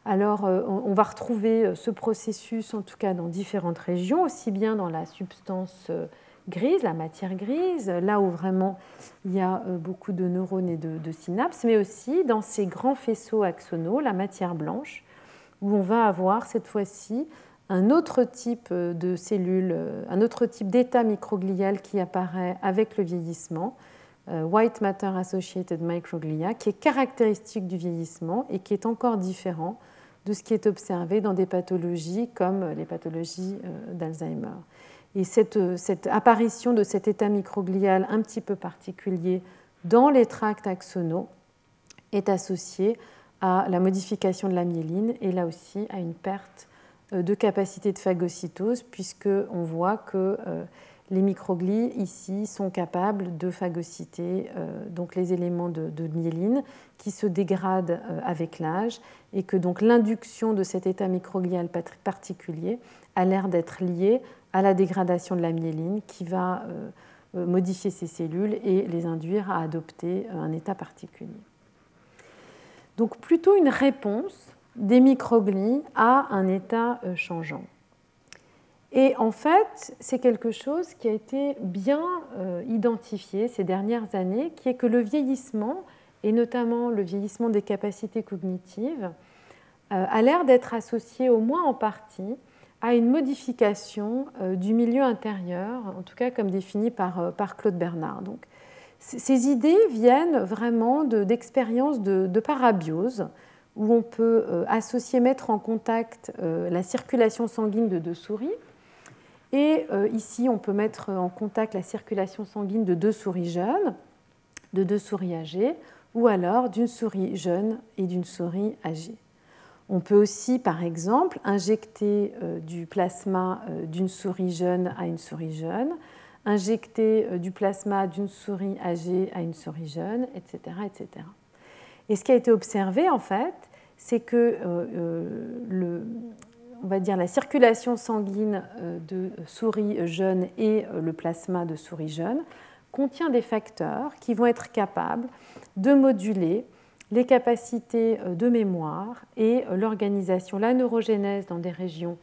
Alors, 0.05 0.43
on 0.45 0.93
va 0.95 1.05
retrouver 1.05 1.75
ce 1.75 1.91
processus, 1.91 2.75
en 2.75 2.83
tout 2.83 2.97
cas 2.99 3.15
dans 3.15 3.29
différentes 3.29 3.79
régions, 3.79 4.25
aussi 4.25 4.51
bien 4.51 4.77
dans 4.77 4.91
la 4.91 5.07
substance 5.07 5.91
grise, 6.49 6.83
la 6.83 6.95
matière 6.95 7.35
grise, 7.35 7.89
là 7.89 8.21
où 8.21 8.31
vraiment 8.31 8.79
il 9.25 9.33
y 9.33 9.41
a 9.41 9.63
beaucoup 9.79 10.13
de 10.13 10.25
neurones 10.25 10.69
et 10.69 10.77
de, 10.77 11.13
synapses, 11.13 11.65
mais 11.65 11.77
aussi 11.77 12.25
dans 12.25 12.43
ces 12.43 12.67
grands 12.67 12.95
faisceaux 12.95 13.43
axonaux, 13.43 14.01
la 14.01 14.13
matière 14.13 14.55
blanche, 14.55 15.05
où 15.61 15.75
on 15.75 15.81
va 15.81 16.07
avoir 16.07 16.47
cette 16.47 16.67
fois-ci 16.67 17.29
un 17.69 17.91
autre 17.91 18.25
type 18.25 18.73
de 18.73 19.17
cellules, 19.17 19.77
un 20.09 20.21
autre 20.21 20.47
type 20.47 20.69
d'état 20.69 21.05
microglial 21.05 21.81
qui 21.81 22.01
apparaît 22.01 22.57
avec 22.63 22.97
le 22.97 23.05
vieillissement, 23.05 23.77
White 24.29 24.81
Matter 24.81 25.11
Associated 25.17 25.81
Microglia, 25.81 26.55
qui 26.55 26.69
est 26.69 26.79
caractéristique 26.79 27.67
du 27.67 27.77
vieillissement 27.77 28.47
et 28.51 28.59
qui 28.59 28.73
est 28.75 28.87
encore 28.87 29.17
différent 29.17 29.79
de 30.27 30.33
ce 30.33 30.43
qui 30.43 30.55
est 30.55 30.67
observé 30.67 31.21
dans 31.21 31.35
des 31.35 31.47
pathologies 31.47 32.29
comme 32.35 32.71
les 32.73 32.85
pathologies 32.85 33.59
euh, 33.65 33.95
d'Alzheimer. 33.95 34.49
Et 35.15 35.25
cette, 35.25 35.77
cette, 35.77 36.07
apparition 36.07 36.73
de 36.73 36.83
cet 36.85 37.07
état 37.07 37.29
microglial 37.29 38.07
un 38.09 38.23
petit 38.23 38.41
peu 38.41 38.57
particulier 38.57 39.43
dans 39.85 40.09
les 40.09 40.27
tracts 40.27 40.67
axonaux 40.67 41.29
est 42.13 42.29
associée 42.29 42.99
à 43.41 43.67
la 43.69 43.81
modification 43.81 44.49
de 44.49 44.55
la 44.55 44.65
myéline 44.65 45.15
et 45.21 45.33
là 45.33 45.47
aussi 45.47 45.87
à 45.91 45.99
une 45.99 46.15
perte 46.15 46.69
euh, 47.13 47.23
de 47.23 47.35
capacité 47.35 47.93
de 47.93 47.99
phagocytose 47.99 48.83
puisqu'on 48.85 49.65
voit 49.65 49.99
que 49.99 50.39
euh, 50.47 50.65
les 51.13 51.21
microglies 51.21 51.93
ici 51.97 52.47
sont 52.47 52.71
capables 52.71 53.37
de 53.37 53.51
phagocyter 53.51 54.51
euh, 54.57 54.89
donc 54.89 55.15
les 55.15 55.35
éléments 55.35 55.69
de, 55.69 55.91
myéline 56.15 56.63
qui 56.97 57.11
se 57.11 57.27
dégradent 57.27 58.01
euh, 58.11 58.21
avec 58.25 58.59
l'âge 58.59 58.99
et 59.35 59.43
que 59.43 59.59
donc 59.59 59.83
l'induction 59.83 60.55
de 60.55 60.63
cet 60.63 60.87
état 60.87 61.09
microglial 61.09 61.69
particulier 62.03 62.79
a 63.15 63.27
l'air 63.27 63.49
d'être 63.49 63.85
liée 63.85 64.23
à 64.53 64.63
la 64.63 64.75
dégradation 64.75 65.37
de 65.37 65.41
la 65.41 65.53
myéline 65.53 66.01
qui 66.07 66.25
va 66.25 66.63
euh, 67.35 67.47
modifier 67.47 67.91
ces 67.91 68.07
cellules 68.07 68.59
et 68.65 68.83
les 68.83 69.07
induire 69.07 69.51
à 69.51 69.63
adopter 69.63 70.27
un 70.31 70.53
état 70.53 70.75
particulier. 70.75 71.31
Donc 72.99 73.17
plutôt 73.19 73.57
une 73.57 73.71
réponse 73.71 74.55
des 74.77 75.01
microglies 75.01 75.83
à 75.95 76.27
un 76.31 76.47
état 76.49 77.01
changeant. 77.15 77.65
Et 78.93 79.17
en 79.17 79.33
fait, 79.33 79.97
c'est 80.01 80.19
quelque 80.19 80.51
chose 80.51 80.95
qui 80.95 81.09
a 81.09 81.13
été 81.13 81.57
bien 81.61 82.05
euh, 82.37 82.63
identifié 82.69 83.49
ces 83.49 83.65
dernières 83.65 84.15
années, 84.15 84.53
qui 84.55 84.69
est 84.69 84.75
que 84.75 84.87
le 84.87 85.01
vieillissement, 85.01 85.85
et 86.23 86.31
notamment 86.31 86.91
le 86.91 87.03
vieillissement 87.03 87.49
des 87.49 87.63
capacités 87.63 88.23
cognitives, 88.23 89.11
euh, 89.93 90.07
a 90.09 90.23
l'air 90.23 90.45
d'être 90.45 90.75
associé 90.75 91.31
au 91.31 91.39
moins 91.39 91.65
en 91.65 91.73
partie 91.73 92.37
à 92.83 92.95
une 92.95 93.09
modification 93.09 94.27
euh, 94.43 94.55
du 94.55 94.75
milieu 94.75 95.03
intérieur, 95.03 95.95
en 95.99 96.03
tout 96.03 96.15
cas 96.15 96.31
comme 96.31 96.51
défini 96.51 96.91
par, 96.91 97.33
par 97.33 97.57
Claude 97.57 97.79
Bernard. 97.79 98.21
Donc, 98.21 98.45
ces 98.99 99.49
idées 99.49 99.79
viennent 99.91 100.39
vraiment 100.39 101.03
d'expériences 101.03 102.01
de, 102.01 102.29
de, 102.29 102.41
parabiose, 102.41 103.29
où 103.75 103.93
on 103.93 104.03
peut 104.03 104.65
associer, 104.69 105.19
mettre 105.19 105.51
en 105.51 105.59
contact 105.59 106.33
la 106.39 106.85
circulation 106.85 107.49
sanguine 107.49 107.89
de 107.89 107.99
deux 107.99 108.15
souris, 108.15 108.53
et 109.53 109.85
euh, 109.93 110.09
ici, 110.09 110.49
on 110.49 110.59
peut 110.59 110.73
mettre 110.73 111.11
en 111.11 111.29
contact 111.29 111.75
la 111.75 111.83
circulation 111.83 112.45
sanguine 112.45 112.85
de 112.85 112.95
deux 112.95 113.13
souris 113.13 113.51
jeunes, 113.51 113.95
de 114.73 114.83
deux 114.83 114.99
souris 114.99 115.35
âgées, 115.35 115.75
ou 116.15 116.27
alors 116.27 116.71
d'une 116.71 116.87
souris 116.87 117.37
jeune 117.37 117.79
et 117.99 118.05
d'une 118.05 118.25
souris 118.25 118.77
âgée. 118.85 119.17
On 119.93 120.01
peut 120.01 120.17
aussi, 120.17 120.59
par 120.59 120.83
exemple, 120.83 121.39
injecter 121.45 122.33
euh, 122.43 122.59
du 122.59 122.87
plasma 122.87 123.63
euh, 123.69 123.87
d'une 123.87 124.09
souris 124.09 124.51
jeune 124.51 124.93
à 124.99 125.07
une 125.07 125.19
souris 125.19 125.55
jeune, 125.55 125.91
injecter 126.45 127.39
du 127.39 127.53
plasma 127.53 128.09
d'une 128.09 128.27
souris 128.27 128.77
âgée 128.85 129.31
à 129.33 129.43
une 129.43 129.55
souris 129.55 129.87
jeune, 129.87 130.27
etc., 130.35 130.59
etc. 130.85 131.25
Et 132.09 132.17
ce 132.17 132.25
qui 132.25 132.33
a 132.33 132.35
été 132.35 132.51
observé, 132.51 133.09
en 133.09 133.21
fait, 133.21 133.55
c'est 133.97 134.19
que 134.19 134.57
on 136.83 136.89
va 136.89 137.01
dire, 137.01 137.17
la 137.17 137.27
circulation 137.27 137.97
sanguine 137.97 138.63
euh, 138.81 138.99
de 139.07 139.31
souris 139.47 140.07
jeunes 140.07 140.49
et 140.59 140.85
euh, 140.87 141.01
le 141.01 141.13
plasma 141.13 141.65
de 141.65 141.77
souris 141.77 142.09
jeunes 142.09 142.43
contient 142.91 143.31
des 143.31 143.43
facteurs 143.43 144.15
qui 144.17 144.35
vont 144.35 144.47
être 144.47 144.73
capables 144.73 145.29
de 145.77 145.95
moduler 145.95 146.67
les 147.13 147.25
capacités 147.25 148.19
euh, 148.21 148.35
de 148.35 148.49
mémoire 148.49 149.25
et 149.37 149.65
l'organisation, 149.71 150.59
la 150.59 150.75
neurogénèse 150.75 151.47
dans 151.47 151.59
des 151.59 151.71
régions 151.71 152.19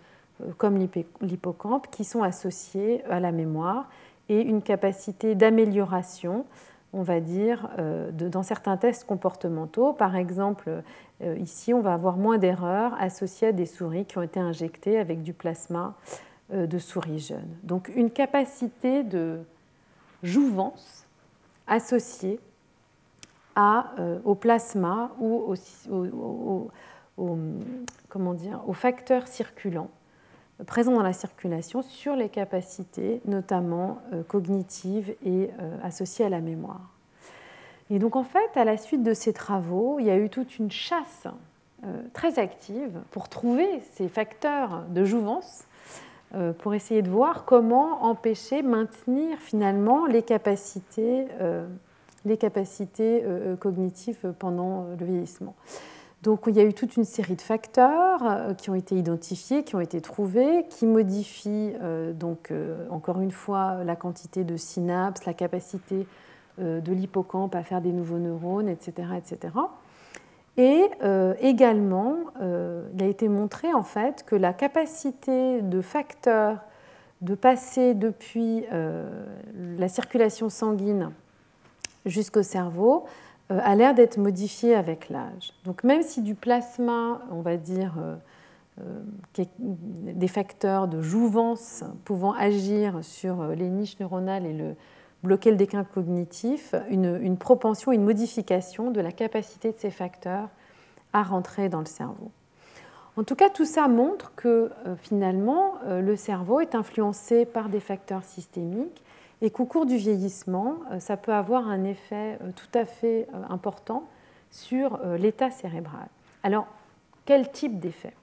comme 0.57 0.77
l'hippocampe 1.21 1.89
qui 1.91 2.05
sont 2.05 2.23
associées 2.23 3.03
à 3.09 3.19
la 3.19 3.33
mémoire 3.33 3.89
et 4.29 4.41
une 4.41 4.61
capacité 4.61 5.35
d'amélioration 5.35 6.45
on 6.93 7.03
va 7.03 7.19
dire, 7.19 7.69
euh, 7.77 8.11
dans 8.11 8.43
certains 8.43 8.77
tests 8.77 9.05
comportementaux. 9.05 9.93
Par 9.93 10.15
exemple, 10.15 10.81
euh, 11.21 11.37
ici, 11.37 11.73
on 11.73 11.81
va 11.81 11.93
avoir 11.93 12.17
moins 12.17 12.37
d'erreurs 12.37 12.93
associées 12.99 13.49
à 13.49 13.51
des 13.51 13.65
souris 13.65 14.05
qui 14.05 14.17
ont 14.17 14.23
été 14.23 14.39
injectées 14.39 14.97
avec 14.97 15.21
du 15.21 15.33
plasma 15.33 15.95
euh, 16.53 16.65
de 16.65 16.79
souris 16.79 17.19
jeunes. 17.19 17.57
Donc 17.63 17.91
une 17.95 18.09
capacité 18.09 19.03
de 19.03 19.39
jouvence 20.23 21.05
associée 21.67 22.39
au 24.23 24.35
plasma 24.35 25.11
ou 25.19 25.53
au, 27.17 27.37
comment 28.09 28.33
dire, 28.33 28.61
aux 28.67 28.73
facteurs 28.73 29.27
circulants 29.27 29.89
présents 30.67 30.91
dans 30.91 31.03
la 31.03 31.13
circulation 31.13 31.81
sur 31.81 32.17
les 32.17 32.27
capacités, 32.27 33.21
notamment 33.25 33.99
cognitives 34.27 35.15
et 35.25 35.49
associées 35.83 36.25
à 36.25 36.29
la 36.29 36.41
mémoire. 36.41 36.89
Et 37.89 37.97
donc 37.97 38.17
en 38.17 38.23
fait, 38.23 38.55
à 38.55 38.65
la 38.65 38.75
suite 38.75 39.01
de 39.01 39.13
ces 39.13 39.31
travaux, 39.31 39.99
il 39.99 40.05
y 40.05 40.09
a 40.09 40.17
eu 40.17 40.29
toute 40.29 40.59
une 40.59 40.69
chasse 40.69 41.27
très 42.13 42.39
active 42.39 42.99
pour 43.11 43.29
trouver 43.29 43.81
ces 43.93 44.09
facteurs 44.09 44.83
de 44.89 45.05
jouvence 45.05 45.65
euh, 46.35 46.53
pour 46.53 46.75
essayer 46.75 47.01
de 47.01 47.09
voir 47.09 47.43
comment 47.43 48.03
empêcher, 48.03 48.61
maintenir 48.61 49.39
finalement 49.39 50.05
les 50.05 50.21
capacités, 50.21 51.25
euh, 51.41 51.65
les 52.25 52.37
capacités 52.37 53.23
euh, 53.23 53.55
cognitives 53.55 54.33
pendant 54.39 54.85
le 54.99 55.05
vieillissement. 55.05 55.55
Donc 56.23 56.41
il 56.47 56.55
y 56.55 56.59
a 56.59 56.63
eu 56.63 56.73
toute 56.73 56.97
une 56.97 57.05
série 57.05 57.35
de 57.35 57.41
facteurs 57.41 58.55
qui 58.57 58.69
ont 58.69 58.75
été 58.75 58.95
identifiés, 58.95 59.63
qui 59.63 59.75
ont 59.75 59.79
été 59.79 60.01
trouvés, 60.01 60.65
qui 60.69 60.85
modifient 60.85 61.75
donc 62.13 62.51
encore 62.89 63.21
une 63.21 63.31
fois 63.31 63.85
la 63.85 63.95
quantité 63.95 64.43
de 64.43 64.57
synapses, 64.57 65.23
la 65.23 65.33
capacité 65.33 66.05
de 66.57 66.91
l'hippocampe 66.91 67.55
à 67.55 67.63
faire 67.63 67.79
des 67.79 67.93
nouveaux 67.93 68.17
neurones, 68.17 68.67
etc., 68.67 69.07
etc. 69.17 69.53
Et 70.59 70.89
euh, 71.03 71.35
également, 71.39 72.17
euh, 72.41 72.89
il 72.93 73.01
a 73.01 73.05
été 73.05 73.29
montré 73.29 73.73
en 73.73 73.83
fait 73.83 74.25
que 74.25 74.35
la 74.35 74.51
capacité 74.51 75.61
de 75.61 75.79
facteurs 75.79 76.57
de 77.21 77.33
passer 77.33 77.93
depuis 77.93 78.65
euh, 78.73 79.25
la 79.77 79.87
circulation 79.87 80.49
sanguine 80.49 81.11
jusqu'au 82.05 82.43
cerveau 82.43 83.05
a 83.49 83.75
l'air 83.75 83.95
d'être 83.95 84.17
modifiée 84.17 84.75
avec 84.75 85.09
l'âge. 85.09 85.53
Donc 85.65 85.83
même 85.83 86.03
si 86.03 86.21
du 86.21 86.35
plasma, 86.35 87.21
on 87.31 87.41
va 87.41 87.57
dire, 87.57 87.95
des 89.67 90.27
facteurs 90.27 90.87
de 90.87 91.01
jouvence 91.01 91.83
pouvant 92.05 92.33
agir 92.33 92.99
sur 93.01 93.47
les 93.47 93.69
niches 93.69 93.99
neuronales 93.99 94.45
et 94.45 94.75
bloquer 95.23 95.51
le 95.51 95.57
déclin 95.57 95.83
cognitif, 95.83 96.73
une, 96.89 97.37
propension, 97.37 97.91
une 97.91 98.03
modification 98.03 98.91
de 98.91 99.01
la 99.01 99.11
capacité 99.11 99.71
de 99.71 99.77
ces 99.77 99.91
facteurs 99.91 100.49
à 101.13 101.23
rentrer 101.23 101.69
dans 101.69 101.79
le 101.79 101.85
cerveau. 101.85 102.31
En 103.17 103.23
tout 103.23 103.35
cas, 103.35 103.49
tout 103.49 103.65
ça 103.65 103.87
montre 103.87 104.33
que 104.35 104.71
euh, 104.85 104.95
finalement, 104.95 105.73
euh, 105.85 105.99
le 105.99 106.15
cerveau 106.15 106.61
est 106.61 106.73
influencé 106.73 107.45
par 107.45 107.67
des 107.67 107.81
facteurs 107.81 108.23
systémiques 108.23 109.03
et 109.41 109.49
qu'au 109.49 109.65
cours 109.65 109.85
du 109.85 109.97
vieillissement, 109.97 110.77
euh, 110.91 110.99
ça 110.99 111.17
peut 111.17 111.33
avoir 111.33 111.67
un 111.67 111.83
effet 111.83 112.39
tout 112.55 112.77
à 112.77 112.85
fait 112.85 113.27
important 113.49 114.03
sur 114.51 114.99
l'état 115.19 115.51
cérébral. 115.51 116.07
Alors, 116.41 116.67
quel 117.25 117.51
type 117.51 117.79
d'effet? 117.79 118.13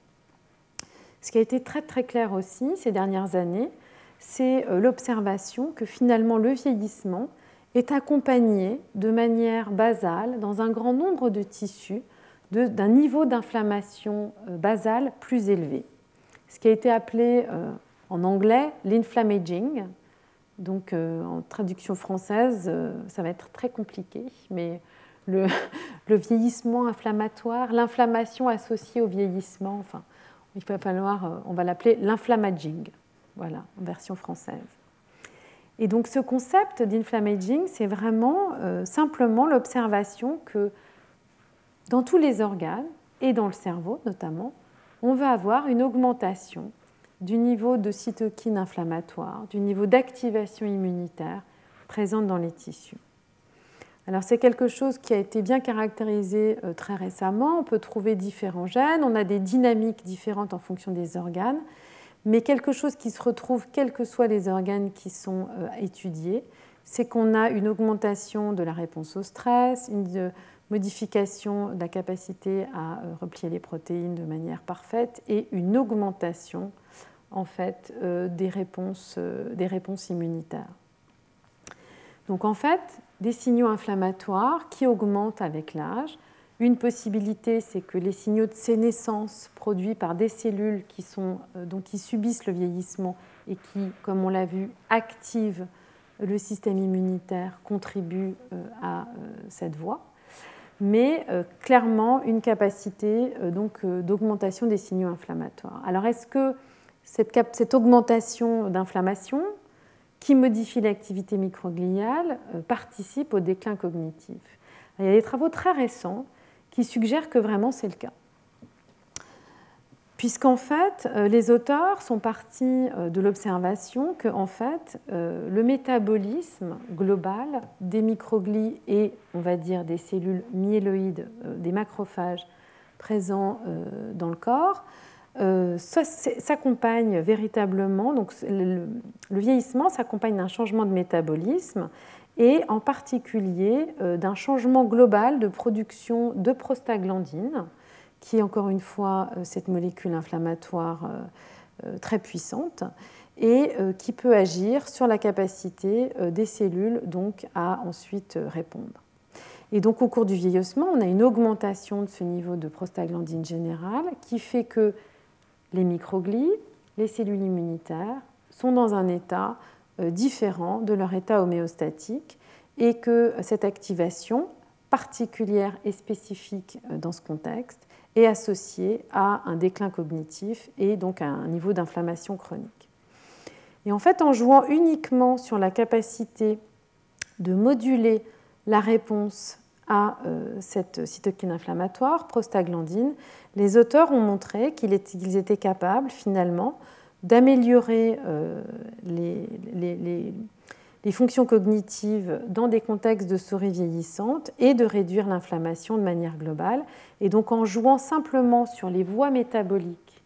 Ce 1.21 1.31
qui 1.31 1.37
a 1.37 1.41
été 1.41 1.61
très 1.61 1.81
très 1.81 2.03
clair 2.03 2.33
aussi 2.33 2.75
ces 2.75 2.91
dernières 2.91 3.35
années, 3.35 3.69
c'est 4.19 4.65
euh, 4.67 4.79
l'observation 4.79 5.71
que 5.75 5.85
finalement 5.85 6.37
le 6.37 6.51
vieillissement 6.51 7.27
est 7.75 7.91
accompagné 7.91 8.79
de 8.95 9.11
manière 9.11 9.71
basale 9.71 10.39
dans 10.39 10.61
un 10.61 10.69
grand 10.69 10.93
nombre 10.93 11.29
de 11.29 11.43
tissus 11.43 12.01
d'un 12.51 12.87
niveau 12.87 13.25
d'inflammation 13.25 14.31
euh, 14.47 14.55
basale 14.55 15.11
plus 15.19 15.49
élevé. 15.49 15.85
Ce 16.47 16.59
qui 16.59 16.69
a 16.69 16.71
été 16.71 16.89
appelé 16.89 17.45
euh, 17.49 17.71
en 18.09 18.23
anglais 18.23 18.71
l'inflammaging. 18.85 19.83
Donc 20.57 20.93
en 20.93 21.43
traduction 21.47 21.93
française, 21.93 22.71
ça 23.07 23.21
va 23.21 23.29
être 23.29 23.51
très 23.51 23.69
compliqué, 23.69 24.25
mais 24.49 24.81
le, 25.27 25.47
vieillissement 26.15 26.87
inflammatoire, 26.87 27.71
l'inflammation 27.73 28.47
associée 28.47 29.01
au 29.01 29.07
vieillissement, 29.07 29.77
enfin, 29.79 30.03
il 30.55 30.63
va 30.65 30.77
falloir, 30.77 31.41
on 31.45 31.53
va 31.53 31.63
l'appeler 31.63 31.95
l'inflammaging 32.01 32.89
voilà, 33.35 33.63
en 33.79 33.83
version 33.83 34.15
française. 34.15 34.55
Et 35.79 35.87
donc 35.87 36.07
ce 36.07 36.19
concept 36.19 36.81
d'inflammaging, 36.81 37.67
c'est 37.67 37.85
vraiment 37.85 38.53
euh, 38.55 38.85
simplement 38.85 39.45
l'observation 39.45 40.39
que 40.45 40.71
dans 41.89 42.03
tous 42.03 42.17
les 42.17 42.41
organes, 42.41 42.85
et 43.21 43.33
dans 43.33 43.47
le 43.47 43.53
cerveau 43.53 43.99
notamment, 44.05 44.53
on 45.01 45.13
va 45.13 45.29
avoir 45.31 45.67
une 45.67 45.81
augmentation 45.81 46.71
du 47.21 47.37
niveau 47.37 47.77
de 47.77 47.91
cytokines 47.91 48.57
inflammatoires, 48.57 49.45
du 49.49 49.59
niveau 49.59 49.85
d'activation 49.85 50.65
immunitaire 50.65 51.41
présente 51.87 52.27
dans 52.27 52.37
les 52.37 52.51
tissus. 52.51 52.97
Alors 54.07 54.23
c'est 54.23 54.37
quelque 54.37 54.67
chose 54.67 54.97
qui 54.97 55.13
a 55.13 55.17
été 55.17 55.41
bien 55.41 55.59
caractérisé 55.59 56.57
euh, 56.63 56.73
très 56.73 56.95
récemment. 56.95 57.59
On 57.59 57.63
peut 57.63 57.79
trouver 57.79 58.15
différents 58.15 58.65
gènes, 58.65 59.03
on 59.03 59.15
a 59.15 59.25
des 59.25 59.39
dynamiques 59.39 60.03
différentes 60.05 60.53
en 60.53 60.59
fonction 60.59 60.91
des 60.91 61.17
organes, 61.17 61.59
mais 62.23 62.41
quelque 62.41 62.71
chose 62.71 62.95
qui 62.95 63.11
se 63.11 63.21
retrouve 63.21 63.67
quels 63.71 63.91
que 63.91 64.05
soient 64.05 64.27
les 64.27 64.47
organes 64.47 64.91
qui 64.91 65.09
sont 65.09 65.47
euh, 65.59 65.67
étudiés, 65.81 66.43
c'est 66.85 67.05
qu'on 67.05 67.33
a 67.33 67.49
une 67.49 67.67
augmentation 67.67 68.53
de 68.53 68.63
la 68.63 68.71
réponse 68.71 69.17
au 69.17 69.23
stress, 69.23 69.89
une 69.91 70.17
euh, 70.17 70.29
modification 70.69 71.73
de 71.73 71.79
la 71.79 71.87
capacité 71.87 72.65
à 72.73 72.99
euh, 72.99 73.13
replier 73.21 73.49
les 73.49 73.59
protéines 73.59 74.15
de 74.15 74.23
manière 74.23 74.61
parfaite 74.61 75.21
et 75.27 75.47
une 75.51 75.77
augmentation 75.77 76.71
en 77.29 77.43
fait 77.43 77.93
des 78.01 78.47
réponses, 78.47 79.17
des 79.17 79.67
réponses 79.67 80.09
immunitaires. 80.09 80.69
Donc 82.29 82.45
en 82.45 82.53
fait, 82.53 83.01
des 83.19 83.33
signaux 83.33 83.67
inflammatoires 83.67 84.69
qui 84.69 84.87
augmentent 84.87 85.41
avec 85.41 85.73
l'âge, 85.73 86.17
une 86.59 86.77
possibilité, 86.77 87.61
c'est 87.61 87.81
que 87.81 87.99
les 87.99 88.11
signaux 88.11 88.47
de 88.47 88.53
sénescence 88.53 89.51
produits 89.53 89.93
par 89.93 90.15
des 90.15 90.27
cellules 90.27 90.83
qui, 90.87 91.05
euh, 91.19 91.81
qui 91.85 91.99
subissent 91.99 92.47
le 92.47 92.53
vieillissement 92.53 93.15
et 93.47 93.55
qui, 93.55 93.91
comme 94.01 94.23
on 94.23 94.29
l'a 94.29 94.45
vu, 94.45 94.71
activent 94.89 95.67
le 96.19 96.37
système 96.39 96.79
immunitaire 96.79 97.59
contribuent 97.63 98.33
euh, 98.51 98.63
à 98.81 99.01
euh, 99.01 99.05
cette 99.49 99.75
voie, 99.75 100.06
mais 100.79 101.25
clairement 101.59 102.21
une 102.23 102.41
capacité 102.41 103.33
donc 103.51 103.85
d'augmentation 103.85 104.67
des 104.67 104.77
signaux 104.77 105.09
inflammatoires. 105.09 105.81
Alors 105.85 106.05
est-ce 106.05 106.27
que 106.27 106.53
cette, 107.03 107.73
augmentation 107.73 108.69
d'inflammation 108.69 109.41
qui 110.19 110.35
modifie 110.35 110.81
l'activité 110.81 111.37
microgliale 111.37 112.37
participe 112.67 113.33
au 113.33 113.39
déclin 113.39 113.75
cognitif? 113.75 114.41
Il 114.99 115.05
y 115.05 115.09
a 115.09 115.13
des 115.13 115.21
travaux 115.21 115.49
très 115.49 115.71
récents 115.71 116.25
qui 116.69 116.83
suggère 116.83 117.29
que 117.29 117.39
vraiment 117.39 117.71
c'est 117.71 117.87
le 117.87 117.95
cas. 117.95 118.13
Puisqu'en 120.17 120.57
fait, 120.57 121.07
euh, 121.15 121.27
les 121.27 121.51
auteurs 121.51 122.01
sont 122.01 122.17
partis 122.17 122.89
euh, 122.97 123.09
de 123.09 123.21
l'observation 123.21 124.15
que 124.15 124.27
en 124.27 124.47
fait, 124.47 124.99
euh, 125.11 125.47
le 125.47 125.63
métabolisme 125.63 126.77
global 126.91 127.45
des 127.81 128.01
microglies 128.01 128.81
et, 128.87 129.13
on 129.35 129.41
va 129.41 129.57
dire, 129.57 129.85
des 129.85 129.97
cellules 129.97 130.43
myéloïdes, 130.53 131.29
des 131.57 131.71
macrophages 131.71 132.47
présents 132.97 133.59
dans 134.15 134.29
le 134.29 134.35
corps, 134.35 134.83
s'accompagne 135.77 137.19
véritablement, 137.19 138.11
donc 138.11 138.33
le 138.41 138.87
vieillissement 139.29 139.89
s'accompagne 139.89 140.35
d'un 140.35 140.47
changement 140.47 140.83
de 140.83 140.91
métabolisme 140.91 141.89
et 142.37 142.61
en 142.69 142.79
particulier 142.79 143.93
d'un 143.99 144.33
changement 144.33 144.83
global 144.83 145.37
de 145.37 145.47
production 145.47 146.33
de 146.33 146.51
prostaglandine, 146.53 147.65
qui 148.19 148.37
est 148.37 148.41
encore 148.41 148.69
une 148.69 148.79
fois 148.79 149.29
euh, 149.37 149.43
cette 149.43 149.67
molécule 149.67 150.13
inflammatoire 150.13 151.09
euh, 151.83 151.97
très 151.99 152.19
puissante 152.19 152.83
et 153.39 153.73
qui 153.99 154.13
peut 154.13 154.35
agir 154.35 154.89
sur 154.89 155.05
la 155.05 155.19
capacité 155.19 156.09
des 156.31 156.47
cellules 156.47 157.01
donc 157.05 157.45
à 157.53 157.81
ensuite 157.85 158.39
répondre. 158.47 159.03
Et 159.71 159.81
donc 159.81 160.01
au 160.01 160.07
cours 160.07 160.25
du 160.25 160.33
vieillissement, 160.33 160.87
on 160.87 161.01
a 161.01 161.05
une 161.05 161.21
augmentation 161.21 162.01
de 162.01 162.09
ce 162.09 162.23
niveau 162.23 162.55
de 162.55 162.67
prostaglandine 162.67 163.45
générale 163.45 164.05
qui 164.21 164.39
fait 164.39 164.63
que 164.63 164.95
les 165.73 165.83
microglies, 165.83 166.51
les 166.97 167.07
cellules 167.07 167.41
immunitaires 167.41 168.21
sont 168.49 168.71
dans 168.71 168.93
un 168.93 169.07
état 169.07 169.57
euh, 169.99 170.09
différents 170.09 170.79
de 170.79 170.93
leur 170.93 171.13
état 171.13 171.41
homéostatique 171.41 172.39
et 172.77 172.95
que 172.95 173.33
cette 173.41 173.65
activation 173.65 174.47
particulière 174.89 175.77
et 175.83 175.91
spécifique 175.91 176.79
euh, 176.89 176.97
dans 176.97 177.11
ce 177.11 177.21
contexte 177.21 177.86
est 178.17 178.25
associée 178.25 179.05
à 179.11 179.41
un 179.45 179.55
déclin 179.55 179.89
cognitif 179.89 180.69
et 180.77 180.97
donc 180.97 181.21
à 181.21 181.27
un 181.27 181.47
niveau 181.47 181.73
d'inflammation 181.73 182.35
chronique. 182.37 182.89
Et 183.85 183.91
en 183.91 183.99
fait, 183.99 184.21
en 184.21 184.33
jouant 184.33 184.65
uniquement 184.65 185.37
sur 185.37 185.57
la 185.57 185.71
capacité 185.71 186.59
de 187.39 187.53
moduler 187.53 188.23
la 188.65 188.79
réponse 188.79 189.59
à 189.87 190.17
euh, 190.25 190.57
cette 190.59 191.05
cytokine 191.05 191.51
inflammatoire, 191.51 192.27
prostaglandine, 192.27 193.13
les 193.55 193.77
auteurs 193.77 194.11
ont 194.11 194.19
montré 194.19 194.73
qu'ils 194.73 194.93
étaient 195.37 195.57
capables 195.57 196.09
finalement 196.09 196.77
d'améliorer 197.23 198.19
euh, 198.25 198.61
les, 199.03 199.47
les, 199.73 200.33
fonctions 201.11 201.45
cognitives 201.45 202.41
dans 202.47 202.67
des 202.67 202.81
contextes 202.81 203.29
de 203.29 203.37
souris 203.37 203.71
vieillissantes 203.71 204.51
et 204.59 204.73
de 204.73 204.85
réduire 204.85 205.27
l'inflammation 205.27 205.97
de 205.97 206.03
manière 206.03 206.37
globale. 206.37 206.83
Et 207.21 207.29
donc 207.29 207.51
en 207.51 207.65
jouant 207.65 207.97
simplement 207.97 208.65
sur 208.65 208.89
les 208.89 209.03
voies 209.03 209.29
métaboliques, 209.29 210.23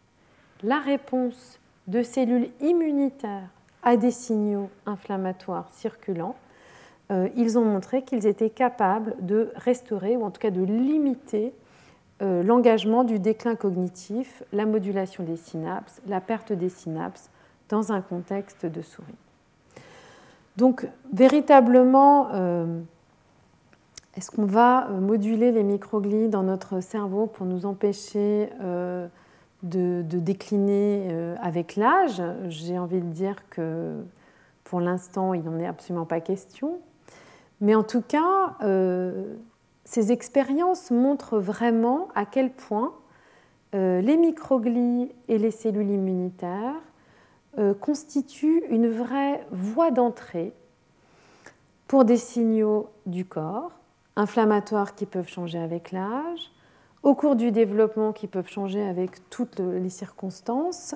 la 0.64 0.80
réponse 0.80 1.60
de 1.88 2.04
cellules 2.04 2.50
immunitaires 2.62 3.50
à 3.84 3.98
des 3.98 4.12
signaux 4.12 4.70
inflammatoires 4.86 5.70
circulants, 5.72 6.36
euh, 7.12 7.30
ils 7.36 7.58
ont 7.58 7.66
montré 7.66 8.04
qu'ils 8.04 8.26
étaient 8.26 8.50
capables 8.50 9.16
de 9.20 9.52
restaurer, 9.56 10.16
ou 10.16 10.24
en 10.24 10.32
tout 10.32 10.40
cas 10.40 10.52
de 10.52 10.64
limiter, 10.64 11.54
euh, 12.22 12.44
l'engagement 12.44 13.04
du 13.04 13.20
déclin 13.20 13.56
cognitif, 13.56 14.44
la 14.54 14.66
modulation 14.66 15.24
des 15.24 15.38
synapses, 15.38 16.02
la 16.08 16.22
perte 16.22 16.54
des 16.54 16.70
synapses 16.70 17.30
dans 17.70 17.92
un 17.92 18.02
contexte 18.02 18.66
de 18.66 18.82
souris. 18.82 19.16
Donc, 20.58 20.88
véritablement, 21.14 22.30
euh, 22.34 22.80
est-ce 24.16 24.32
qu'on 24.32 24.46
va 24.46 24.88
moduler 24.90 25.52
les 25.52 25.64
microglies 25.64 26.30
dans 26.30 26.44
notre 26.44 26.82
cerveau 26.82 27.28
pour 27.28 27.46
nous 27.46 27.66
empêcher 27.66 28.50
de, 29.64 30.02
décliner 30.04 31.36
avec 31.42 31.78
l'âge? 31.78 32.22
J'ai 32.50 32.78
envie 32.78 33.00
de 33.00 33.06
dire 33.06 33.38
que 33.50 33.96
pour 34.66 34.82
l'instant, 34.82 35.34
il 35.34 35.44
n'en 35.44 35.60
est 35.60 35.68
absolument 35.68 36.06
pas 36.06 36.20
question. 36.20 36.80
Mais 37.62 37.76
en 37.76 37.84
tout 37.84 38.02
cas, 38.02 38.56
euh, 38.64 39.36
ces 39.86 40.12
expériences 40.12 40.92
montrent 40.92 41.38
vraiment 41.38 42.08
à 42.16 42.26
quel 42.26 42.52
point 42.52 42.94
euh, 43.76 44.02
les 44.02 44.18
microglies 44.18 45.12
et 45.28 45.38
les 45.38 45.52
cellules 45.52 45.92
immunitaires 45.92 46.82
euh, 47.58 47.74
constituent 47.74 48.64
une 48.70 48.90
vraie 48.90 49.46
voie 49.52 49.92
d'entrée 49.92 50.54
pour 51.88 52.06
des 52.06 52.18
signaux 52.18 52.90
du 53.06 53.26
corps, 53.26 53.72
inflammatoires 54.16 54.96
qui 54.96 55.06
peuvent 55.06 55.28
changer 55.28 55.60
avec 55.60 55.92
l'âge, 55.92 56.52
au 57.04 57.16
cours 57.16 57.36
du 57.36 57.52
développement 57.52 58.14
qui 58.14 58.28
peuvent 58.28 58.48
changer 58.48 58.82
avec 58.82 59.30
toutes 59.30 59.60
les 59.60 59.90
circonstances, 59.90 60.96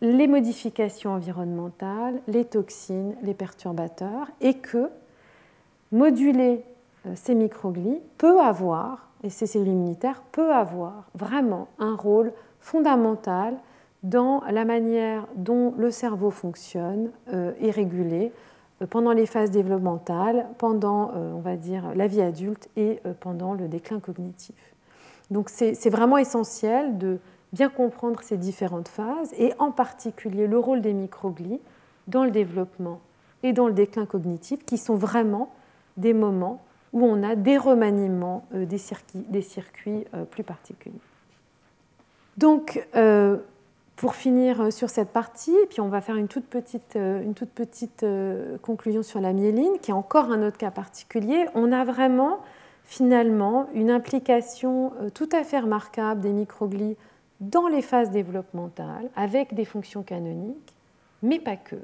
les 0.00 0.26
modifications 0.26 1.12
environnementales, 1.12 2.20
les 2.28 2.44
toxines, 2.44 3.16
les 3.22 3.34
perturbateurs, 3.34 4.28
et 4.40 4.54
que 4.54 4.90
moduler 5.90 6.64
euh, 7.06 7.12
ces 7.14 7.34
microglies 7.34 8.00
peut 8.18 8.40
avoir, 8.40 9.08
et 9.22 9.30
ces 9.30 9.46
cellules 9.46 9.68
immunitaires, 9.68 10.22
peut 10.32 10.52
avoir 10.52 11.08
vraiment 11.14 11.68
un 11.78 11.96
rôle 11.96 12.32
fondamental 12.60 13.56
dans 14.02 14.42
la 14.50 14.64
manière 14.64 15.26
dont 15.36 15.74
le 15.76 15.90
cerveau 15.90 16.30
fonctionne 16.30 17.10
euh, 17.32 17.52
et 17.60 17.70
régulé 17.70 18.32
euh, 18.80 18.86
pendant 18.86 19.12
les 19.12 19.26
phases 19.26 19.50
développementales, 19.50 20.46
pendant, 20.58 21.12
on 21.14 21.40
va 21.40 21.56
dire, 21.56 21.94
la 21.94 22.06
vie 22.06 22.22
adulte 22.22 22.68
et 22.76 23.00
pendant 23.20 23.54
le 23.54 23.68
déclin 23.68 24.00
cognitif. 24.00 24.56
Donc 25.30 25.48
c'est 25.48 25.88
vraiment 25.88 26.18
essentiel 26.18 26.98
de 26.98 27.18
bien 27.52 27.68
comprendre 27.68 28.20
ces 28.22 28.36
différentes 28.36 28.88
phases 28.88 29.32
et 29.38 29.52
en 29.58 29.70
particulier 29.70 30.46
le 30.46 30.58
rôle 30.58 30.80
des 30.80 30.92
microglies 30.92 31.60
dans 32.08 32.24
le 32.24 32.30
développement 32.30 33.00
et 33.42 33.52
dans 33.52 33.66
le 33.66 33.72
déclin 33.72 34.06
cognitif 34.06 34.64
qui 34.64 34.78
sont 34.78 34.96
vraiment 34.96 35.52
des 35.96 36.14
moments 36.14 36.62
où 36.92 37.04
on 37.04 37.22
a 37.22 37.36
des 37.36 37.56
remaniements 37.56 38.46
euh, 38.54 38.66
des 38.66 38.78
circuits, 38.78 39.24
des 39.28 39.42
circuits 39.42 40.04
euh, 40.14 40.24
plus 40.24 40.42
particuliers. 40.42 40.94
Donc, 42.36 42.86
euh, 42.96 43.38
pour 44.02 44.16
finir 44.16 44.72
sur 44.72 44.90
cette 44.90 45.10
partie, 45.10 45.54
puis 45.70 45.80
on 45.80 45.86
va 45.86 46.00
faire 46.00 46.16
une 46.16 46.26
toute 46.26 46.46
petite, 46.46 46.96
une 46.96 47.34
toute 47.34 47.50
petite 47.50 48.04
conclusion 48.60 49.04
sur 49.04 49.20
la 49.20 49.32
myéline, 49.32 49.78
qui 49.80 49.92
est 49.92 49.94
encore 49.94 50.32
un 50.32 50.44
autre 50.44 50.58
cas 50.58 50.72
particulier. 50.72 51.46
On 51.54 51.70
a 51.70 51.84
vraiment, 51.84 52.40
finalement, 52.82 53.68
une 53.74 53.92
implication 53.92 54.92
tout 55.14 55.28
à 55.30 55.44
fait 55.44 55.60
remarquable 55.60 56.20
des 56.20 56.32
microglies 56.32 56.96
dans 57.38 57.68
les 57.68 57.80
phases 57.80 58.10
développementales, 58.10 59.08
avec 59.14 59.54
des 59.54 59.64
fonctions 59.64 60.02
canoniques, 60.02 60.74
mais 61.22 61.38
pas 61.38 61.54
que. 61.54 61.76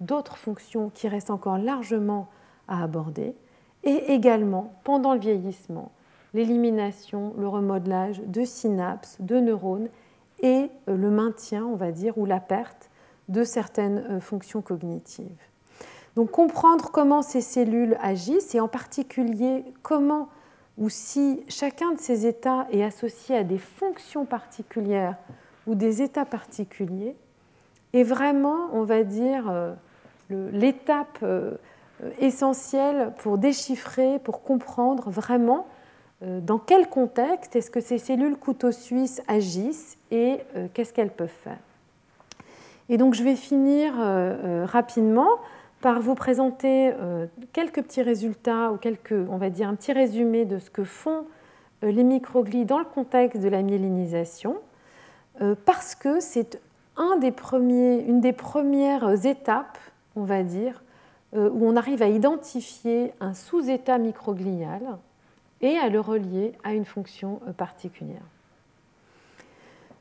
D'autres 0.00 0.36
fonctions 0.36 0.92
qui 0.94 1.08
restent 1.08 1.30
encore 1.30 1.58
largement 1.58 2.28
à 2.68 2.84
aborder, 2.84 3.34
et 3.82 4.12
également 4.12 4.74
pendant 4.84 5.12
le 5.12 5.18
vieillissement, 5.18 5.90
l'élimination, 6.34 7.34
le 7.36 7.48
remodelage 7.48 8.22
de 8.28 8.44
synapses, 8.44 9.16
de 9.18 9.40
neurones 9.40 9.88
et 10.42 10.70
euh, 10.88 10.96
le 10.96 11.10
maintien, 11.10 11.64
on 11.64 11.76
va 11.76 11.92
dire, 11.92 12.18
ou 12.18 12.26
la 12.26 12.40
perte 12.40 12.90
de 13.28 13.44
certaines 13.44 14.04
euh, 14.10 14.20
fonctions 14.20 14.60
cognitives. 14.60 15.26
Donc 16.16 16.30
comprendre 16.30 16.90
comment 16.90 17.22
ces 17.22 17.40
cellules 17.40 17.96
agissent 18.02 18.54
et 18.54 18.60
en 18.60 18.68
particulier 18.68 19.64
comment 19.82 20.28
ou 20.78 20.88
si 20.88 21.42
chacun 21.48 21.92
de 21.92 21.98
ces 21.98 22.26
états 22.26 22.66
est 22.70 22.82
associé 22.82 23.36
à 23.36 23.44
des 23.44 23.58
fonctions 23.58 24.24
particulières 24.24 25.16
ou 25.66 25.74
des 25.74 26.02
états 26.02 26.24
particuliers 26.24 27.14
est 27.92 28.02
vraiment, 28.02 28.68
on 28.72 28.84
va 28.84 29.02
dire, 29.04 29.48
euh, 29.50 29.74
l'étape 30.30 31.18
euh, 31.22 31.52
essentiel 32.18 33.12
pour 33.18 33.38
déchiffrer, 33.38 34.18
pour 34.18 34.42
comprendre 34.42 35.10
vraiment 35.10 35.66
dans 36.40 36.58
quel 36.58 36.88
contexte 36.88 37.56
est-ce 37.56 37.70
que 37.70 37.80
ces 37.80 37.98
cellules 37.98 38.36
couteaux 38.36 38.72
suisses 38.72 39.22
agissent 39.28 39.96
et 40.10 40.38
euh, 40.56 40.68
qu'est-ce 40.72 40.92
qu'elles 40.92 41.10
peuvent 41.10 41.28
faire? 41.28 41.58
Et 42.88 42.96
donc 42.96 43.14
je 43.14 43.22
vais 43.22 43.36
finir 43.36 43.94
rapidement 44.66 45.28
par 45.80 46.00
vous 46.00 46.14
présenter 46.14 46.92
quelques 47.52 47.80
petits 47.80 48.02
résultats 48.02 48.72
ou 48.72 48.76
quelques, 48.76 49.14
on 49.30 49.38
va 49.38 49.50
dire 49.50 49.68
un 49.68 49.74
petit 49.76 49.92
résumé 49.92 50.44
de 50.44 50.58
ce 50.58 50.68
que 50.68 50.84
font 50.84 51.24
les 51.80 52.02
microglies 52.02 52.66
dans 52.66 52.80
le 52.80 52.84
contexte 52.84 53.40
de 53.40 53.48
la 53.48 53.62
myélinisation, 53.62 54.56
parce 55.64 55.94
que 55.94 56.20
c'est 56.20 56.60
une 56.98 58.20
des 58.20 58.32
premières 58.32 59.26
étapes, 59.26 59.78
on 60.16 60.24
va 60.24 60.42
dire, 60.42 60.82
euh, 61.34 61.48
où 61.50 61.66
on 61.66 61.76
arrive 61.76 62.02
à 62.02 62.08
identifier 62.08 63.12
un 63.20 63.34
sous-état 63.34 63.98
microglial 63.98 64.82
et 65.62 65.78
à 65.78 65.88
le 65.88 66.00
relier 66.00 66.52
à 66.64 66.74
une 66.74 66.84
fonction 66.84 67.40
euh, 67.48 67.52
particulière. 67.52 68.22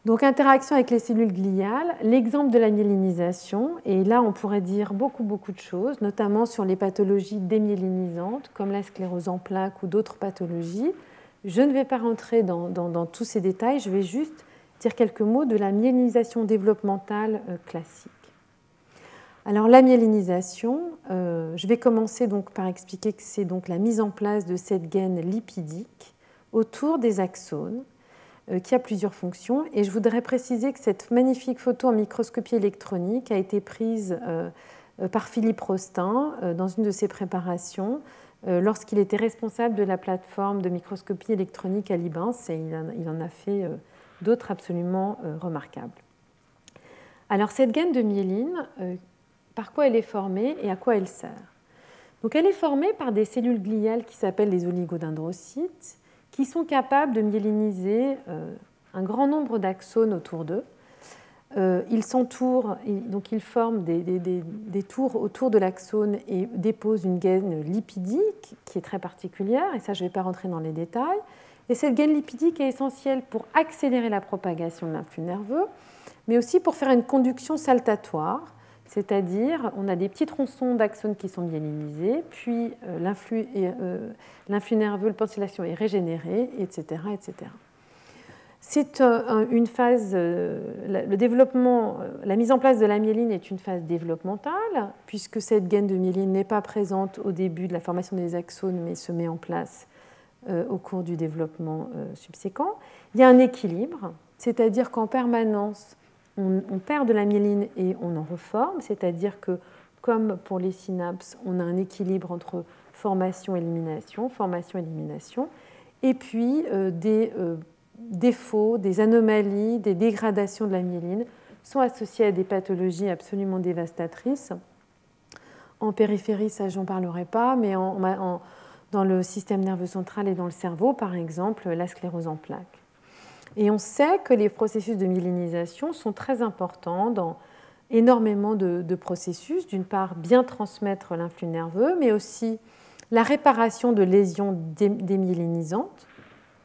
Donc 0.03 0.23
interaction 0.23 0.75
avec 0.75 0.89
les 0.89 0.97
cellules 0.97 1.31
gliales, 1.31 1.95
l'exemple 2.01 2.49
de 2.49 2.57
la 2.57 2.71
myélinisation, 2.71 3.73
et 3.85 4.03
là 4.03 4.23
on 4.23 4.31
pourrait 4.31 4.61
dire 4.61 4.93
beaucoup 4.93 5.23
beaucoup 5.23 5.51
de 5.51 5.59
choses, 5.59 6.01
notamment 6.01 6.47
sur 6.47 6.65
les 6.65 6.75
pathologies 6.75 7.37
démyélinisantes 7.37 8.49
comme 8.55 8.71
la 8.71 8.81
sclérose 8.81 9.29
en 9.29 9.37
plaques 9.37 9.83
ou 9.83 9.87
d'autres 9.87 10.15
pathologies. 10.15 10.91
Je 11.45 11.61
ne 11.61 11.71
vais 11.71 11.85
pas 11.85 11.99
rentrer 11.99 12.41
dans, 12.41 12.69
dans, 12.69 13.05
tous 13.05 13.25
ces 13.25 13.41
détails, 13.41 13.79
je 13.79 13.91
vais 13.91 14.01
juste 14.01 14.43
dire 14.79 14.95
quelques 14.95 15.21
mots 15.21 15.45
de 15.45 15.55
la 15.55 15.71
myélinisation 15.71 16.45
développementale 16.45 17.41
euh, 17.49 17.57
classique. 17.67 18.11
Alors 19.43 19.67
la 19.67 19.81
myélinisation, 19.81 20.91
euh, 21.09 21.53
je 21.57 21.65
vais 21.65 21.77
commencer 21.77 22.27
donc 22.27 22.51
par 22.51 22.67
expliquer 22.67 23.11
que 23.11 23.23
c'est 23.23 23.45
donc 23.45 23.67
la 23.67 23.79
mise 23.79 23.99
en 23.99 24.11
place 24.11 24.45
de 24.45 24.55
cette 24.55 24.87
gaine 24.87 25.19
lipidique 25.19 26.13
autour 26.51 26.99
des 26.99 27.19
axones 27.19 27.83
euh, 28.51 28.59
qui 28.59 28.75
a 28.75 28.79
plusieurs 28.79 29.15
fonctions. 29.15 29.65
Et 29.73 29.83
je 29.83 29.89
voudrais 29.89 30.21
préciser 30.21 30.71
que 30.71 30.79
cette 30.79 31.09
magnifique 31.09 31.59
photo 31.59 31.87
en 31.87 31.93
microscopie 31.93 32.55
électronique 32.55 33.31
a 33.31 33.37
été 33.37 33.61
prise 33.61 34.19
euh, 34.27 34.51
par 35.11 35.27
Philippe 35.27 35.61
Rostin 35.61 36.35
dans 36.55 36.67
une 36.67 36.83
de 36.83 36.91
ses 36.91 37.07
préparations 37.07 38.01
lorsqu'il 38.45 38.99
était 38.99 39.17
responsable 39.17 39.73
de 39.73 39.81
la 39.81 39.97
plateforme 39.97 40.61
de 40.61 40.69
microscopie 40.69 41.31
électronique 41.31 41.89
à 41.89 41.97
Libans 41.97 42.35
et 42.49 42.55
il 42.99 43.09
en 43.09 43.19
a 43.19 43.29
fait 43.29 43.67
d'autres 44.21 44.51
absolument 44.51 45.17
remarquables. 45.39 45.93
Alors 47.29 47.49
cette 47.49 47.71
gaine 47.71 47.93
de 47.93 48.01
myéline 48.01 48.67
par 49.55 49.73
quoi 49.73 49.87
elle 49.87 49.95
est 49.95 50.01
formée 50.01 50.55
et 50.61 50.71
à 50.71 50.75
quoi 50.75 50.95
elle 50.95 51.07
sert. 51.07 51.51
Donc 52.23 52.35
elle 52.35 52.45
est 52.45 52.51
formée 52.51 52.93
par 52.93 53.11
des 53.11 53.25
cellules 53.25 53.61
gliales 53.61 54.05
qui 54.05 54.15
s'appellent 54.15 54.49
les 54.49 54.67
oligodendrocytes, 54.67 55.97
qui 56.29 56.45
sont 56.45 56.63
capables 56.63 57.13
de 57.13 57.21
myéliniser 57.21 58.17
euh, 58.27 58.53
un 58.93 59.03
grand 59.03 59.27
nombre 59.27 59.57
d'axones 59.57 60.13
autour 60.13 60.45
d'eux. 60.45 60.63
Euh, 61.57 61.81
ils 61.91 62.03
s'entourent, 62.03 62.77
donc 62.87 63.33
ils 63.33 63.41
forment 63.41 63.83
des, 63.83 64.83
tours 64.83 65.17
autour 65.17 65.51
de 65.51 65.57
l'axone 65.57 66.17
et 66.29 66.45
déposent 66.45 67.03
une 67.03 67.19
gaine 67.19 67.61
lipidique 67.63 68.55
qui 68.63 68.77
est 68.77 68.81
très 68.81 68.99
particulière, 68.99 69.75
et 69.75 69.79
ça 69.79 69.93
je 69.93 70.03
ne 70.03 70.07
vais 70.07 70.13
pas 70.13 70.21
rentrer 70.21 70.47
dans 70.47 70.59
les 70.59 70.71
détails. 70.71 71.19
Et 71.67 71.75
cette 71.75 71.95
gaine 71.95 72.13
lipidique 72.13 72.59
est 72.61 72.69
essentielle 72.69 73.21
pour 73.29 73.45
accélérer 73.53 74.09
la 74.09 74.21
propagation 74.21 74.87
de 74.87 74.93
l'influx 74.93 75.23
nerveux, 75.23 75.65
mais 76.27 76.37
aussi 76.37 76.61
pour 76.61 76.75
faire 76.75 76.91
une 76.91 77.03
conduction 77.03 77.57
saltatoire 77.57 78.45
c'est-à-dire, 78.93 79.71
on 79.77 79.87
a 79.87 79.95
des 79.95 80.09
petits 80.09 80.25
tronçons 80.25 80.75
d'axones 80.75 81.15
qui 81.15 81.29
sont 81.29 81.43
myélinisés, 81.43 82.25
puis 82.29 82.73
euh, 82.85 83.13
euh, 83.31 84.09
l'influx 84.49 84.75
nerveux, 84.75 85.07
la 85.07 85.13
pensillation 85.13 85.63
est 85.63 85.73
régénérée, 85.73 86.49
etc. 86.59 87.01
etc. 87.13 87.49
C'est 88.59 88.99
euh, 88.99 89.45
une 89.49 89.65
phase, 89.65 90.13
le 90.13 91.15
développement, 91.15 91.99
la 92.25 92.35
mise 92.35 92.51
en 92.51 92.59
place 92.59 92.79
de 92.79 92.85
la 92.85 92.99
myéline 92.99 93.31
est 93.31 93.49
une 93.49 93.59
phase 93.59 93.83
développementale, 93.83 94.91
puisque 95.05 95.41
cette 95.41 95.69
gaine 95.69 95.87
de 95.87 95.95
myéline 95.95 96.33
n'est 96.33 96.43
pas 96.43 96.61
présente 96.61 97.17
au 97.23 97.31
début 97.31 97.69
de 97.69 97.73
la 97.73 97.79
formation 97.79 98.17
des 98.17 98.35
axones, 98.35 98.81
mais 98.81 98.95
se 98.95 99.13
met 99.13 99.29
en 99.29 99.37
place 99.37 99.87
au 100.69 100.77
cours 100.77 101.03
du 101.03 101.15
développement 101.15 101.87
subséquent. 102.15 102.73
Il 103.15 103.21
y 103.21 103.23
a 103.23 103.29
un 103.29 103.37
équilibre, 103.37 104.11
c'est-à-dire 104.37 104.91
qu'en 104.91 105.07
permanence, 105.07 105.95
on, 106.37 106.79
perd 106.79 107.07
de 107.07 107.13
la 107.13 107.25
myéline 107.25 107.67
et 107.77 107.95
on 108.01 108.15
en 108.15 108.23
reforme, 108.23 108.79
c'est-à-dire 108.81 109.39
que 109.39 109.59
comme 110.01 110.37
pour 110.37 110.59
les 110.59 110.71
synapses, 110.71 111.37
on 111.45 111.59
a 111.59 111.63
un 111.63 111.77
équilibre 111.77 112.31
entre 112.31 112.63
formation-élimination, 112.93 114.29
formation-élimination, 114.29 115.49
et 116.03 116.13
puis 116.13 116.65
euh, 116.71 116.89
des 116.89 117.31
euh, 117.37 117.57
défauts, 117.99 118.77
des 118.77 118.99
anomalies, 118.99 119.79
des 119.79 119.93
dégradations 119.93 120.67
de 120.67 120.71
la 120.71 120.81
myéline 120.81 121.25
sont 121.63 121.79
associés 121.79 122.25
à 122.25 122.31
des 122.31 122.43
pathologies 122.43 123.09
absolument 123.09 123.59
dévastatrices. 123.59 124.51
En 125.79 125.93
périphérie, 125.93 126.49
ça, 126.49 126.69
j'en 126.69 126.85
parlerai 126.85 127.25
pas, 127.25 127.55
mais 127.55 127.73
dans 127.73 129.03
le 129.03 129.23
système 129.23 129.63
nerveux 129.63 129.85
central 129.85 130.27
et 130.27 130.35
dans 130.35 130.45
le 130.45 130.51
cerveau, 130.51 130.93
par 130.93 131.15
exemple, 131.15 131.69
la 131.69 131.87
sclérose 131.87 132.27
en 132.27 132.35
plaques. 132.35 132.80
Et 133.57 133.69
on 133.69 133.77
sait 133.77 134.19
que 134.23 134.33
les 134.33 134.49
processus 134.49 134.97
de 134.97 135.05
myélinisation 135.05 135.93
sont 135.93 136.13
très 136.13 136.41
importants 136.41 137.11
dans 137.11 137.37
énormément 137.89 138.55
de, 138.55 138.95
processus. 138.95 139.67
D'une 139.67 139.83
part, 139.83 140.15
bien 140.15 140.43
transmettre 140.43 141.15
l'influx 141.15 141.47
nerveux, 141.47 141.95
mais 141.99 142.11
aussi 142.11 142.59
la 143.11 143.23
réparation 143.23 143.91
de 143.91 144.03
lésions 144.03 144.57
démyélinisantes 144.75 146.07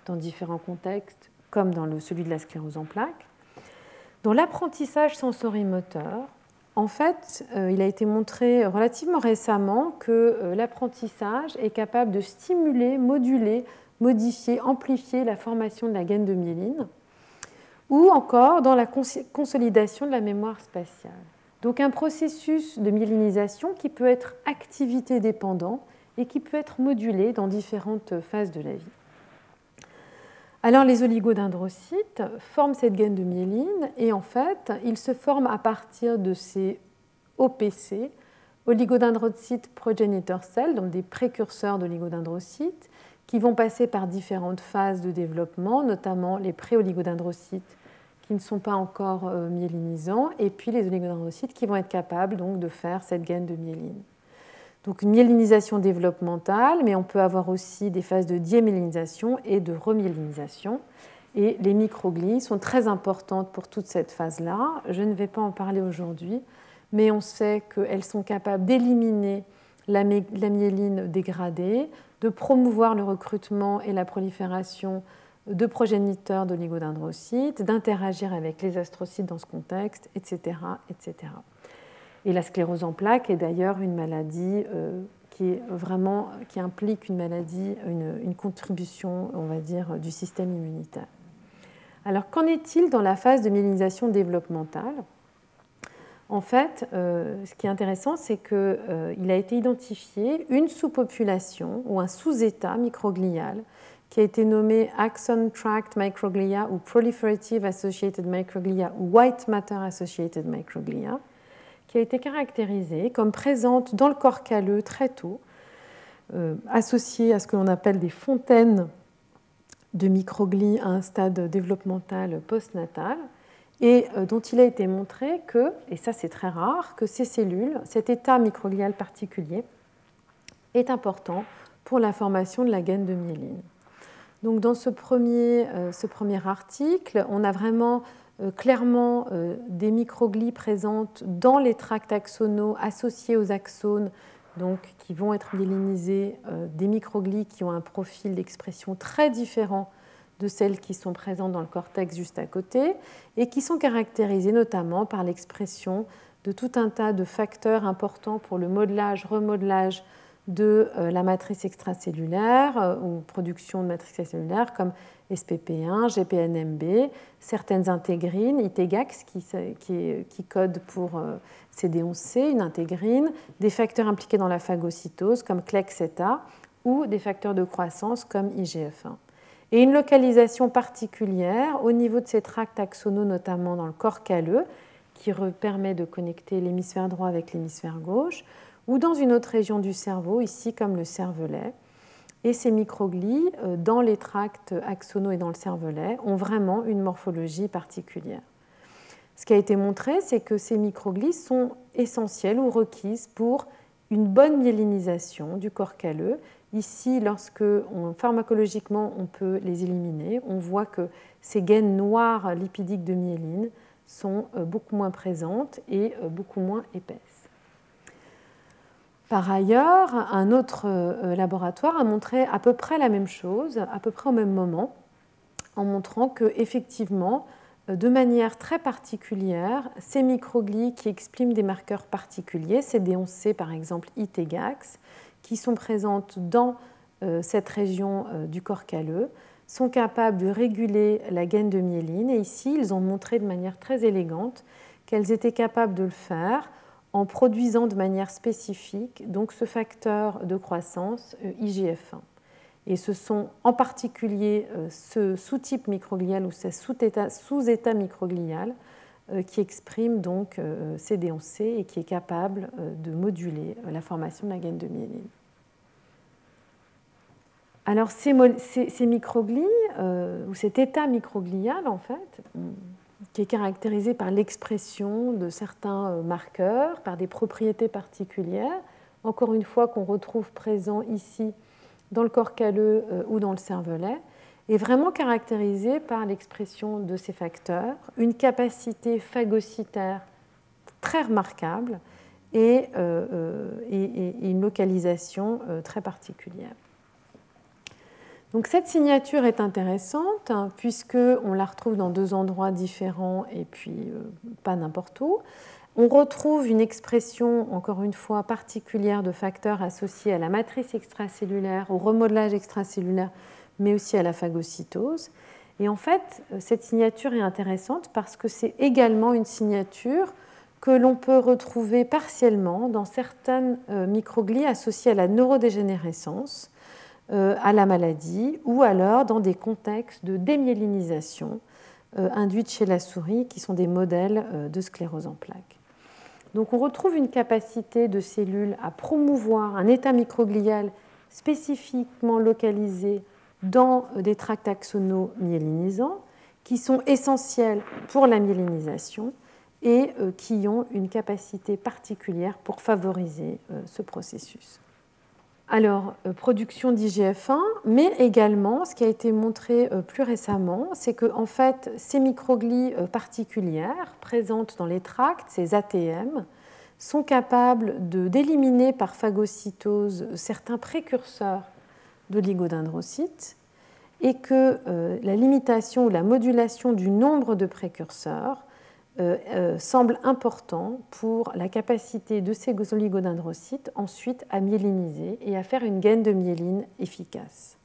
dans 0.07 0.15
différents 0.15 0.59
contextes, 0.59 1.31
comme 1.51 1.75
dans 1.75 1.87
le, 1.87 1.99
celui 1.99 2.23
de 2.23 2.31
la 2.31 2.39
sclérose 2.39 2.77
en 2.77 2.85
plaques. 2.85 3.27
Dans 4.23 4.33
l'apprentissage 4.33 5.17
sensorimoteur, 5.17 6.29
en 6.77 6.89
fait, 6.89 7.45
euh, 7.57 7.71
il 7.71 7.81
a 7.81 7.87
été 7.87 8.05
montré 8.05 8.67
relativement 8.67 9.19
récemment 9.19 9.93
que 9.99 10.13
euh, 10.13 10.55
l'apprentissage 10.55 11.57
est 11.59 11.71
capable 11.71 12.11
de 12.11 12.21
stimuler, 12.21 12.99
moduler, 12.99 13.65
modifier, 14.01 14.61
amplifier 14.61 15.25
la 15.25 15.37
formation 15.37 15.89
de 15.89 15.93
la 15.93 16.05
gaine 16.05 16.25
de 16.25 16.35
myéline, 16.35 16.87
ou 17.89 18.09
encore 18.11 18.63
dans 18.63 18.75
la 18.75 18.87
consolidation 18.87 20.07
de 20.07 20.11
la 20.11 20.21
mémoire 20.21 20.61
spatiale. 20.61 21.13
Donc 21.63 21.81
un 21.81 21.91
processus 21.91 22.79
de 22.79 22.91
myélinisation 22.91 23.75
qui 23.75 23.89
peut 23.89 24.07
être 24.07 24.35
activité 24.45 25.21
dépendant 25.21 25.85
et 26.19 26.27
qui 26.27 26.41
peut 26.41 26.57
être 26.57 26.81
modulé 26.81 27.33
dans 27.33 27.47
différentes 27.47 28.21
phases 28.21 28.51
de 28.51 28.61
la 28.61 28.75
vie. 28.75 28.93
Alors 30.63 30.85
les 30.85 31.03
oligodendrocytes 31.03 32.23
forment 32.39 32.75
cette 32.75 32.95
gaine 32.95 33.15
de 33.15 33.23
myéline 33.23 33.91
et 33.97 34.13
en 34.13 34.21
fait, 34.21 34.73
ils 34.85 34.97
se 34.97 35.15
forment 35.15 35.47
à 35.47 35.59
partir 35.59 36.19
de 36.19 36.35
ces 36.35 36.81
OPC, 37.39 38.11
oligodendrocytes 38.67 39.73
progenitor 39.75 40.43
cells, 40.43 40.75
donc 40.75 40.91
des 40.91 41.03
précurseurs 41.03 41.79
d'oligodendrocytes, 41.79 42.91
qui 43.27 43.39
vont 43.39 43.55
passer 43.55 43.87
par 43.87 44.07
différentes 44.07 44.61
phases 44.61 45.01
de 45.01 45.11
développement, 45.11 45.83
notamment 45.83 46.39
les 46.39 46.53
pré-oligodendrocytes 46.53 47.77
qui 48.27 48.35
ne 48.35 48.39
sont 48.39 48.59
pas 48.59 48.75
encore 48.75 49.29
euh, 49.29 49.49
myélinisants, 49.49 50.31
et 50.39 50.51
puis 50.51 50.73
les 50.73 50.87
oligodendrocytes 50.87 51.55
qui 51.55 51.67
vont 51.67 51.77
être 51.77 51.89
capables 51.89 52.37
donc, 52.37 52.59
de 52.59 52.69
faire 52.69 53.03
cette 53.03 53.23
gaine 53.23 53.47
de 53.47 53.55
myéline. 53.55 54.03
Donc 54.85 55.03
une 55.03 55.11
myélinisation 55.11 55.79
développementale, 55.79 56.79
mais 56.85 56.95
on 56.95 57.03
peut 57.03 57.21
avoir 57.21 57.49
aussi 57.49 57.91
des 57.91 58.03
phases 58.03 58.27
de 58.27 58.39
diamyélinisation 58.39 59.39
et 59.45 59.61
de 59.61 59.75
remyélinisation. 59.75 60.81
Et 61.35 61.57
les 61.61 61.75
microglies 61.75 62.41
sont 62.41 62.59
très 62.59 62.89
importantes 62.89 63.51
pour 63.53 63.69
toute 63.69 63.87
cette 63.87 64.11
phase-là. 64.11 64.83
Je 64.89 65.03
ne 65.03 65.13
vais 65.13 65.27
pas 65.27 65.43
en 65.43 65.51
parler 65.51 65.81
aujourd'hui, 65.81 66.41
mais 66.93 67.11
on 67.11 67.21
sait 67.21 67.63
qu'elles 67.75 68.05
sont 68.05 68.23
capables 68.23 68.65
d'éliminer 68.65 69.45
la, 69.89 70.05
myéline 70.05 71.09
dégradée, 71.09 71.91
de 72.21 72.29
promouvoir 72.29 72.95
le 72.95 73.03
recrutement 73.03 73.81
et 73.81 73.93
la 73.93 74.05
prolifération 74.05 75.03
de 75.47 75.67
progéniteurs 75.67 76.47
d'oligodendrocytes, 76.47 77.63
d'interagir 77.63 78.33
avec 78.35 78.63
les 78.63 78.79
astrocytes 78.79 79.27
dans 79.27 79.39
ce 79.39 79.47
contexte, 79.47 80.11
etc., 80.15 80.59
etc. 80.91 81.33
Et 82.25 82.33
la 82.33 82.43
sclérose 82.43 82.83
en 82.83 82.93
plaques 82.93 83.31
est 83.31 83.37
d'ailleurs 83.37 83.81
une 83.81 83.95
maladie 83.95 84.65
euh, 84.75 85.03
qui 85.31 85.61
implique 86.59 87.09
une 87.09 87.17
maladie, 87.17 87.77
une, 87.87 88.19
une, 88.23 88.35
contribution, 88.35 89.31
on 89.35 89.45
va 89.45 89.59
dire, 89.59 89.99
du 89.99 90.11
système 90.11 90.53
immunitaire. 90.55 91.07
Alors 92.07 92.31
qu'en 92.31 92.47
est-il 92.47 92.89
dans 92.89 93.03
la 93.03 93.17
phase 93.17 93.43
de 93.43 93.51
myélinisation 93.51 94.09
développementale? 94.09 94.95
En 96.29 96.41
fait, 96.41 96.89
euh, 96.93 97.45
ce 97.45 97.55
qui 97.55 97.67
est 97.67 97.71
intéressant, 97.71 98.17
c'est 98.17 98.37
qu'il 98.37 98.57
euh, 98.57 99.29
a 99.29 99.35
été 99.35 99.57
identifié 99.57 100.45
une 100.51 100.69
sous-population 100.69 101.83
ou 101.87 102.01
un 102.01 102.09
sous-état 102.09 102.77
microglial 102.77 103.63
qui 104.11 104.21
a 104.21 104.23
été 104.25 104.45
nommé 104.45 104.91
Axon 104.99 105.51
Tract 105.53 105.97
Microglia 105.97 106.69
ou 106.71 106.79
Proliferative 106.79 107.65
Associated 107.65 108.27
Microglia 108.27 108.93
ou 108.99 109.17
White 109.17 109.47
Matter 109.47 109.77
Associated 109.77 110.47
Microglia, 110.47 111.21
qui 111.87 111.99
a 111.99 112.01
été 112.01 112.19
caractérisé 112.19 113.11
comme 113.11 113.31
présente 113.31 113.95
dans 113.95 114.09
le 114.09 114.15
corps 114.15 114.43
calleux 114.43 114.83
très 114.83 115.09
tôt, 115.09 115.41
euh, 116.35 116.57
associée 116.69 117.33
à 117.35 117.39
ce 117.39 117.47
que 117.47 117.55
l'on 117.55 117.69
appelle 117.69 118.01
des 118.01 118.11
fontaines 118.11 118.89
de 119.95 120.09
microglies 120.09 120.81
à 120.81 120.89
un 120.89 121.03
stade 121.03 121.49
développemental 121.49 122.41
postnatal 122.47 123.17
et 123.81 124.07
euh, 124.17 124.25
dont 124.25 124.41
il 124.41 124.61
a 124.61 124.65
été 124.65 124.87
montré 124.87 125.41
que, 125.47 125.73
et 125.89 125.97
ça 125.97 126.13
c'est 126.13 126.29
très 126.29 126.49
rare, 126.49 126.97
que 126.97 127.07
ces 127.07 127.25
cellules, 127.25 127.81
cet 127.85 128.11
état 128.11 128.39
microglial 128.39 128.93
particulier, 128.93 129.65
est 130.75 130.91
important 130.91 131.45
pour 131.85 131.99
la 131.99 132.13
formation 132.13 132.65
de 132.65 132.71
la 132.71 132.83
gaine 132.83 133.07
de 133.07 133.15
myéline. 133.15 133.61
Donc 134.43 134.61
dans 134.61 134.75
ce 134.75 134.91
premier, 134.91 135.67
euh, 135.69 135.93
ce 135.93 136.07
premier 136.07 136.47
article, 136.47 137.27
on 137.29 137.45
a 137.45 137.53
vraiment 137.53 138.03
euh, 138.41 138.51
clairement 138.51 139.29
des 139.69 139.91
microglies 139.91 140.53
présentes 140.53 141.23
dans 141.27 141.59
les 141.59 141.75
tracts 141.75 142.13
axonaux 142.13 142.77
associés 142.81 143.37
aux 143.37 143.53
axones, 143.53 144.11
donc 144.57 144.79
qui 144.99 145.13
vont 145.13 145.35
être 145.35 145.55
myélinisés, 145.55 146.37
des 146.75 146.87
microglies 146.87 147.45
qui 147.45 147.63
ont 147.63 147.71
un 147.71 147.83
profil 147.83 148.35
d'expression 148.35 148.95
très 148.95 149.29
différent 149.29 149.91
de 150.41 150.49
celles 150.49 150.81
qui 150.81 150.95
sont 150.95 151.13
présentes 151.13 151.53
dans 151.53 151.61
le 151.61 151.67
cortex 151.67 152.17
juste 152.17 152.39
à 152.39 152.47
côté 152.47 152.95
et 153.37 153.49
qui 153.49 153.61
sont 153.61 153.79
caractérisées 153.79 154.53
notamment 154.53 155.07
par 155.07 155.25
l'expression 155.25 156.07
de 156.45 156.53
tout 156.53 156.73
un 156.77 156.91
tas 156.91 157.13
de 157.13 157.25
facteurs 157.25 157.85
importants 157.87 158.39
pour 158.39 158.59
le 158.59 158.69
modelage, 158.69 159.25
remodelage 159.25 160.05
de 160.47 160.91
euh, 160.97 161.11
la 161.11 161.25
matrice 161.25 161.65
extracellulaire 161.65 162.79
euh, 162.79 162.97
ou 163.01 163.21
production 163.27 163.83
de 163.83 163.89
matrice 163.89 164.11
extracellulaire 164.21 164.73
comme 164.75 164.93
SPP1, 165.33 166.15
GPNMB, 166.15 167.11
certaines 167.41 167.89
intégrines, 167.89 168.61
ITGAX 168.61 169.25
qui, 169.25 170.45
code 170.49 170.81
pour 170.87 171.17
euh, 171.17 171.37
CD11C, 171.77 172.53
une 172.53 172.61
intégrine, 172.61 173.33
des 173.59 173.71
facteurs 173.71 174.07
impliqués 174.07 174.39
dans 174.39 174.47
la 174.47 174.61
phagocytose 174.61 175.43
comme 175.43 175.63
CLEC-CETA 175.63 176.43
ou 176.85 177.07
des 177.07 177.19
facteurs 177.19 177.55
de 177.55 177.65
croissance 177.65 178.25
comme 178.25 178.51
IGF1 178.51 179.17
et 179.73 179.83
une 179.83 179.93
localisation 179.93 180.69
particulière 180.69 181.83
au 181.85 181.93
niveau 181.93 182.21
de 182.21 182.29
ces 182.29 182.43
tracts 182.43 182.79
axonaux, 182.79 183.25
notamment 183.25 183.77
dans 183.77 183.87
le 183.87 183.93
corps 183.93 184.23
calleux, 184.23 184.65
qui 185.15 185.33
permet 185.61 185.95
de 185.95 186.05
connecter 186.05 186.61
l'hémisphère 186.61 187.09
droit 187.09 187.29
avec 187.29 187.53
l'hémisphère 187.53 187.99
gauche, 187.99 188.45
ou 188.87 188.99
dans 188.99 189.15
une 189.15 189.33
autre 189.33 189.49
région 189.49 189.79
du 189.79 189.93
cerveau, 189.93 190.41
ici 190.41 190.73
comme 190.73 190.97
le 190.97 191.05
cervelet. 191.05 191.73
Et 192.45 192.53
ces 192.53 192.71
microglies, 192.71 193.51
euh, 193.65 193.77
dans 193.77 194.01
les 194.01 194.17
tracts 194.17 194.75
axonaux 194.87 195.33
et 195.33 195.37
dans 195.37 195.49
le 195.49 195.55
cervelet, 195.55 196.17
ont 196.25 196.37
vraiment 196.37 196.85
une 196.85 197.01
morphologie 197.01 197.67
particulière. 197.67 198.43
Ce 199.35 199.45
qui 199.45 199.53
a 199.53 199.57
été 199.57 199.75
montré, 199.75 200.21
c'est 200.21 200.41
que 200.41 200.57
ces 200.57 200.79
microglies 200.79 201.33
sont 201.33 201.73
essentielles 201.95 202.59
ou 202.59 202.71
requises 202.71 203.29
pour 203.35 203.67
une 204.11 204.27
bonne 204.27 204.59
myélinisation 204.59 205.57
du 205.57 205.71
corps 205.71 205.97
calleux 205.97 206.39
Ici, 206.73 207.21
lorsque 207.21 207.65
pharmacologiquement 208.19 209.13
on 209.19 209.27
peut 209.27 209.61
les 209.63 209.85
éliminer, 209.85 210.41
on 210.47 210.59
voit 210.59 210.87
que 210.87 211.09
ces 211.41 211.63
gaines 211.63 211.97
noires 211.97 212.55
lipidiques 212.55 213.05
de 213.05 213.15
myéline 213.15 213.71
sont 214.07 214.47
euh, 214.57 214.65
beaucoup 214.65 214.97
moins 214.97 215.11
présentes 215.11 215.81
et 215.89 216.15
euh, 216.23 216.29
beaucoup 216.29 216.61
moins 216.61 216.85
épaisses. 216.95 217.19
Par 219.29 219.51
ailleurs, 219.51 220.15
un 220.33 220.53
autre 220.53 220.87
euh, 220.87 221.35
laboratoire 221.35 221.99
a 221.99 222.05
montré 222.05 222.45
à 222.45 222.59
peu 222.59 222.73
près 222.73 222.99
la 222.99 223.09
même 223.09 223.27
chose, 223.27 223.79
à 223.79 223.99
peu 223.99 224.11
près 224.11 224.31
au 224.31 224.33
même 224.33 224.53
moment, 224.53 224.95
en 225.75 225.85
montrant 225.85 226.29
que 226.29 226.53
effectivement, 226.57 227.47
de 227.89 228.09
manière 228.09 228.57
très 228.57 228.79
particulière, 228.79 229.91
ces 229.99 230.23
microglies 230.23 230.95
qui 230.95 231.09
expriment 231.09 231.53
des 231.53 231.63
marqueurs 231.63 232.05
particuliers, 232.05 232.81
CD11C 232.81 233.55
par 233.55 233.73
exemple, 233.73 234.09
ITGAX, 234.17 234.99
qui 235.47 235.57
sont 235.57 235.77
présentes 235.77 236.41
dans 236.41 236.75
euh, 237.23 237.41
cette 237.41 237.69
région 237.69 238.27
euh, 238.33 238.47
du 238.47 238.63
corps 238.63 238.85
calleux 238.85 239.31
sont 239.69 239.89
capables 239.89 240.39
de 240.39 240.49
réguler 240.49 241.23
la 241.31 241.47
gaine 241.47 241.71
de 241.71 241.79
myéline. 241.79 242.31
Et 242.31 242.39
ici, 242.39 242.77
ils 242.77 242.93
ont 242.93 242.99
montré 242.99 243.39
de 243.39 243.47
manière 243.47 243.79
très 243.79 244.05
élégante 244.05 244.65
qu'elles 245.07 245.31
étaient 245.31 245.53
capables 245.53 245.95
de 245.95 246.03
le 246.03 246.11
faire 246.11 246.69
en 247.13 247.27
produisant 247.27 247.87
de 247.87 247.95
manière 247.95 248.31
spécifique 248.31 249.31
donc 249.31 249.53
ce 249.53 249.67
facteur 249.67 250.45
de 250.45 250.57
croissance 250.57 251.37
euh, 251.45 251.53
IGF-1. 251.63 252.19
Et 252.89 252.97
ce 252.97 253.13
sont 253.13 253.49
en 253.63 253.73
particulier 253.73 254.69
ce 254.91 255.35
sous-type 255.35 255.89
microglial 255.89 256.47
ou 256.47 256.53
ce 256.53 256.71
sous-état 256.71 257.95
microglial 257.95 258.75
qui 259.47 259.61
exprime 259.61 260.21
donc 260.21 260.61
CD11C 260.99 261.79
et 261.79 261.85
qui 261.85 261.99
est 262.01 262.05
capable 262.05 262.71
de 263.03 263.11
moduler 263.11 263.77
la 263.91 264.01
formation 264.01 264.47
de 264.47 264.53
la 264.53 264.59
gaine 264.59 264.79
de 264.79 264.87
myéline. 264.87 265.27
Alors 267.87 268.11
ces, 268.11 268.33
microglies, 269.07 269.63
ou 269.99 270.55
cet 270.55 270.79
état 270.79 271.07
microglial 271.07 271.89
en 271.89 271.99
fait, 271.99 272.43
qui 273.33 273.43
est 273.43 273.47
caractérisé 273.47 274.15
par 274.15 274.31
l'expression 274.31 275.33
de 275.33 275.51
certains 275.51 276.23
marqueurs, 276.23 277.01
par 277.01 277.17
des 277.17 277.27
propriétés 277.27 277.89
particulières, 277.89 278.81
encore 279.27 279.55
une 279.55 279.65
fois 279.65 279.89
qu'on 279.89 280.05
retrouve 280.05 280.51
présent 280.53 281.03
ici 281.03 281.53
dans 282.13 282.23
le 282.23 282.29
corps 282.29 282.55
calleux 282.55 283.05
euh, 283.11 283.23
ou 283.29 283.41
dans 283.41 283.51
le 283.51 283.57
cervelet, 283.57 284.21
est 284.69 284.77
vraiment 284.77 285.11
caractérisé 285.11 286.01
par 286.01 286.27
l'expression 286.27 286.99
de 286.99 287.17
ces 287.17 287.33
facteurs, 287.33 287.95
une 288.17 288.35
capacité 288.35 289.19
phagocytaire 289.19 290.23
très 291.01 291.23
remarquable 291.23 292.01
et, 292.53 292.87
euh, 292.97 293.27
euh, 293.33 294.33
une 294.41 294.61
localisation 294.61 295.61
très 295.85 296.01
particulière. 296.01 296.75
Donc 298.53 298.67
cette 298.67 298.87
signature 298.87 299.45
est 299.45 299.61
intéressante 299.61 300.51
hein, 300.51 300.71
puisqu'on 300.77 301.53
la 301.53 301.65
retrouve 301.65 301.97
dans 301.97 302.11
deux 302.11 302.33
endroits 302.33 302.71
différents 302.71 303.45
et 303.53 303.65
puis 303.65 304.09
pas 304.63 304.77
n'importe 304.77 305.21
où. 305.21 305.41
On 305.99 306.09
retrouve 306.09 306.67
une 306.67 306.81
expression, 306.81 307.75
encore 307.75 308.03
une 308.03 308.13
fois, 308.13 308.43
particulière 308.43 309.23
de 309.23 309.33
facteurs 309.33 309.83
associés 309.83 310.35
à 310.35 310.39
la 310.39 310.51
matrice 310.51 310.95
extracellulaire, 310.95 311.91
au 311.91 311.97
remodelage 311.97 312.53
extracellulaire, 312.53 313.31
mais 313.79 313.95
aussi 313.95 314.17
à 314.17 314.23
la 314.23 314.33
phagocytose. 314.33 315.31
Et 315.81 315.89
en 315.89 315.97
fait, 315.97 316.43
cette 316.59 316.83
signature 316.83 317.35
est 317.35 317.41
intéressante 317.41 318.11
parce 318.13 318.37
que 318.37 318.49
c'est 318.49 318.75
également 318.79 319.35
une 319.35 319.45
signature 319.45 320.33
que 320.81 320.91
l'on 320.91 321.17
peut 321.17 321.39
retrouver 321.39 322.05
partiellement 322.05 322.89
dans 322.89 323.05
certaines 323.05 323.79
euh, 323.91 324.07
microglies 324.07 324.67
associées 324.67 325.13
à 325.13 325.15
la 325.15 325.29
neurodégénérescence, 325.29 326.71
euh, 327.33 327.57
à 327.63 327.73
la 327.73 327.87
maladie, 327.87 328.59
ou 328.65 328.83
alors 328.83 329.25
dans 329.25 329.41
des 329.41 329.55
contextes 329.55 330.25
de 330.25 330.37
démyélinisation 330.37 331.61
euh, 332.19 332.29
induite 332.33 332.71
chez 332.71 332.87
la 332.87 332.99
souris, 332.99 333.47
qui 333.49 333.61
sont 333.61 333.75
des 333.75 333.89
modèles 333.89 334.71
de 334.73 334.81
sclérose 334.81 335.27
en 335.27 335.33
plaques. 335.33 335.79
Donc 336.55 336.73
on 336.73 336.79
retrouve 336.79 337.17
une 337.17 337.29
capacité 337.29 338.09
de 338.09 338.21
cellules 338.21 338.77
à 338.83 338.91
promouvoir 338.91 339.77
un 339.77 339.87
état 339.89 340.13
microglial 340.13 340.91
spécifiquement 341.29 342.39
localisé 342.39 343.23
dans 343.63 344.07
des 344.17 344.35
tracts 344.35 344.69
axonaux 344.69 345.33
myélinisants 345.39 346.21
qui 346.65 346.79
sont 346.79 347.01
essentiels 347.07 347.83
pour 348.09 348.27
la 348.27 348.41
myélinisation 348.41 349.33
et 349.83 350.13
euh, 350.19 350.33
qui 350.37 350.67
ont 350.67 350.87
une 350.91 351.09
capacité 351.09 351.77
particulière 351.77 352.59
pour 352.59 352.81
favoriser 352.81 353.61
euh, 353.71 353.81
ce 353.87 354.03
processus. 354.03 354.81
Alors, 355.69 356.15
euh, 356.27 356.33
production 356.33 356.93
d'IGF-1, 356.93 357.61
mais 357.85 358.13
également, 358.19 358.85
ce 358.85 358.97
qui 358.97 359.05
a 359.05 359.09
été 359.09 359.31
montré 359.31 359.89
plus 360.09 360.25
récemment, 360.25 360.89
c'est 360.93 361.15
que 361.15 361.31
fait, 361.47 361.91
ces 361.97 362.19
microglies 362.19 362.95
particulières 363.13 364.17
présentes 364.21 364.77
dans 364.77 364.87
les 364.87 365.01
tracts, 365.01 365.49
ces 365.49 365.75
ATM, 365.75 366.45
sont 366.99 367.23
capables 367.23 367.95
d'éliminer 368.01 368.93
par 368.93 369.15
phagocytose 369.15 370.29
certains 370.35 370.79
précurseurs 370.79 371.63
de 372.31 372.37
l'oligodendrocyte 372.37 373.57
et 374.21 374.35
que 374.35 374.79
euh, 374.87 375.19
la 375.23 375.37
limitation 375.37 376.07
ou 376.07 376.09
la 376.09 376.23
modulation 376.23 376.93
du 376.93 377.11
nombre 377.11 377.55
de 377.55 377.67
précurseurs 377.67 378.65
euh, 379.19 379.37
euh, 379.55 379.79
semble 379.79 380.19
important 380.23 381.01
pour 381.11 381.53
la 381.55 381.69
capacité 381.69 382.41
de 382.41 382.53
ces 382.53 382.75
oligodendrocytes 382.93 383.91
ensuite 383.95 384.45
à 384.51 384.61
myéliniser 384.61 385.39
et 385.41 385.57
à 385.57 385.63
faire 385.63 385.85
une 385.85 386.01
gaine 386.01 386.23
de 386.23 386.33
myéline 386.33 386.87
efficace. 386.99 387.79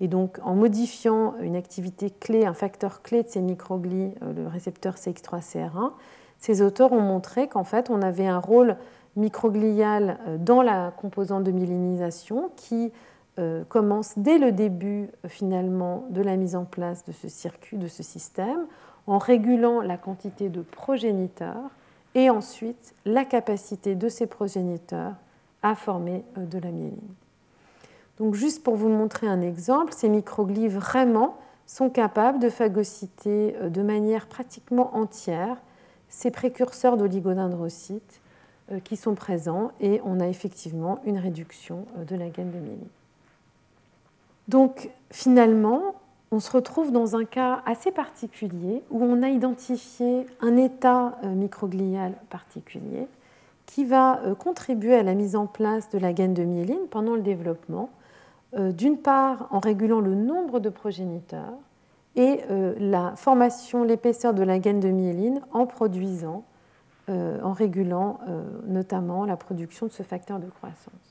Et 0.00 0.08
donc, 0.08 0.38
en 0.42 0.54
modifiant 0.54 1.34
une 1.40 1.56
activité 1.56 2.10
clé, 2.10 2.44
un 2.44 2.54
facteur 2.54 3.02
clé 3.02 3.22
de 3.22 3.28
ces 3.28 3.40
microglies, 3.40 4.12
le 4.36 4.48
récepteur 4.48 4.96
CX3CR1, 4.96 5.92
ces 6.38 6.62
auteurs 6.62 6.92
ont 6.92 7.00
montré 7.00 7.46
qu'en 7.48 7.62
fait, 7.62 7.90
on 7.90 8.02
avait 8.02 8.26
un 8.26 8.40
rôle 8.40 8.76
microglial 9.14 10.18
dans 10.40 10.62
la 10.62 10.92
composante 10.96 11.44
de 11.44 11.52
myélinisation 11.52 12.50
qui 12.56 12.92
euh, 13.38 13.64
commence 13.68 14.14
dès 14.16 14.38
le 14.38 14.52
début 14.52 15.08
euh, 15.24 15.28
finalement 15.28 16.06
de 16.10 16.22
la 16.22 16.36
mise 16.36 16.56
en 16.56 16.64
place 16.64 17.04
de 17.04 17.12
ce 17.12 17.28
circuit, 17.28 17.76
de 17.76 17.88
ce 17.88 18.02
système, 18.02 18.66
en 19.06 19.18
régulant 19.18 19.80
la 19.80 19.96
quantité 19.96 20.48
de 20.48 20.62
progéniteurs 20.62 21.70
et 22.14 22.30
ensuite 22.30 22.94
la 23.04 23.24
capacité 23.24 23.94
de 23.94 24.08
ces 24.08 24.26
progéniteurs 24.26 25.14
à 25.62 25.74
former 25.74 26.24
de 26.36 26.58
la 26.58 26.70
myéline. 26.70 27.14
Donc 28.18 28.34
juste 28.34 28.62
pour 28.62 28.76
vous 28.76 28.88
montrer 28.88 29.26
un 29.26 29.40
exemple, 29.40 29.92
ces 29.92 30.08
microglies 30.08 30.68
vraiment 30.68 31.36
sont 31.66 31.90
capables 31.90 32.38
de 32.38 32.48
phagocyter 32.48 33.56
de 33.62 33.82
manière 33.82 34.26
pratiquement 34.26 34.94
entière 34.94 35.56
ces 36.08 36.30
précurseurs 36.30 36.96
d'oligodendrocytes 36.96 38.20
euh, 38.70 38.80
qui 38.80 38.96
sont 38.96 39.14
présents 39.14 39.72
et 39.80 40.00
on 40.04 40.20
a 40.20 40.28
effectivement 40.28 41.00
une 41.04 41.18
réduction 41.18 41.86
euh, 41.98 42.04
de 42.04 42.16
la 42.16 42.30
gaine 42.30 42.50
de 42.50 42.58
myéline. 42.58 42.88
Donc 44.48 44.90
finalement, 45.10 45.94
on 46.30 46.40
se 46.40 46.50
retrouve 46.50 46.92
dans 46.92 47.16
un 47.16 47.24
cas 47.24 47.62
assez 47.66 47.92
particulier 47.92 48.82
où 48.90 49.02
on 49.02 49.22
a 49.22 49.28
identifié 49.28 50.26
un 50.40 50.56
état 50.56 51.18
euh, 51.24 51.34
microglial 51.34 52.14
particulier 52.30 53.06
qui 53.66 53.84
va 53.84 54.20
contribuer 54.38 54.94
à 54.94 55.02
la 55.02 55.14
mise 55.14 55.36
en 55.36 55.46
place 55.46 55.88
de 55.88 55.98
la 55.98 56.12
gaine 56.12 56.34
de 56.34 56.44
myéline 56.44 56.86
pendant 56.90 57.14
le 57.14 57.22
développement, 57.22 57.88
d'une 58.52 58.98
part 58.98 59.48
en 59.50 59.58
régulant 59.58 60.00
le 60.00 60.14
nombre 60.14 60.60
de 60.60 60.68
progéniteurs 60.68 61.54
et 62.16 62.40
euh, 62.50 62.74
la 62.78 63.16
formation, 63.16 63.84
l'épaisseur 63.84 64.34
de 64.34 64.42
la 64.42 64.58
gaine 64.58 64.80
de 64.80 64.88
myéline 64.88 65.40
en 65.52 65.66
produisant, 65.66 66.44
euh, 67.08 67.40
en 67.42 67.52
régulant 67.52 68.20
euh, 68.28 68.42
notamment 68.66 69.24
la 69.24 69.36
production 69.36 69.86
de 69.86 69.92
ce 69.92 70.02
facteur 70.02 70.38
de 70.38 70.46
croissance. 70.46 71.03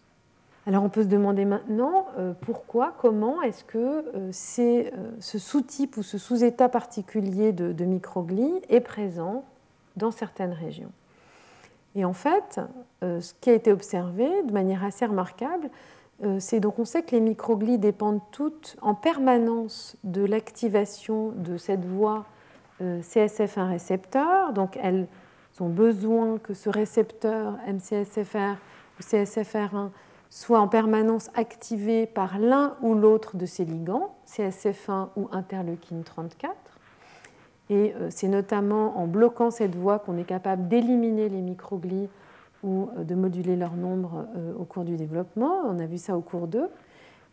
Alors 0.65 0.83
on 0.83 0.89
peut 0.89 1.03
se 1.03 1.07
demander 1.07 1.43
maintenant 1.43 2.07
pourquoi, 2.41 2.93
comment 2.97 3.41
est-ce 3.41 3.65
que 3.65 4.05
ce 4.31 5.37
sous-type 5.37 5.97
ou 5.97 6.03
ce 6.03 6.17
sous-état 6.17 6.69
particulier 6.69 7.51
de, 7.51 7.73
de 7.73 8.63
est 8.69 8.79
présent 8.79 9.43
dans 9.97 10.11
certaines 10.11 10.53
régions? 10.53 10.91
Et 11.95 12.05
en 12.05 12.13
fait, 12.13 12.61
ce 13.01 13.33
qui 13.41 13.49
a 13.49 13.53
été 13.53 13.73
observé 13.73 14.29
de 14.43 14.53
manière 14.53 14.85
assez 14.85 15.05
remarquable, 15.05 15.69
euh, 16.23 16.37
c'est 16.39 16.59
donc 16.59 16.79
on 16.79 16.85
sait 16.85 17.03
que 17.03 17.11
les 17.11 17.19
microglies 17.19 17.77
dépendent 17.77 18.21
toutes 18.31 18.77
en 18.81 18.93
permanence 18.93 19.97
de 20.03 20.23
l'activation 20.23 21.33
de 21.35 21.57
cette 21.57 21.85
voie 21.85 22.25
euh, 22.81 23.01
CSF1 23.01 23.69
récepteur. 23.69 24.53
Donc 24.53 24.77
elles 24.81 25.07
ont 25.59 25.69
besoin 25.69 26.37
que 26.37 26.53
ce 26.53 26.69
récepteur 26.69 27.57
MCSFR 27.67 28.55
ou 28.99 29.03
CSFR1 29.03 29.89
soit 30.33 30.59
en 30.59 30.67
permanence 30.67 31.29
activé 31.35 32.07
par 32.07 32.39
l'un 32.39 32.75
ou 32.81 32.95
l'autre 32.95 33.37
de 33.37 33.45
ces 33.45 33.65
ligands, 33.65 34.15
CSF1 34.27 35.09
ou 35.15 35.29
interleukine 35.31 36.03
34. 36.03 36.55
Et 37.69 37.93
euh, 37.93 38.07
c'est 38.09 38.27
notamment 38.27 38.97
en 38.97 39.05
bloquant 39.05 39.51
cette 39.51 39.75
voie 39.75 39.99
qu'on 39.99 40.17
est 40.17 40.23
capable 40.23 40.67
d'éliminer 40.67 41.29
les 41.29 41.41
microglies 41.41 42.09
ou 42.63 42.89
euh, 42.97 43.03
de 43.03 43.13
moduler 43.13 43.55
leur 43.55 43.75
nombre 43.75 44.25
euh, 44.35 44.53
au 44.57 44.63
cours 44.63 44.85
du 44.85 44.97
développement. 44.97 45.61
On 45.67 45.77
a 45.77 45.85
vu 45.85 45.99
ça 45.99 46.17
au 46.17 46.21
cours 46.21 46.47
2. 46.47 46.67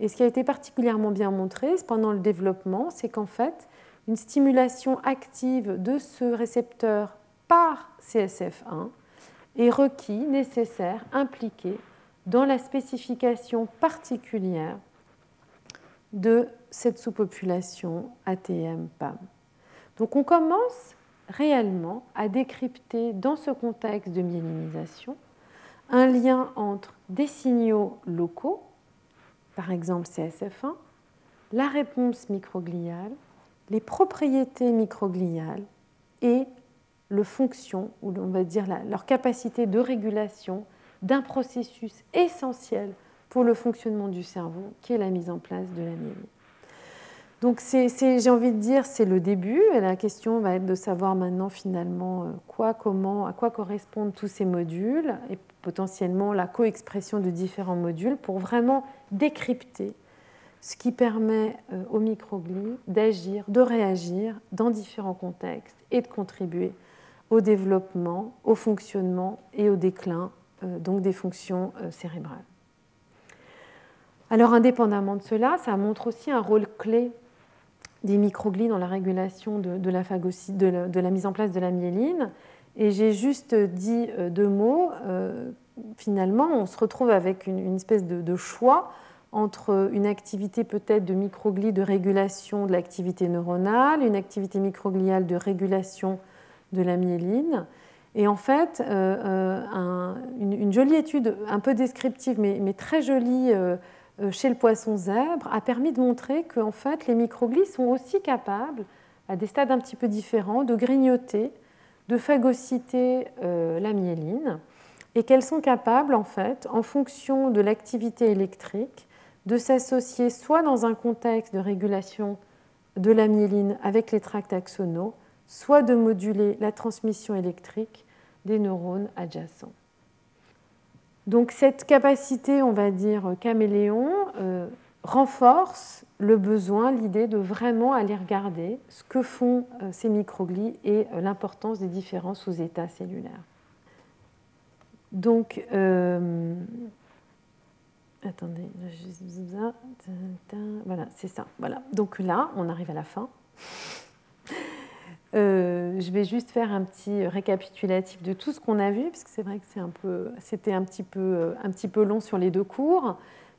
Et 0.01 0.09
ce 0.09 0.17
qui 0.17 0.23
a 0.23 0.27
été 0.27 0.45
particulièrement 0.45 1.11
bien 1.11 1.31
montré 1.31 1.77
pendant 1.87 2.13
le 2.13 2.19
développement, 2.19 2.91
c'est 2.91 3.09
qu'en 3.09 3.25
fait, 3.25 3.67
une 4.09 4.17
stimulation 4.17 4.99
active 5.05 5.83
de 5.83 5.97
ce 5.97 6.27
récepteur 6.27 7.17
par 7.49 7.93
CSF1 8.03 8.91
est 9.57 9.71
requis, 9.71 10.27
nécessaire, 10.27 11.03
impliqué 11.15 11.79
dans 12.31 12.45
la 12.45 12.59
spécification 12.59 13.67
particulière 13.81 14.79
de 16.13 16.49
cette 16.71 16.99
sous-population 16.99 18.11
ATM-PAM. 18.25 19.19
Donc 19.99 20.15
on 20.15 20.23
commence 20.23 20.95
réellement 21.29 22.05
à 22.15 22.29
décrypter 22.29 23.13
dans 23.13 23.35
ce 23.35 23.51
contexte 23.51 24.13
de 24.13 24.23
myélinisation 24.23 25.17
un 25.91 26.07
lien 26.07 26.53
entre 26.55 26.95
des 27.09 27.27
signaux 27.27 27.99
locaux, 28.07 28.63
par 29.57 29.73
exemple 29.73 30.07
CSF1, 30.07 30.75
la 31.53 31.67
réponse 31.67 32.29
microgliale, 32.29 33.13
les 33.71 33.81
propriétés 33.81 34.71
microgliales 34.71 35.65
et 36.23 36.47
le 37.09 37.25
fonction, 37.25 37.91
ou 38.03 38.15
on 38.17 38.29
va 38.29 38.45
dire 38.45 38.67
leur 38.89 39.05
capacité 39.05 39.67
de 39.67 39.81
régulation 39.81 40.65
processus 41.23 41.95
essentiel 42.13 42.93
pour 43.29 43.45
le 43.45 43.55
fonctionnement 43.55 44.09
du 44.09 44.23
cerveau, 44.23 44.73
qui 44.81 44.93
est 44.93 44.99
la 44.99 45.11
mise 45.11 45.31
en 45.31 45.39
place 45.39 45.71
de 45.73 45.83
la 45.83 45.91
myéline. 45.91 46.27
Donc 47.41 47.63
j'ai 47.73 48.31
envie 48.31 48.53
de 48.53 48.59
dire, 48.59 48.85
c'est 48.85 49.07
le 49.07 49.19
début. 49.19 49.63
Et 49.73 49.81
la 49.81 49.97
question 49.97 50.41
va 50.41 50.57
être 50.57 50.67
de 50.67 50.75
savoir 50.75 51.15
maintenant 51.15 51.49
finalement 51.49 52.25
euh, 52.25 52.27
quoi, 52.47 52.75
comment, 52.75 53.27
à 53.27 53.33
quoi 53.33 53.51
correspondent 53.51 54.13
tous 54.15 54.29
ces 54.29 54.45
modules 54.45 55.17
et 55.31 55.39
potentiellement 55.63 56.35
la 56.35 56.47
coexpression 56.47 57.19
de 57.19 57.31
différents 57.31 57.77
modules 57.77 58.19
pour 58.19 58.39
vraiment 58.39 58.85
décrypter 59.11 59.95
ce 60.61 60.77
qui 60.77 60.93
permet 60.93 61.57
euh, 61.73 61.83
aux 61.91 62.01
microglies 62.01 62.77
d'agir, 62.87 63.45
de 63.49 63.61
réagir 63.63 64.39
dans 64.53 64.69
différents 64.69 65.15
contextes 65.15 65.79
et 65.91 66.03
de 66.03 66.09
contribuer 66.09 66.75
au 67.31 67.41
développement, 67.41 68.35
au 68.45 68.55
fonctionnement 68.55 69.39
et 69.55 69.71
au 69.71 69.77
déclin 69.77 70.31
donc 70.63 71.01
des 71.03 71.13
fonctions 71.13 71.73
cérébrales. 71.91 72.45
Alors 74.31 74.55
indépendamment 74.55 75.17
de 75.17 75.23
cela, 75.23 75.59
ça 75.59 75.77
montre 75.77 76.07
aussi 76.07 76.31
un 76.31 76.41
rôle 76.41 76.67
clé 76.79 77.11
des 78.05 78.17
microglies 78.17 78.69
dans 78.69 78.79
la 78.79 78.87
régulation 78.87 79.59
de, 79.59 79.91
la, 79.91 81.11
mise 81.11 81.27
en 81.27 81.33
place 81.33 81.53
de 81.53 81.61
la 81.61 81.71
myéline. 81.71 82.31
Et 82.77 82.93
j'ai 82.93 83.13
juste 83.13 83.55
dit 83.55 84.07
euh, 84.19 84.31
deux 84.31 84.49
mots. 84.49 84.91
Euh, 85.05 85.51
finalement, 85.97 86.49
on 86.53 86.67
se 86.67 86.79
retrouve 86.79 87.11
avec 87.11 87.47
une, 87.47 87.75
espèce 87.75 88.05
de, 88.05 88.37
choix 88.37 88.93
entre 89.33 89.91
une 89.93 90.07
activité 90.07 90.65
peut-être 90.65 91.05
de 91.05 91.15
microglies 91.15 91.73
de 91.73 91.83
régulation 91.83 92.67
de 92.67 92.73
l'activité 92.73 93.29
neuronale, 93.29 94.03
une 94.03 94.17
activité 94.17 94.61
microgliale 94.61 95.27
de 95.27 95.37
régulation 95.37 96.19
de 96.73 96.83
la 96.83 96.97
myéline. 96.97 97.67
Et 98.15 98.27
en 98.27 98.37
fait, 98.37 98.83
euh, 98.85 100.15
une, 100.41 100.73
jolie 100.73 100.97
étude 100.97 101.37
un 101.49 101.61
peu 101.61 101.75
descriptive, 101.75 102.41
mais, 102.41 102.59
mais 102.61 102.73
très 102.73 103.03
jolie 103.03 103.53
euh, 104.21 104.31
chez 104.33 104.51
le 104.51 104.55
poisson 104.55 104.97
zèbre 104.97 105.49
a 105.51 105.61
permis 105.61 105.93
de 105.93 106.01
montrer 106.01 106.43
que 106.45 106.61
en 106.61 106.73
fait, 106.73 107.07
les 107.07 107.15
microglies 107.15 107.67
sont 107.67 107.85
aussi 107.85 108.21
capables, 108.21 108.85
à 109.29 109.37
des 109.37 109.47
stades 109.47 109.71
un 109.71 109.79
petit 109.79 109.97
peu 109.97 110.09
différents, 110.09 110.65
de 110.65 110.75
grignoter, 110.75 111.53
de 112.09 112.19
phagocyter 112.19 113.29
euh, 113.43 113.81
la 113.81 113.93
myéline, 113.93 114.59
et 115.15 115.23
qu'elles 115.23 115.43
sont 115.43 115.61
capables, 115.61 116.15
en 116.15 116.25
fait, 116.25 116.69
en 116.71 116.83
fonction 116.83 117.51
de 117.51 117.61
l'activité 117.61 118.31
électrique, 118.31 119.07
de 119.47 119.57
s'associer 119.57 120.29
soit 120.29 120.63
dans 120.63 120.85
un 120.85 120.95
contexte 120.95 121.55
de 121.55 121.59
régulation 121.59 122.37
de 122.97 123.11
la 123.11 123.27
myéline 123.27 123.79
avec 123.83 124.13
les 124.13 124.21
tracts 124.21 124.53
axonaux, 124.53 125.15
soit 125.51 125.83
de 125.83 125.97
moduler 125.97 126.57
la 126.61 126.71
transmission 126.71 127.35
électrique 127.35 128.07
des 128.45 128.61
neurones 128.61 129.09
adjacents. 129.17 129.73
Donc 131.27 131.51
cette 131.51 131.85
capacité, 131.85 132.63
on 132.63 132.71
va 132.71 132.93
dire, 132.93 133.35
caméléon, 133.41 134.13
euh, 134.37 134.69
renforce 135.03 136.05
le 136.19 136.37
besoin, 136.37 136.93
l'idée 136.93 137.27
de 137.27 137.37
vraiment 137.37 137.95
aller 137.95 138.15
regarder 138.15 138.79
ce 138.89 139.03
que 139.03 139.23
font 139.23 139.67
euh, 139.83 139.89
ces 139.91 140.09
microglies 140.09 140.79
et 140.85 141.09
euh, 141.13 141.21
l'importance 141.21 141.81
des 141.81 141.89
différents 141.89 142.35
sous-états 142.35 142.89
cellulaires. 142.89 143.43
Donc, 145.11 145.67
attendez, 148.25 148.69
voilà, 150.87 151.07
c'est 151.17 151.27
ça. 151.27 151.47
Voilà. 151.59 151.83
Donc 151.93 152.21
là, 152.21 152.51
on 152.57 152.69
arrive 152.69 152.91
à 152.91 152.95
la 152.95 153.03
fin. 153.03 153.29
Euh, 155.35 156.01
je 156.01 156.11
vais 156.11 156.25
juste 156.25 156.51
faire 156.51 156.73
un 156.73 156.83
petit 156.83 157.27
récapitulatif 157.27 158.23
de 158.23 158.33
tout 158.33 158.53
ce 158.53 158.61
qu'on 158.61 158.79
a 158.79 158.91
vu, 158.91 159.05
parce 159.11 159.23
que 159.23 159.31
c'est 159.31 159.43
vrai 159.43 159.61
que 159.61 160.33
c'était 160.41 160.73
un, 160.73 160.83
petit 160.83 161.03
peu, 161.05 161.21
euh, 161.21 161.55
un 161.63 161.71
petit 161.71 161.89
peu 161.89 162.03
long 162.03 162.21
sur 162.21 162.37
les 162.39 162.51
deux 162.51 162.65
cours. 162.65 163.17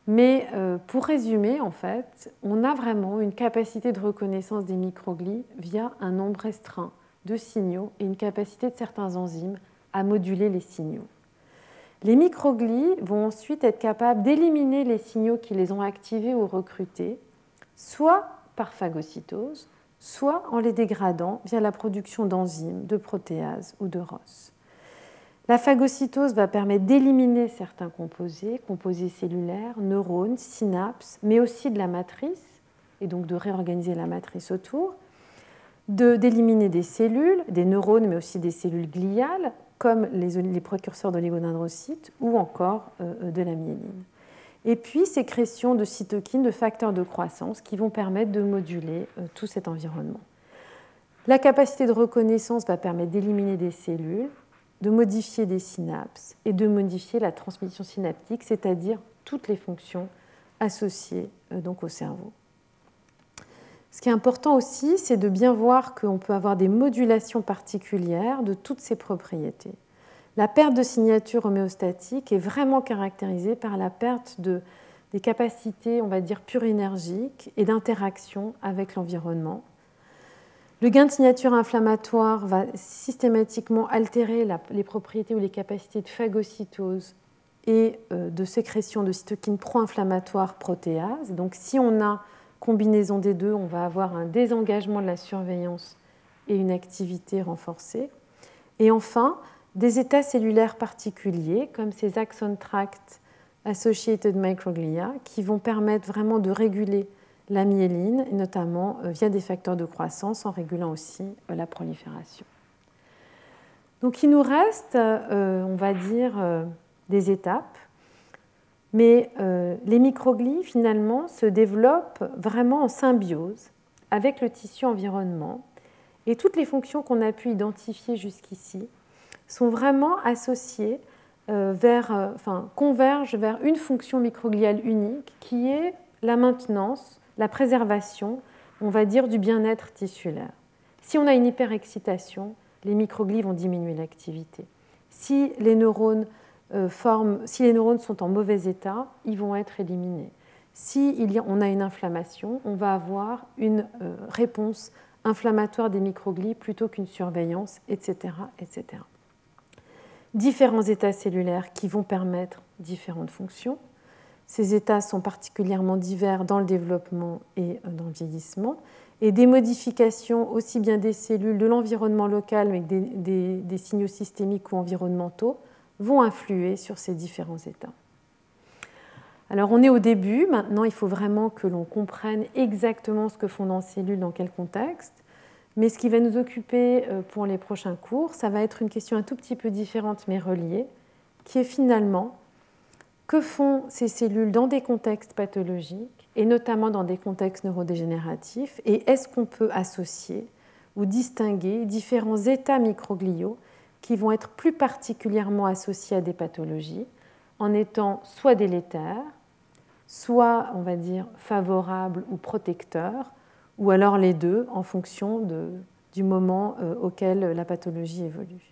Mais 0.07 0.47
euh, 0.53 0.77
pour 0.87 1.05
résumer, 1.05 1.61
en 1.61 1.71
fait, 1.71 2.33
on 2.43 2.63
a 2.63 2.73
vraiment 2.73 3.21
une 3.21 3.33
capacité 3.33 3.91
de 3.91 3.99
reconnaissance 3.99 4.65
des 4.65 4.75
microglies 4.75 5.45
via 5.57 5.91
un 6.01 6.11
nombre 6.11 6.39
restreint 6.39 6.91
de 7.25 7.37
signaux 7.37 7.91
et 7.99 8.05
une 8.05 8.15
capacité 8.15 8.69
de 8.69 8.75
certains 8.75 9.15
enzymes 9.15 9.57
à 9.93 10.03
moduler 10.03 10.49
les 10.49 10.59
signaux. 10.59 11.05
Les 12.03 12.15
microglies 12.15 12.95
vont 13.01 13.27
ensuite 13.27 13.63
être 13.63 13.77
capables 13.77 14.23
d'éliminer 14.23 14.83
les 14.83 14.97
signaux 14.97 15.37
qui 15.37 15.53
les 15.53 15.71
ont 15.71 15.81
activés 15.81 16.33
ou 16.33 16.47
recrutés, 16.47 17.19
soit 17.75 18.25
par 18.55 18.73
phagocytose, 18.73 19.67
soit 20.01 20.43
en 20.51 20.59
les 20.59 20.73
dégradant 20.73 21.41
via 21.45 21.61
la 21.61 21.71
production 21.71 22.25
d'enzymes, 22.25 22.85
de 22.87 22.97
protéases 22.97 23.75
ou 23.79 23.87
de 23.87 23.99
ROS. 23.99 24.51
La 25.47 25.59
phagocytose 25.59 26.33
va 26.33 26.47
permettre 26.47 26.85
d'éliminer 26.85 27.47
certains 27.47 27.89
composés, 27.89 28.59
composés 28.67 29.09
cellulaires, 29.09 29.79
neurones, 29.79 30.37
synapses, 30.37 31.19
mais 31.21 31.39
aussi 31.39 31.69
de 31.69 31.77
la 31.77 31.87
matrice, 31.87 32.43
et 32.99 33.07
donc 33.07 33.27
de 33.27 33.35
réorganiser 33.35 33.93
la 33.93 34.07
matrice 34.07 34.49
autour, 34.51 34.95
d'éliminer 35.87 36.69
des 36.69 36.83
cellules, 36.83 37.43
des 37.47 37.65
neurones, 37.65 38.07
mais 38.07 38.15
aussi 38.15 38.39
des 38.39 38.51
cellules 38.51 38.89
gliales, 38.89 39.51
comme 39.77 40.07
les, 40.13 40.61
précurseurs 40.61 41.11
d'oligodendrocytes, 41.11 42.11
ou 42.21 42.37
encore 42.37 42.91
euh, 43.01 43.31
de 43.31 43.41
la 43.41 43.53
myéline 43.53 44.03
et 44.65 44.75
puis 44.75 45.05
sécrétion 45.05 45.75
de 45.75 45.85
cytokines, 45.85 46.43
de 46.43 46.51
facteurs 46.51 46.93
de 46.93 47.03
croissance 47.03 47.61
qui 47.61 47.75
vont 47.75 47.89
permettre 47.89 48.31
de 48.31 48.41
moduler 48.41 49.07
euh, 49.17 49.25
tout 49.33 49.47
cet 49.47 49.67
environnement. 49.67 50.19
La 51.27 51.39
capacité 51.39 51.85
de 51.85 51.91
reconnaissance 51.91 52.65
va 52.65 52.77
permettre 52.77 53.11
d'éliminer 53.11 53.57
des 53.57 53.71
cellules, 53.71 54.29
de 54.81 54.89
modifier 54.89 55.45
des 55.45 55.59
synapses 55.59 56.35
et 56.45 56.53
de 56.53 56.67
modifier 56.67 57.19
la 57.19 57.31
transmission 57.31 57.83
synaptique, 57.83 58.43
c'est-à-dire 58.43 58.99
toutes 59.25 59.47
les 59.47 59.55
fonctions 59.55 60.07
associées 60.59 61.29
euh, 61.51 61.59
donc 61.59 61.83
au 61.83 61.87
cerveau. 61.87 62.31
Ce 63.91 63.99
qui 63.99 64.07
est 64.07 64.13
important 64.13 64.55
aussi, 64.55 64.97
c'est 64.97 65.17
de 65.17 65.27
bien 65.27 65.53
voir 65.53 65.95
qu'on 65.95 66.17
peut 66.17 66.33
avoir 66.33 66.55
des 66.55 66.69
modulations 66.69 67.41
particulières 67.41 68.41
de 68.41 68.53
toutes 68.53 68.79
ces 68.79 68.95
propriétés. 68.95 69.73
La 70.37 70.47
perte 70.47 70.73
de 70.73 70.83
signature 70.83 71.45
homéostatique 71.45 72.31
est 72.31 72.37
vraiment 72.37 72.81
caractérisée 72.81 73.55
par 73.55 73.75
la 73.75 73.89
perte 73.89 74.39
de, 74.39 74.61
des 75.11 75.19
capacités, 75.19 76.01
on 76.01 76.07
va 76.07 76.21
dire, 76.21 76.41
énergiques 76.61 77.51
et 77.57 77.65
d'interaction 77.65 78.53
avec 78.61 78.95
l'environnement. 78.95 79.63
Le 80.81 80.89
gain 80.89 81.05
de 81.05 81.11
signature 81.11 81.53
inflammatoire 81.53 82.47
va 82.47 82.65
systématiquement 82.73 83.87
altérer 83.87 84.47
les 84.71 84.83
propriétés 84.83 85.35
ou 85.35 85.39
les 85.39 85.49
capacités 85.49 86.01
de 86.01 86.09
phagocytose 86.09 87.13
et 87.67 87.99
euh, 88.11 88.29
de 88.29 88.45
sécrétion 88.45 89.03
de 89.03 89.11
cytokines 89.11 89.59
pro-inflammatoires 89.59 90.55
protéases. 90.55 91.31
Donc 91.31 91.55
si 91.55 91.77
on 91.77 92.01
a 92.01 92.23
combinaison 92.59 93.19
des 93.19 93.33
deux, 93.33 93.53
on 93.53 93.67
va 93.67 93.85
avoir 93.85 94.15
un 94.15 94.25
désengagement 94.25 95.01
de 95.01 95.07
la 95.07 95.17
surveillance 95.17 95.97
et 96.47 96.55
une 96.55 96.71
activité 96.71 97.41
renforcée. 97.41 98.09
Et 98.79 98.89
enfin, 98.89 99.37
des 99.75 99.99
états 99.99 100.23
cellulaires 100.23 100.75
particuliers, 100.75 101.69
comme 101.73 101.91
ces 101.91 102.17
axon 102.17 102.55
tract 102.59 103.21
associated 103.65 104.35
microglia, 104.35 105.13
qui 105.23 105.43
vont 105.43 105.59
permettre 105.59 106.07
vraiment 106.07 106.39
de 106.39 106.51
réguler 106.51 107.07
la 107.49 107.65
myéline, 107.65 108.25
notamment 108.31 108.99
euh, 109.03 109.11
via 109.11 109.29
des 109.29 109.41
facteurs 109.41 109.75
de 109.75 109.85
croissance, 109.85 110.45
en 110.45 110.51
régulant 110.51 110.91
aussi 110.91 111.23
euh, 111.23 111.55
la 111.55 111.67
prolifération. 111.67 112.45
Donc 114.01 114.23
il 114.23 114.29
nous 114.29 114.41
reste, 114.41 114.95
euh, 114.95 115.63
on 115.63 115.75
va 115.75 115.93
dire, 115.93 116.33
des 117.09 117.29
étapes, 117.29 117.77
mais 118.93 119.29
les 119.85 119.99
microglies, 119.99 120.63
finalement, 120.63 121.27
se 121.27 121.45
développent 121.45 122.23
vraiment 122.35 122.83
en 122.83 122.87
symbiose 122.87 123.69
avec 124.09 124.41
le 124.41 124.49
tissu 124.49 124.85
environnement, 124.85 125.61
et 126.25 126.35
toutes 126.35 126.57
les 126.57 126.65
fonctions 126.65 127.03
qu'on 127.03 127.21
a 127.21 127.31
pu 127.31 127.49
identifier 127.49 128.15
jusqu'ici 128.15 128.89
sont 129.51 129.69
vraiment 129.69 130.17
associés 130.23 131.01
euh, 131.49 131.75
euh, 131.83 132.61
convergent 132.75 133.35
vers 133.35 133.61
une 133.63 133.75
fonction 133.75 134.19
microgliale 134.19 134.79
unique 134.85 135.33
qui 135.41 135.69
est 135.69 135.93
la 136.21 136.37
maintenance, 136.37 137.19
la 137.37 137.49
préservation, 137.49 138.39
on 138.79 138.89
va 138.89 139.03
dire, 139.03 139.27
du 139.27 139.39
bien-être 139.39 139.91
tissulaire. 139.93 140.51
Si 141.01 141.17
on 141.17 141.27
a 141.27 141.33
une 141.33 141.45
hyperexcitation, 141.45 142.55
les 142.85 142.93
microglies 142.95 143.41
vont 143.41 143.51
diminuer 143.51 143.93
l'activité. 143.93 144.65
Si 145.09 145.51
les 145.59 145.75
neurones 145.75 146.27
euh, 146.73 146.87
sont 146.89 148.23
en 148.23 148.29
mauvais 148.29 148.69
état, 148.69 149.07
ils 149.25 149.37
vont 149.37 149.55
être 149.55 149.81
éliminés. 149.81 150.31
Si 150.73 151.27
on 151.45 151.59
a 151.59 151.67
une 151.67 151.81
inflammation, 151.81 152.61
on 152.63 152.75
va 152.75 152.93
avoir 152.93 153.45
une 153.57 153.85
réponse 154.29 154.93
inflammatoire 155.25 155.89
des 155.89 155.99
microglies 155.99 156.55
plutôt 156.55 156.87
qu'une 156.87 157.07
surveillance, 157.07 157.81
etc., 157.89 158.33
etc 158.57 159.01
différents 160.33 160.81
états 160.81 161.13
cellulaires 161.13 161.73
qui 161.73 161.87
vont 161.87 162.03
permettre 162.03 162.61
différentes 162.79 163.29
fonctions. 163.29 163.77
Ces 164.47 164.75
états 164.75 165.01
sont 165.01 165.21
particulièrement 165.21 165.97
divers 165.97 166.43
dans 166.43 166.59
le 166.59 166.65
développement 166.65 167.41
et 167.55 167.79
euh, 167.85 167.89
dans 167.89 168.05
le 168.05 168.11
vieillissement, 168.11 168.77
et 169.21 169.31
des 169.31 169.45
modifications 169.45 170.51
aussi 170.51 170.79
bien 170.79 170.97
des 170.97 171.13
cellules, 171.13 171.57
de 171.57 171.65
l'environnement 171.65 172.27
local, 172.27 172.69
mais 172.69 172.81
que 172.81 172.85
des, 172.85 173.77
signaux 173.77 174.07
systémiques 174.07 174.71
ou 174.71 174.77
environnementaux 174.77 175.59
vont 175.99 176.21
influer 176.21 176.75
sur 176.75 176.97
ces 176.97 177.13
différents 177.13 177.59
états. 177.59 177.93
Alors 179.51 179.71
on 179.71 179.83
est 179.83 179.89
au 179.89 179.99
début, 179.99 180.47
maintenant 180.47 180.85
il 180.85 180.93
faut 180.93 181.07
vraiment 181.07 181.49
que 181.49 181.67
l'on 181.67 181.83
comprenne 181.83 182.45
exactement 182.55 183.29
ce 183.29 183.37
que 183.37 183.47
font 183.47 183.65
nos 183.65 183.81
cellules, 183.81 184.19
dans 184.19 184.31
quel 184.31 184.49
contexte. 184.49 185.13
Mais 185.77 185.89
ce 185.89 185.97
qui 185.97 186.09
va 186.09 186.19
nous 186.19 186.37
occuper 186.37 187.05
euh, 187.07 187.21
pour 187.21 187.45
les 187.45 187.57
prochains 187.57 187.95
cours, 187.95 188.33
ça 188.33 188.49
va 188.49 188.61
être 188.61 188.81
une 188.81 188.89
question 188.89 189.17
un 189.17 189.23
tout 189.23 189.35
petit 189.35 189.55
peu 189.55 189.69
différente 189.69 190.25
mais 190.27 190.39
reliée, 190.39 190.85
qui 191.45 191.59
est 191.59 191.63
finalement 191.63 192.37
que 193.27 193.39
font 193.39 193.83
ces 193.87 194.09
cellules 194.09 194.51
dans 194.51 194.67
des 194.67 194.81
contextes 194.81 195.33
pathologiques 195.33 196.29
et 196.35 196.45
notamment 196.45 196.89
dans 196.89 197.05
des 197.05 197.17
contextes 197.17 197.63
neurodégénératifs 197.63 198.81
et 198.85 199.09
est-ce 199.09 199.29
qu'on 199.29 199.45
peut 199.45 199.69
associer 199.71 200.45
ou 200.97 201.05
distinguer 201.05 201.85
différents 201.85 202.37
états 202.37 202.79
microgliaux 202.79 203.57
qui 204.01 204.15
vont 204.15 204.31
être 204.31 204.49
plus 204.49 204.73
particulièrement 204.73 205.65
associés 205.65 206.17
à 206.17 206.21
des 206.21 206.33
pathologies 206.33 207.05
en 207.59 207.73
étant 207.73 208.19
soit 208.23 208.55
délétères, 208.55 209.23
soit, 210.07 210.71
on 210.75 210.81
va 210.81 210.95
dire, 210.95 211.25
favorables 211.37 212.25
ou 212.31 212.35
protecteurs, 212.35 213.31
ou 213.81 213.91
alors 213.91 214.17
les 214.17 214.33
deux 214.33 214.67
en 214.71 214.83
fonction 214.83 215.45
du 216.13 216.23
moment 216.23 216.77
euh, 216.81 216.95
auquel 217.01 217.39
la 217.39 217.65
pathologie 217.65 218.23
évolue. 218.23 218.71